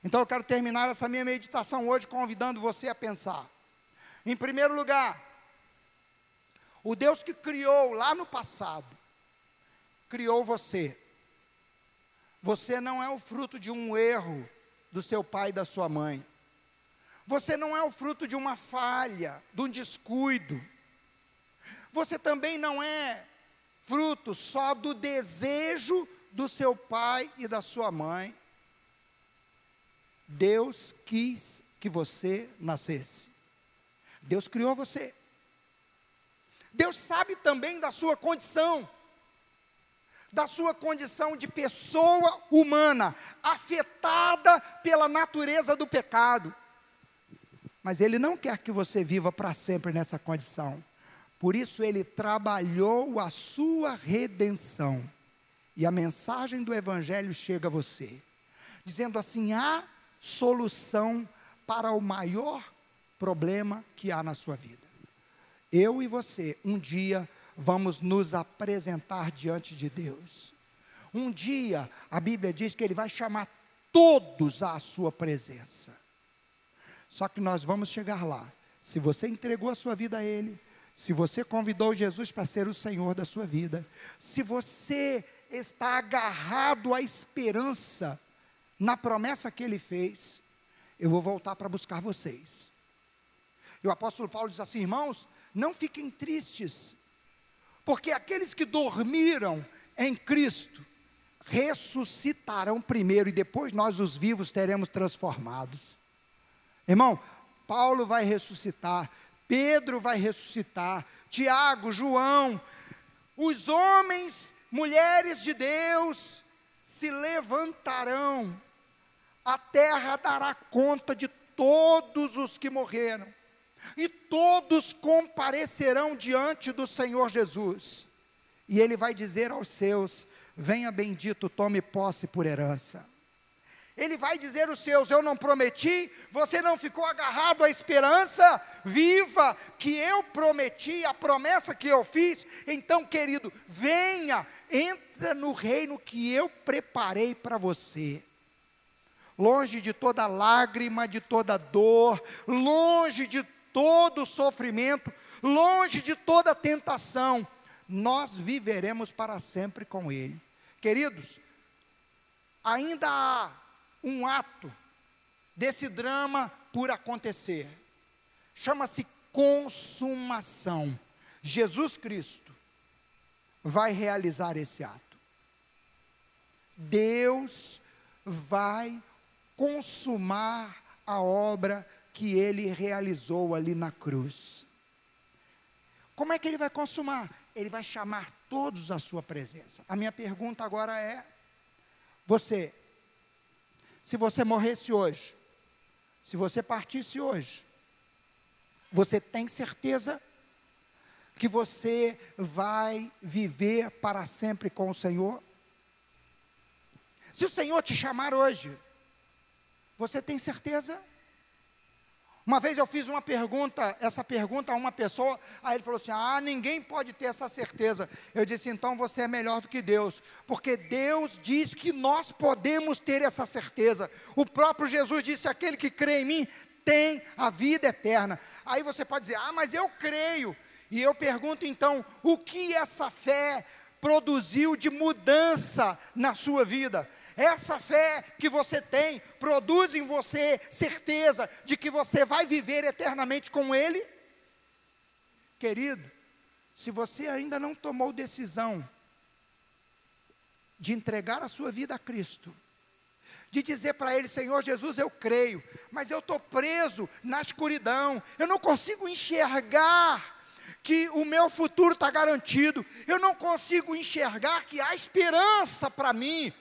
Então 0.03 0.21
eu 0.21 0.27
quero 0.27 0.45
terminar 0.45 0.89
essa 0.89 1.09
minha 1.09 1.25
meditação 1.25 1.89
hoje 1.89 2.07
convidando 2.07 2.61
você 2.61 2.89
a 2.89 2.95
pensar. 2.95 3.45
Em 4.25 4.37
primeiro 4.37 4.75
lugar, 4.75 5.21
o 6.85 6.95
Deus 6.95 7.23
que 7.23 7.35
criou 7.35 7.93
lá 7.93 8.15
no 8.15 8.25
passado, 8.25 8.87
criou 10.09 10.45
você 10.45 10.97
você 12.47 12.81
não 12.81 13.03
é 13.03 13.11
o 13.11 13.19
fruto 13.19 13.59
de 13.59 13.73
um 13.73 13.97
erro 13.97 14.49
do 14.93 15.03
seu 15.03 15.25
pai 15.25 15.49
e 15.49 15.53
da 15.53 15.65
sua 15.65 15.89
mãe. 15.89 16.25
Você 17.27 17.57
não 17.57 17.77
é 17.77 17.83
o 17.83 17.91
fruto 17.91 18.25
de 18.25 18.37
uma 18.37 18.55
falha, 18.55 19.43
de 19.53 19.63
um 19.63 19.69
descuido. 19.69 20.65
Você 21.93 22.17
também 22.17 22.57
não 22.57 22.81
é 22.81 23.27
fruto 23.83 24.33
só 24.33 24.75
do 24.75 24.95
desejo 24.95 26.07
do 26.31 26.49
seu 26.49 26.77
pai 26.77 27.29
e 27.37 27.49
da 27.49 27.61
sua 27.61 27.91
mãe. 27.91 28.33
Deus 30.29 30.95
quis 31.05 31.65
que 31.81 31.91
você 31.91 32.49
nascesse. 32.61 33.29
Deus 34.23 34.47
criou 34.47 34.77
você. 34.77 35.13
Deus 36.73 36.97
sabe 36.97 37.35
também 37.35 37.81
da 37.81 37.91
sua 37.91 38.17
condição 38.17 38.89
da 40.37 40.47
sua 40.47 40.75
condição 40.75 41.35
de 41.35 41.49
pessoa 41.49 42.43
humana, 42.51 43.17
afetada 43.43 44.61
pela 44.83 45.09
natureza 45.09 45.75
do 45.75 45.87
pecado. 45.87 46.55
Mas 47.83 48.03
Ele 48.03 48.19
não 48.19 48.37
quer 48.37 48.59
que 48.59 48.71
você 48.71 49.03
viva 49.03 49.33
para 49.33 49.55
sempre 49.55 49.95
nessa 49.95 50.19
condição. 50.19 50.85
Por 51.39 51.57
isso, 51.57 51.83
Ele 51.83 52.05
trabalhou 52.05 53.19
a 53.19 53.31
sua 53.31 53.95
redenção. 53.95 55.03
E 55.75 55.87
a 55.87 55.91
mensagem 55.91 56.63
do 56.63 56.75
Evangelho 56.75 57.33
chega 57.33 57.69
a 57.69 57.71
você, 57.71 58.21
dizendo 58.85 59.19
assim: 59.19 59.55
há 59.55 59.85
solução 60.21 61.27
para 61.67 61.93
o 61.93 62.01
maior 62.01 62.63
problema 63.19 63.83
que 63.97 64.13
há 64.13 64.23
na 64.23 64.35
sua 64.35 64.55
vida. 64.55 64.87
Eu 65.73 66.03
e 66.03 66.07
você, 66.07 66.59
um 66.63 66.79
dia, 66.79 67.27
vamos 67.57 68.01
nos 68.01 68.35
apresentar 68.35 69.31
diante 69.31 69.75
de 69.75 69.89
Deus. 69.89 70.53
Um 71.15 71.31
dia, 71.31 71.91
a 72.11 72.21
Bíblia 72.21 72.53
diz 72.53 72.75
que 72.75 72.85
Ele 72.85 72.95
vai 72.95 73.09
chamar 73.09 73.49
todos 73.93 74.63
à 74.63 74.79
Sua 74.79 75.11
presença. 75.11 75.97
Só 77.09 77.29
que 77.29 77.41
nós 77.41 77.65
vamos 77.65 77.89
chegar 77.89 78.25
lá. 78.25 78.47
Se 78.83 78.99
você 78.99 79.27
entregou 79.27 79.71
a 79.71 79.75
sua 79.75 79.95
vida 79.95 80.19
a 80.19 80.25
Ele, 80.25 80.59
se 80.95 81.13
você 81.13 81.43
convidou 81.43 81.95
Jesus 81.95 82.31
para 82.31 82.45
ser 82.45 82.69
o 82.69 82.75
Senhor 82.75 83.15
da 83.15 83.25
sua 83.25 83.47
vida, 83.47 83.87
se 84.19 84.43
você 84.43 85.25
está 85.51 85.99
agarrado 85.99 86.93
à 86.93 87.01
esperança 87.01 88.21
na 88.79 88.97
promessa 88.97 89.51
que 89.51 89.65
Ele 89.65 89.79
fez, 89.79 90.43
eu 90.99 91.09
vou 91.09 91.23
voltar 91.23 91.57
para 91.57 91.69
buscar 91.69 92.01
vocês. 92.01 92.71
E 93.83 93.89
o 93.89 93.91
apóstolo 93.91 94.29
Paulo 94.29 94.49
diz 94.49 94.61
assim: 94.61 94.81
irmãos, 94.81 95.29
não 95.55 95.73
fiquem 95.73 96.11
tristes 96.11 96.95
porque 97.87 98.11
aqueles 98.11 98.53
que 98.53 98.65
dormiram 98.65 99.65
em 99.97 100.17
Cristo 100.17 100.85
ressuscitarão 101.45 102.81
primeiro 102.81 103.29
e 103.29 103.33
depois 103.33 103.73
nós, 103.73 104.01
os 104.01 104.17
vivos, 104.17 104.51
teremos 104.51 104.89
transformados. 104.89 105.97
Irmão, 106.89 107.17
Paulo 107.65 108.05
vai 108.05 108.25
ressuscitar, 108.25 109.09
Pedro 109.47 110.01
vai 110.01 110.19
ressuscitar, 110.19 111.07
Tiago, 111.31 111.93
João, 111.93 112.61
os 113.37 113.69
homens, 113.69 114.53
mulheres 114.69 115.45
de 115.45 115.55
Deus 115.55 116.43
se 116.83 117.09
levantarão, 117.09 118.61
a 119.45 119.57
terra 119.57 120.17
dará 120.17 120.55
conta 120.57 121.15
de 121.15 121.29
todos 121.29 122.37
os 122.37 122.59
que 122.59 122.69
morreram 122.69 123.36
e 123.97 124.09
todos 124.09 124.93
comparecerão 124.93 126.17
diante 126.17 126.73
do 126.73 126.87
Senhor 126.87 127.29
Jesus. 127.29 128.09
E 128.69 128.81
ele 128.81 128.97
vai 128.97 129.13
dizer 129.13 129.51
aos 129.51 129.69
seus: 129.69 130.27
Venha 130.57 130.91
bendito, 130.91 131.49
tome 131.49 131.83
posse 131.83 132.27
por 132.27 132.47
herança. 132.47 133.05
Ele 133.97 134.19
vai 134.19 134.37
dizer 134.39 134.69
os 134.69 134.79
seus: 134.79 135.11
Eu 135.11 135.23
não 135.23 135.37
prometi, 135.37 136.11
você 136.31 136.61
não 136.61 136.77
ficou 136.77 137.05
agarrado 137.07 137.65
à 137.65 137.71
esperança 137.71 138.61
viva 138.85 139.57
que 139.79 139.97
eu 139.97 140.23
prometi, 140.23 141.05
a 141.05 141.15
promessa 141.15 141.75
que 141.75 141.89
eu 141.89 142.05
fiz. 142.05 142.47
Então, 142.67 143.05
querido, 143.05 143.53
venha, 143.67 144.47
entra 144.71 145.35
no 145.35 145.53
reino 145.53 145.99
que 145.99 146.33
eu 146.33 146.49
preparei 146.49 147.35
para 147.35 147.57
você. 147.57 148.23
Longe 149.39 149.81
de 149.81 149.93
toda 149.93 150.27
lágrima, 150.27 151.07
de 151.07 151.21
toda 151.21 151.59
dor, 151.59 152.23
longe 152.47 153.27
de 153.27 153.43
todo 153.77 154.25
sofrimento, 154.25 155.13
longe 155.43 156.01
de 156.01 156.17
toda 156.17 156.55
tentação, 156.55 157.47
nós 157.87 158.35
viveremos 158.35 159.13
para 159.13 159.39
sempre 159.39 159.85
com 159.85 160.11
Ele. 160.11 160.41
Queridos, 160.81 161.39
ainda 162.65 163.07
há 163.07 163.53
um 164.03 164.27
ato 164.27 164.73
desse 165.55 165.91
drama 165.91 166.51
por 166.73 166.91
acontecer. 166.91 167.69
Chama-se 168.55 169.07
consumação. 169.31 170.99
Jesus 171.43 171.99
Cristo 171.99 172.57
vai 173.63 173.93
realizar 173.93 174.57
esse 174.57 174.83
ato. 174.85 175.19
Deus 176.79 177.83
vai 178.25 179.03
consumar 179.55 180.83
a 181.07 181.21
obra 181.21 181.87
que 182.17 182.33
ele 182.39 182.65
realizou 182.69 183.55
ali 183.55 183.75
na 183.75 183.93
cruz. 183.93 184.67
Como 186.15 186.33
é 186.33 186.39
que 186.39 186.49
ele 186.49 186.57
vai 186.57 186.71
consumar? 186.71 187.31
Ele 187.55 187.69
vai 187.69 187.85
chamar 187.85 188.33
todos 188.49 188.91
à 188.91 188.99
sua 188.99 189.23
presença. 189.23 189.85
A 189.87 189.95
minha 189.95 190.11
pergunta 190.11 190.65
agora 190.65 190.99
é: 190.99 191.23
você, 192.27 192.75
se 194.03 194.17
você 194.17 194.45
morresse 194.45 194.95
hoje, 194.95 195.37
se 196.25 196.39
você 196.39 196.63
partisse 196.63 197.21
hoje, 197.21 197.67
você 198.91 199.21
tem 199.21 199.47
certeza 199.47 200.19
que 201.39 201.47
você 201.47 202.19
vai 202.39 203.13
viver 203.21 203.91
para 203.91 204.25
sempre 204.25 204.71
com 204.71 204.89
o 204.89 204.95
Senhor? 204.95 205.43
Se 207.35 207.45
o 207.45 207.51
Senhor 207.51 207.83
te 207.83 207.95
chamar 207.95 208.33
hoje, 208.33 208.75
você 209.99 210.23
tem 210.23 210.39
certeza? 210.39 210.99
Uma 212.47 212.61
vez 212.61 212.79
eu 212.79 212.87
fiz 212.87 213.09
uma 213.09 213.21
pergunta, 213.21 213.97
essa 214.01 214.23
pergunta 214.23 214.71
a 214.71 214.77
uma 214.77 214.93
pessoa, 214.93 215.39
aí 215.65 215.75
ele 215.75 215.83
falou 215.83 215.97
assim: 215.97 216.13
Ah, 216.13 216.41
ninguém 216.41 216.81
pode 216.81 217.13
ter 217.13 217.25
essa 217.25 217.49
certeza. 217.49 218.09
Eu 218.33 218.47
disse: 218.47 218.69
Então 218.69 218.97
você 218.97 219.23
é 219.23 219.29
melhor 219.29 219.61
do 219.61 219.67
que 219.67 219.83
Deus, 219.83 220.23
porque 220.47 220.77
Deus 220.77 221.37
diz 221.43 221.75
que 221.75 221.93
nós 221.93 222.31
podemos 222.31 223.01
ter 223.01 223.21
essa 223.21 223.45
certeza. 223.45 224.09
O 224.37 224.47
próprio 224.47 224.87
Jesus 224.87 225.25
disse: 225.25 225.49
Aquele 225.49 225.77
que 225.77 225.91
crê 225.91 226.21
em 226.21 226.25
mim 226.25 226.49
tem 226.85 227.21
a 227.37 227.51
vida 227.51 227.89
eterna. 227.89 228.39
Aí 228.65 228.81
você 228.85 229.05
pode 229.05 229.23
dizer: 229.23 229.37
Ah, 229.41 229.51
mas 229.51 229.75
eu 229.75 229.89
creio. 229.99 230.57
E 230.89 231.03
eu 231.03 231.13
pergunto 231.17 231.67
então: 231.67 232.05
o 232.23 232.39
que 232.39 232.73
essa 232.75 233.11
fé 233.11 233.67
produziu 234.01 234.77
de 234.77 234.89
mudança 234.89 235.99
na 236.15 236.33
sua 236.33 236.65
vida? 236.65 237.11
Essa 237.37 237.79
fé 237.79 238.25
que 238.39 238.49
você 238.49 238.81
tem 238.81 239.21
produz 239.39 239.95
em 239.95 240.07
você 240.07 240.59
certeza 240.71 241.49
de 241.67 241.77
que 241.77 241.91
você 241.91 242.25
vai 242.25 242.47
viver 242.47 242.83
eternamente 242.83 243.51
com 243.51 243.75
Ele? 243.75 244.03
Querido, 245.59 246.03
se 246.75 246.91
você 246.91 247.29
ainda 247.29 247.61
não 247.61 247.75
tomou 247.75 248.13
decisão 248.13 248.87
de 250.79 250.95
entregar 250.95 251.43
a 251.43 251.49
sua 251.49 251.71
vida 251.71 251.95
a 251.95 251.99
Cristo, 251.99 252.55
de 253.51 253.63
dizer 253.63 253.95
para 253.95 254.17
Ele: 254.17 254.29
Senhor 254.29 254.63
Jesus, 254.63 254.99
eu 254.99 255.11
creio, 255.11 255.63
mas 255.91 256.11
eu 256.11 256.21
estou 256.21 256.41
preso 256.41 257.09
na 257.23 257.43
escuridão, 257.43 258.23
eu 258.39 258.47
não 258.47 258.59
consigo 258.59 259.07
enxergar 259.07 260.37
que 260.83 261.09
o 261.11 261.25
meu 261.25 261.51
futuro 261.51 261.93
está 261.93 262.11
garantido, 262.11 262.85
eu 263.07 263.19
não 263.19 263.35
consigo 263.35 263.95
enxergar 263.95 264.65
que 264.65 264.81
há 264.81 264.95
esperança 264.95 265.91
para 265.91 266.15
mim. 266.15 266.53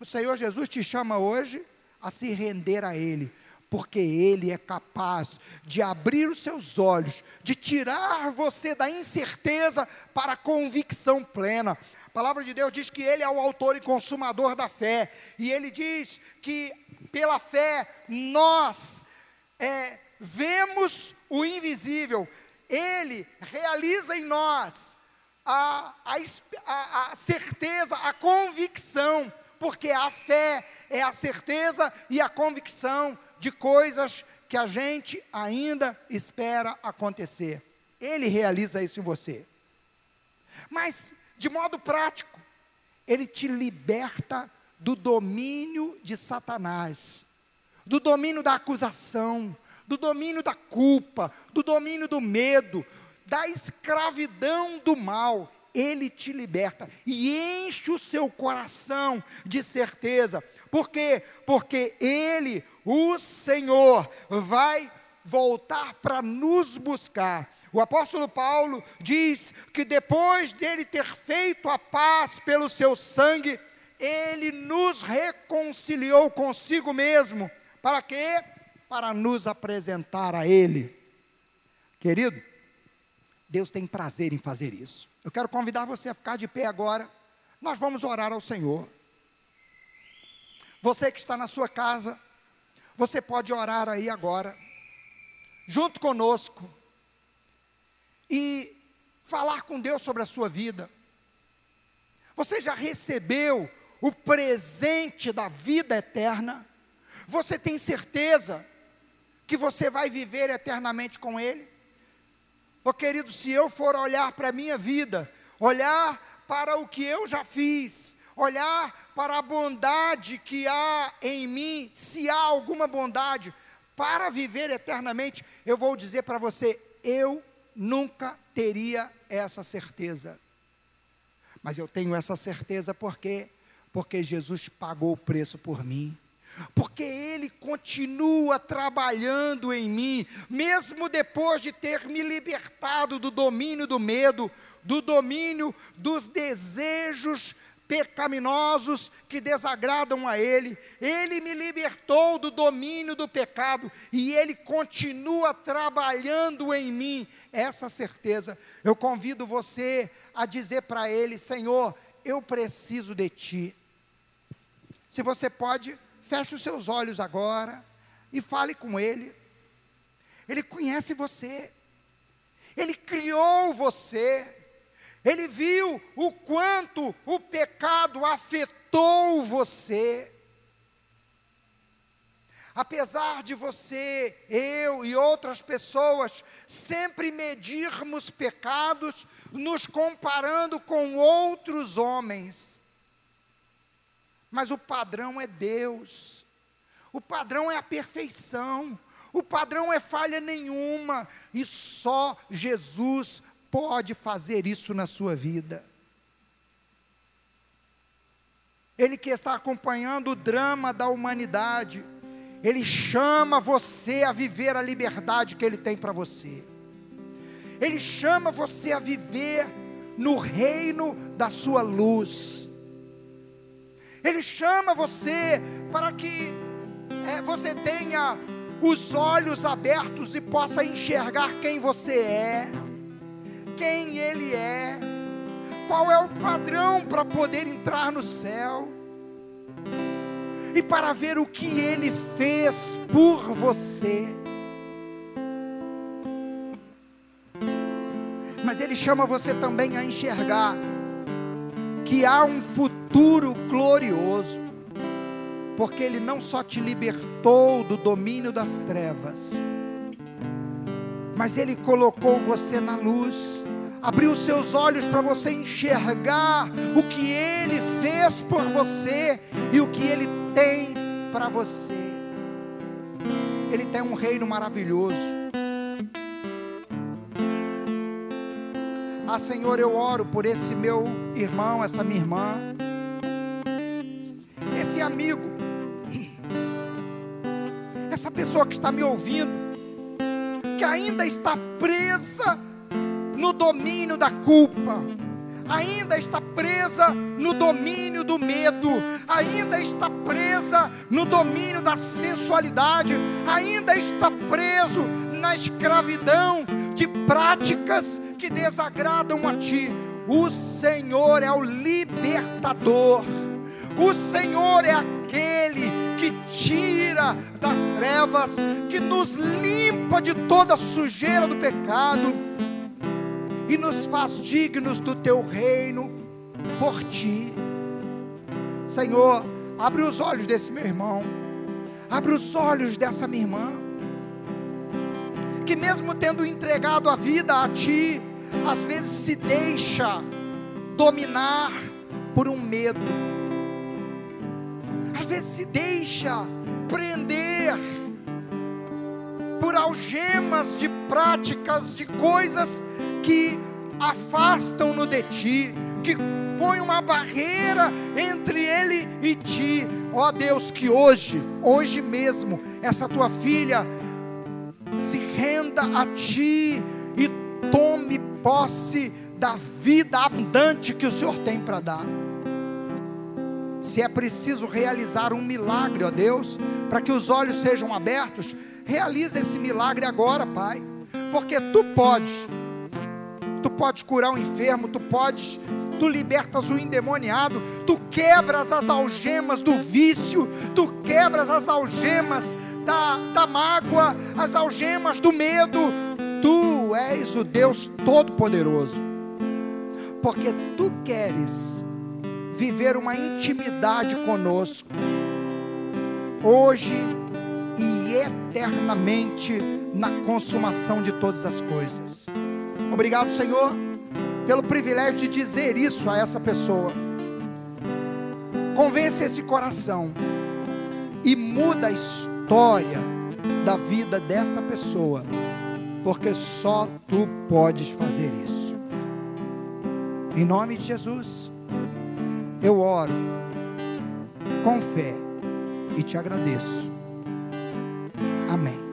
O 0.00 0.04
Senhor 0.06 0.34
Jesus 0.34 0.66
te 0.66 0.82
chama 0.82 1.18
hoje 1.18 1.62
a 2.00 2.10
se 2.10 2.32
render 2.32 2.86
a 2.86 2.96
Ele, 2.96 3.30
porque 3.68 3.98
Ele 3.98 4.50
é 4.50 4.56
capaz 4.56 5.38
de 5.62 5.82
abrir 5.82 6.26
os 6.26 6.38
seus 6.38 6.78
olhos, 6.78 7.22
de 7.42 7.54
tirar 7.54 8.30
você 8.30 8.74
da 8.74 8.88
incerteza 8.88 9.86
para 10.14 10.32
a 10.32 10.36
convicção 10.38 11.22
plena. 11.22 11.76
A 12.06 12.10
palavra 12.10 12.42
de 12.42 12.54
Deus 12.54 12.72
diz 12.72 12.88
que 12.88 13.02
Ele 13.02 13.22
é 13.22 13.28
o 13.28 13.38
autor 13.38 13.76
e 13.76 13.80
consumador 13.80 14.56
da 14.56 14.70
fé, 14.70 15.12
e 15.38 15.52
Ele 15.52 15.70
diz 15.70 16.18
que 16.40 16.72
pela 17.12 17.38
fé 17.38 17.86
nós 18.08 19.04
é, 19.58 19.98
vemos 20.18 21.14
o 21.28 21.44
invisível, 21.44 22.26
Ele 22.70 23.26
realiza 23.38 24.16
em 24.16 24.24
nós 24.24 24.96
a, 25.44 25.94
a, 26.06 27.10
a 27.10 27.16
certeza, 27.16 27.96
a 27.96 28.14
convicção 28.14 29.30
porque 29.60 29.90
a 29.90 30.10
fé 30.10 30.66
é 30.88 31.02
a 31.02 31.12
certeza 31.12 31.92
e 32.08 32.18
a 32.18 32.30
convicção 32.30 33.16
de 33.38 33.52
coisas 33.52 34.24
que 34.48 34.56
a 34.56 34.64
gente 34.64 35.22
ainda 35.30 35.96
espera 36.08 36.76
acontecer. 36.82 37.62
Ele 38.00 38.26
realiza 38.26 38.82
isso 38.82 38.98
em 38.98 39.02
você. 39.02 39.46
Mas, 40.70 41.14
de 41.36 41.50
modo 41.50 41.78
prático, 41.78 42.40
ele 43.06 43.26
te 43.26 43.46
liberta 43.46 44.50
do 44.78 44.96
domínio 44.96 46.00
de 46.02 46.16
Satanás, 46.16 47.26
do 47.84 48.00
domínio 48.00 48.42
da 48.42 48.54
acusação, 48.54 49.54
do 49.86 49.98
domínio 49.98 50.42
da 50.42 50.54
culpa, 50.54 51.30
do 51.52 51.62
domínio 51.62 52.08
do 52.08 52.20
medo, 52.20 52.84
da 53.26 53.46
escravidão 53.46 54.78
do 54.78 54.96
mal 54.96 55.52
ele 55.74 56.10
te 56.10 56.32
liberta 56.32 56.88
e 57.06 57.66
enche 57.66 57.90
o 57.90 57.98
seu 57.98 58.28
coração 58.28 59.22
de 59.44 59.62
certeza. 59.62 60.42
Por 60.70 60.88
quê? 60.88 61.22
Porque 61.44 61.94
Ele, 62.00 62.64
o 62.84 63.18
Senhor, 63.18 64.08
vai 64.28 64.90
voltar 65.24 65.94
para 65.94 66.22
nos 66.22 66.78
buscar. 66.78 67.58
O 67.72 67.80
apóstolo 67.80 68.28
Paulo 68.28 68.82
diz 69.00 69.54
que 69.72 69.84
depois 69.84 70.52
dele 70.52 70.84
ter 70.84 71.04
feito 71.04 71.68
a 71.68 71.78
paz 71.78 72.38
pelo 72.40 72.68
seu 72.68 72.96
sangue, 72.96 73.58
ele 73.98 74.50
nos 74.50 75.02
reconciliou 75.02 76.30
consigo 76.30 76.92
mesmo. 76.92 77.50
Para 77.80 78.02
quê? 78.02 78.42
Para 78.88 79.14
nos 79.14 79.46
apresentar 79.46 80.34
a 80.34 80.46
Ele. 80.46 80.98
Querido, 82.00 82.42
Deus 83.50 83.68
tem 83.68 83.84
prazer 83.84 84.32
em 84.32 84.38
fazer 84.38 84.72
isso. 84.72 85.08
Eu 85.24 85.30
quero 85.30 85.48
convidar 85.48 85.84
você 85.84 86.08
a 86.08 86.14
ficar 86.14 86.36
de 86.36 86.46
pé 86.46 86.66
agora. 86.66 87.10
Nós 87.60 87.80
vamos 87.80 88.04
orar 88.04 88.32
ao 88.32 88.40
Senhor. 88.40 88.88
Você 90.80 91.10
que 91.10 91.18
está 91.18 91.36
na 91.36 91.48
sua 91.48 91.68
casa, 91.68 92.18
você 92.96 93.20
pode 93.20 93.52
orar 93.52 93.88
aí 93.88 94.08
agora, 94.08 94.56
junto 95.66 95.98
conosco, 95.98 96.72
e 98.30 98.74
falar 99.24 99.62
com 99.62 99.80
Deus 99.80 100.00
sobre 100.00 100.22
a 100.22 100.26
sua 100.26 100.48
vida. 100.48 100.88
Você 102.36 102.60
já 102.60 102.74
recebeu 102.74 103.68
o 104.00 104.12
presente 104.12 105.32
da 105.32 105.48
vida 105.48 105.96
eterna? 105.96 106.64
Você 107.26 107.58
tem 107.58 107.76
certeza 107.76 108.64
que 109.44 109.56
você 109.56 109.90
vai 109.90 110.08
viver 110.08 110.50
eternamente 110.50 111.18
com 111.18 111.38
Ele? 111.38 111.69
Oh, 112.82 112.94
querido, 112.94 113.30
se 113.30 113.50
eu 113.50 113.68
for 113.68 113.94
olhar 113.94 114.32
para 114.32 114.48
a 114.48 114.52
minha 114.52 114.78
vida, 114.78 115.30
olhar 115.58 116.44
para 116.48 116.78
o 116.78 116.88
que 116.88 117.04
eu 117.04 117.26
já 117.26 117.44
fiz, 117.44 118.16
olhar 118.34 119.12
para 119.14 119.38
a 119.38 119.42
bondade 119.42 120.38
que 120.38 120.66
há 120.66 121.12
em 121.20 121.46
mim, 121.46 121.90
se 121.92 122.28
há 122.30 122.40
alguma 122.40 122.86
bondade, 122.86 123.54
para 123.94 124.30
viver 124.30 124.70
eternamente, 124.70 125.44
eu 125.66 125.76
vou 125.76 125.94
dizer 125.94 126.22
para 126.22 126.38
você: 126.38 126.80
eu 127.04 127.42
nunca 127.76 128.38
teria 128.54 129.10
essa 129.28 129.62
certeza. 129.62 130.40
Mas 131.62 131.76
eu 131.76 131.86
tenho 131.86 132.14
essa 132.14 132.34
certeza 132.34 132.94
porque 132.94 133.48
porque 133.92 134.22
Jesus 134.22 134.68
pagou 134.68 135.12
o 135.12 135.16
preço 135.16 135.58
por 135.58 135.84
mim 135.84 136.16
porque 136.74 137.02
Ele 137.02 137.50
continua 137.50 138.58
trabalhando 138.58 139.72
em 139.72 139.88
mim, 139.88 140.26
mesmo 140.48 141.08
depois 141.08 141.62
de 141.62 141.72
ter 141.72 142.06
me 142.06 142.22
libertado 142.22 143.18
do 143.18 143.30
domínio 143.30 143.86
do 143.86 143.98
medo, 143.98 144.50
do 144.82 145.00
domínio 145.00 145.74
dos 145.96 146.28
desejos 146.28 147.54
pecaminosos 147.90 149.10
que 149.28 149.40
desagradam 149.40 150.28
a 150.28 150.38
Ele. 150.38 150.78
Ele 151.00 151.40
me 151.40 151.54
libertou 151.54 152.38
do 152.38 152.48
domínio 152.48 153.16
do 153.16 153.26
pecado 153.26 153.90
e 154.12 154.32
Ele 154.32 154.54
continua 154.54 155.52
trabalhando 155.52 156.72
em 156.72 156.92
mim. 156.92 157.26
Essa 157.52 157.88
certeza, 157.88 158.56
eu 158.84 158.94
convido 158.94 159.44
você 159.44 160.08
a 160.32 160.46
dizer 160.46 160.82
para 160.82 161.10
Ele: 161.10 161.36
Senhor, 161.36 161.92
eu 162.24 162.40
preciso 162.40 163.12
de 163.12 163.28
Ti. 163.28 163.74
Se 165.08 165.20
você 165.20 165.50
pode 165.50 165.98
feche 166.30 166.54
os 166.54 166.62
seus 166.62 166.88
olhos 166.88 167.18
agora 167.18 167.84
e 168.32 168.40
fale 168.40 168.72
com 168.72 169.00
Ele. 169.00 169.34
Ele 170.48 170.62
conhece 170.62 171.12
você, 171.12 171.72
Ele 172.76 172.94
criou 172.94 173.74
você, 173.74 174.46
Ele 175.24 175.48
viu 175.48 176.00
o 176.14 176.30
quanto 176.30 177.12
o 177.26 177.40
pecado 177.40 178.24
afetou 178.24 179.42
você. 179.42 180.30
Apesar 182.76 183.42
de 183.42 183.54
você, 183.56 184.46
eu 184.48 185.04
e 185.04 185.16
outras 185.16 185.60
pessoas 185.60 186.44
sempre 186.64 187.32
medirmos 187.32 188.30
pecados 188.30 189.26
nos 189.50 189.84
comparando 189.84 190.78
com 190.78 191.16
outros 191.16 191.98
homens, 191.98 192.79
mas 194.50 194.70
o 194.70 194.78
padrão 194.78 195.40
é 195.40 195.46
Deus, 195.46 196.44
o 197.12 197.20
padrão 197.20 197.70
é 197.70 197.76
a 197.76 197.82
perfeição, 197.82 198.98
o 199.32 199.42
padrão 199.42 199.92
é 199.92 200.00
falha 200.00 200.40
nenhuma, 200.40 201.28
e 201.54 201.64
só 201.64 202.36
Jesus 202.50 203.42
pode 203.70 204.14
fazer 204.14 204.66
isso 204.66 204.92
na 204.92 205.06
sua 205.06 205.36
vida. 205.36 205.84
Ele 208.98 209.16
que 209.16 209.30
está 209.30 209.54
acompanhando 209.54 210.32
o 210.32 210.36
drama 210.36 210.92
da 210.92 211.08
humanidade, 211.08 212.04
ele 212.62 212.84
chama 212.84 213.60
você 213.60 214.22
a 214.22 214.32
viver 214.32 214.76
a 214.76 214.82
liberdade 214.82 215.54
que 215.54 215.64
Ele 215.64 215.78
tem 215.78 215.96
para 215.96 216.12
você. 216.12 216.62
Ele 217.80 217.98
chama 217.98 218.50
você 218.50 218.92
a 218.92 218.98
viver 218.98 219.66
no 220.18 220.36
reino 220.36 221.14
da 221.36 221.48
Sua 221.48 221.80
luz. 221.80 222.68
Ele 224.22 224.42
chama 224.42 224.94
você 224.94 225.60
para 225.90 226.12
que 226.12 226.52
é, 227.26 227.42
você 227.42 227.74
tenha 227.74 228.36
os 228.80 229.14
olhos 229.14 229.64
abertos 229.64 230.34
e 230.34 230.40
possa 230.40 230.84
enxergar 230.84 231.52
quem 231.60 231.78
você 231.78 232.18
é, 232.18 232.68
quem 233.76 234.18
Ele 234.18 234.54
é, 234.54 234.98
qual 235.88 236.10
é 236.10 236.18
o 236.18 236.28
padrão 236.28 237.04
para 237.04 237.24
poder 237.24 237.66
entrar 237.66 238.12
no 238.12 238.22
céu 238.22 238.88
e 240.74 240.82
para 240.82 241.12
ver 241.12 241.38
o 241.38 241.46
que 241.46 241.80
Ele 241.80 242.12
fez 242.36 242.98
por 243.10 243.52
você. 243.54 244.28
Mas 248.64 248.80
Ele 248.80 248.94
chama 248.94 249.26
você 249.26 249.54
também 249.54 249.96
a 249.96 250.04
enxergar 250.04 250.76
que 252.10 252.26
há 252.26 252.44
um 252.44 252.60
futuro 252.60 253.54
glorioso, 253.68 254.60
porque 255.76 256.02
Ele 256.02 256.18
não 256.18 256.40
só 256.40 256.60
te 256.60 256.80
libertou 256.80 257.84
do 257.84 257.96
domínio 257.96 258.50
das 258.50 258.80
trevas, 258.80 259.52
mas 261.36 261.56
Ele 261.56 261.76
colocou 261.76 262.36
você 262.40 262.80
na 262.80 262.96
luz, 262.96 263.64
abriu 264.02 264.34
seus 264.34 264.74
olhos 264.74 265.06
para 265.06 265.20
você 265.20 265.52
enxergar 265.52 266.68
o 266.96 267.02
que 267.04 267.30
Ele 267.30 267.80
fez 268.02 268.40
por 268.40 268.64
você 268.64 269.38
e 269.72 269.80
o 269.80 269.86
que 269.86 270.02
Ele 270.02 270.28
tem 270.52 270.92
para 271.30 271.48
você. 271.48 271.94
Ele 273.70 273.86
tem 273.86 274.02
um 274.02 274.14
reino 274.14 274.48
maravilhoso. 274.48 275.14
Ah, 279.32 279.38
Senhor, 279.38 279.78
eu 279.78 279.94
oro 279.94 280.24
por 280.24 280.44
esse 280.44 280.74
meu 280.74 281.04
irmão, 281.36 281.84
essa 281.84 282.02
minha 282.02 282.18
irmã, 282.18 282.56
esse 284.76 285.00
amigo, 285.00 285.40
essa 288.10 288.28
pessoa 288.28 288.66
que 288.66 288.72
está 288.72 288.90
me 288.90 289.04
ouvindo, 289.04 289.52
que 290.76 290.82
ainda 290.82 291.24
está 291.24 291.56
presa 291.78 292.58
no 293.36 293.52
domínio 293.52 294.16
da 294.16 294.32
culpa, 294.32 295.00
ainda 295.68 296.18
está 296.18 296.40
presa 296.40 297.10
no 297.10 297.54
domínio 297.54 298.24
do 298.24 298.36
medo, 298.36 298.90
ainda 299.28 299.80
está 299.80 300.10
presa 300.10 300.90
no 301.08 301.24
domínio 301.24 301.80
da 301.80 301.96
sensualidade, 301.96 303.14
ainda 303.46 303.96
está 303.96 304.28
preso 304.28 305.04
na 305.40 305.54
escravidão 305.54 306.66
de 306.94 307.06
práticas 307.26 308.20
que 308.38 308.50
desagradam 308.50 309.46
a 309.48 309.54
ti. 309.56 309.90
O 310.26 310.50
Senhor 310.50 311.42
é 311.42 311.50
o 311.50 311.62
libertador, 311.62 313.24
o 313.98 314.14
Senhor 314.14 314.84
é 314.84 314.92
aquele 314.92 315.90
que 316.16 316.30
tira 316.50 317.36
das 317.60 317.78
trevas, 317.96 318.56
que 318.88 319.00
nos 319.00 319.36
limpa 319.36 320.20
de 320.20 320.34
toda 320.34 320.74
a 320.74 320.76
sujeira 320.76 321.48
do 321.48 321.56
pecado 321.56 322.32
e 323.68 323.76
nos 323.76 324.06
faz 324.06 324.38
dignos 324.38 325.00
do 325.00 325.14
teu 325.14 325.46
reino 325.46 326.10
por 326.78 327.02
ti. 327.04 327.52
Senhor, 328.86 329.44
abre 329.78 330.02
os 330.02 330.20
olhos 330.20 330.46
desse 330.46 330.72
meu 330.72 330.84
irmão, 330.84 331.22
abre 332.10 332.32
os 332.32 332.54
olhos 332.54 332.96
dessa 332.96 333.26
minha 333.26 333.42
irmã, 333.42 333.72
que 335.70 335.76
mesmo 335.76 336.16
tendo 336.16 336.44
entregado 336.44 337.08
a 337.08 337.14
vida 337.14 337.62
a 337.62 337.68
ti, 337.68 338.20
às 338.68 338.82
vezes 338.82 339.08
se 339.08 339.36
deixa 339.36 340.20
dominar 340.96 341.70
por 342.34 342.48
um 342.48 342.56
medo, 342.56 342.98
às 345.16 345.26
vezes 345.26 345.44
se 345.44 345.64
deixa 345.66 346.44
prender 346.88 347.72
por 349.60 349.76
algemas 349.76 350.76
de 350.76 350.88
práticas, 351.08 351.94
de 351.94 352.04
coisas 352.04 352.82
que 353.22 353.56
afastam-no 354.00 355.06
de 355.06 355.22
ti, 355.22 355.72
que 356.02 356.16
põem 356.58 356.80
uma 356.80 357.00
barreira 357.00 357.92
entre 358.16 358.60
ele 358.60 359.06
e 359.22 359.36
ti. 359.36 359.86
Ó 360.12 360.26
oh 360.26 360.32
Deus, 360.32 360.72
que 360.72 360.88
hoje, 360.88 361.40
hoje 361.62 362.02
mesmo, 362.02 362.60
essa 362.82 363.08
tua 363.08 363.30
filha 363.30 363.86
se 365.00 365.18
renda 365.18 365.82
a 365.82 366.06
ti 366.06 366.82
e 367.16 367.28
tome 367.70 368.18
posse 368.42 369.12
da 369.38 369.56
vida 369.82 370.18
abundante 370.18 370.94
que 370.94 371.06
o 371.06 371.10
Senhor 371.10 371.36
tem 371.38 371.60
para 371.60 371.80
dar. 371.80 372.06
Se 373.82 374.02
é 374.02 374.08
preciso 374.08 374.66
realizar 374.66 375.32
um 375.32 375.42
milagre, 375.42 376.04
ó 376.04 376.10
Deus, 376.10 376.58
para 376.88 377.00
que 377.00 377.10
os 377.10 377.30
olhos 377.30 377.56
sejam 377.56 377.94
abertos, 377.94 378.54
realiza 378.84 379.40
esse 379.40 379.58
milagre 379.58 380.04
agora, 380.04 380.46
Pai, 380.46 380.82
porque 381.32 381.60
tu 381.60 381.82
podes 381.94 382.46
tu 383.62 383.70
podes 383.70 384.02
curar 384.02 384.32
o 384.32 384.38
enfermo, 384.38 384.88
tu 384.88 384.98
podes, 384.98 385.60
tu 385.98 386.08
libertas 386.08 386.68
o 386.70 386.78
endemoniado, 386.78 387.62
tu 387.86 387.98
quebras 388.10 388.72
as 388.72 388.88
algemas 388.88 389.60
do 389.60 389.80
vício, 389.82 390.48
tu 390.74 390.88
quebras 391.04 391.48
as 391.50 391.68
algemas 391.68 392.56
da, 392.84 393.16
da 393.34 393.46
mágoa, 393.46 394.16
as 394.36 394.54
algemas 394.54 395.20
do 395.20 395.32
medo. 395.32 395.78
Tu 396.42 396.94
és 396.94 397.36
o 397.36 397.44
Deus 397.44 397.90
Todo-Poderoso, 398.04 398.96
porque 400.22 400.54
tu 400.76 400.90
queres 401.04 401.84
viver 402.54 402.96
uma 402.96 403.14
intimidade 403.14 404.14
conosco, 404.24 404.88
hoje 406.42 406.94
e 407.78 408.14
eternamente 408.14 409.60
na 409.94 410.10
consumação 410.24 411.02
de 411.02 411.12
todas 411.12 411.44
as 411.44 411.60
coisas. 411.60 412.26
Obrigado, 412.92 413.30
Senhor, 413.30 413.72
pelo 414.46 414.62
privilégio 414.62 415.20
de 415.20 415.28
dizer 415.28 415.76
isso 415.76 416.08
a 416.08 416.18
essa 416.18 416.40
pessoa. 416.40 416.92
Convence 418.74 419.22
esse 419.22 419.42
coração 419.42 420.10
e 421.24 421.36
muda 421.36 421.88
a 421.88 421.90
história 422.50 422.98
da 423.64 423.76
vida 423.76 424.18
desta 424.18 424.60
pessoa, 424.60 425.22
porque 426.02 426.34
só 426.34 426.88
tu 427.06 427.28
podes 427.48 427.90
fazer 427.90 428.28
isso. 428.44 428.74
Em 430.34 430.44
nome 430.44 430.76
de 430.76 430.82
Jesus, 430.82 431.52
eu 432.60 432.80
oro 432.80 433.12
com 434.64 434.80
fé 434.80 435.14
e 435.96 436.02
te 436.02 436.18
agradeço. 436.18 436.90
Amém. 438.52 438.89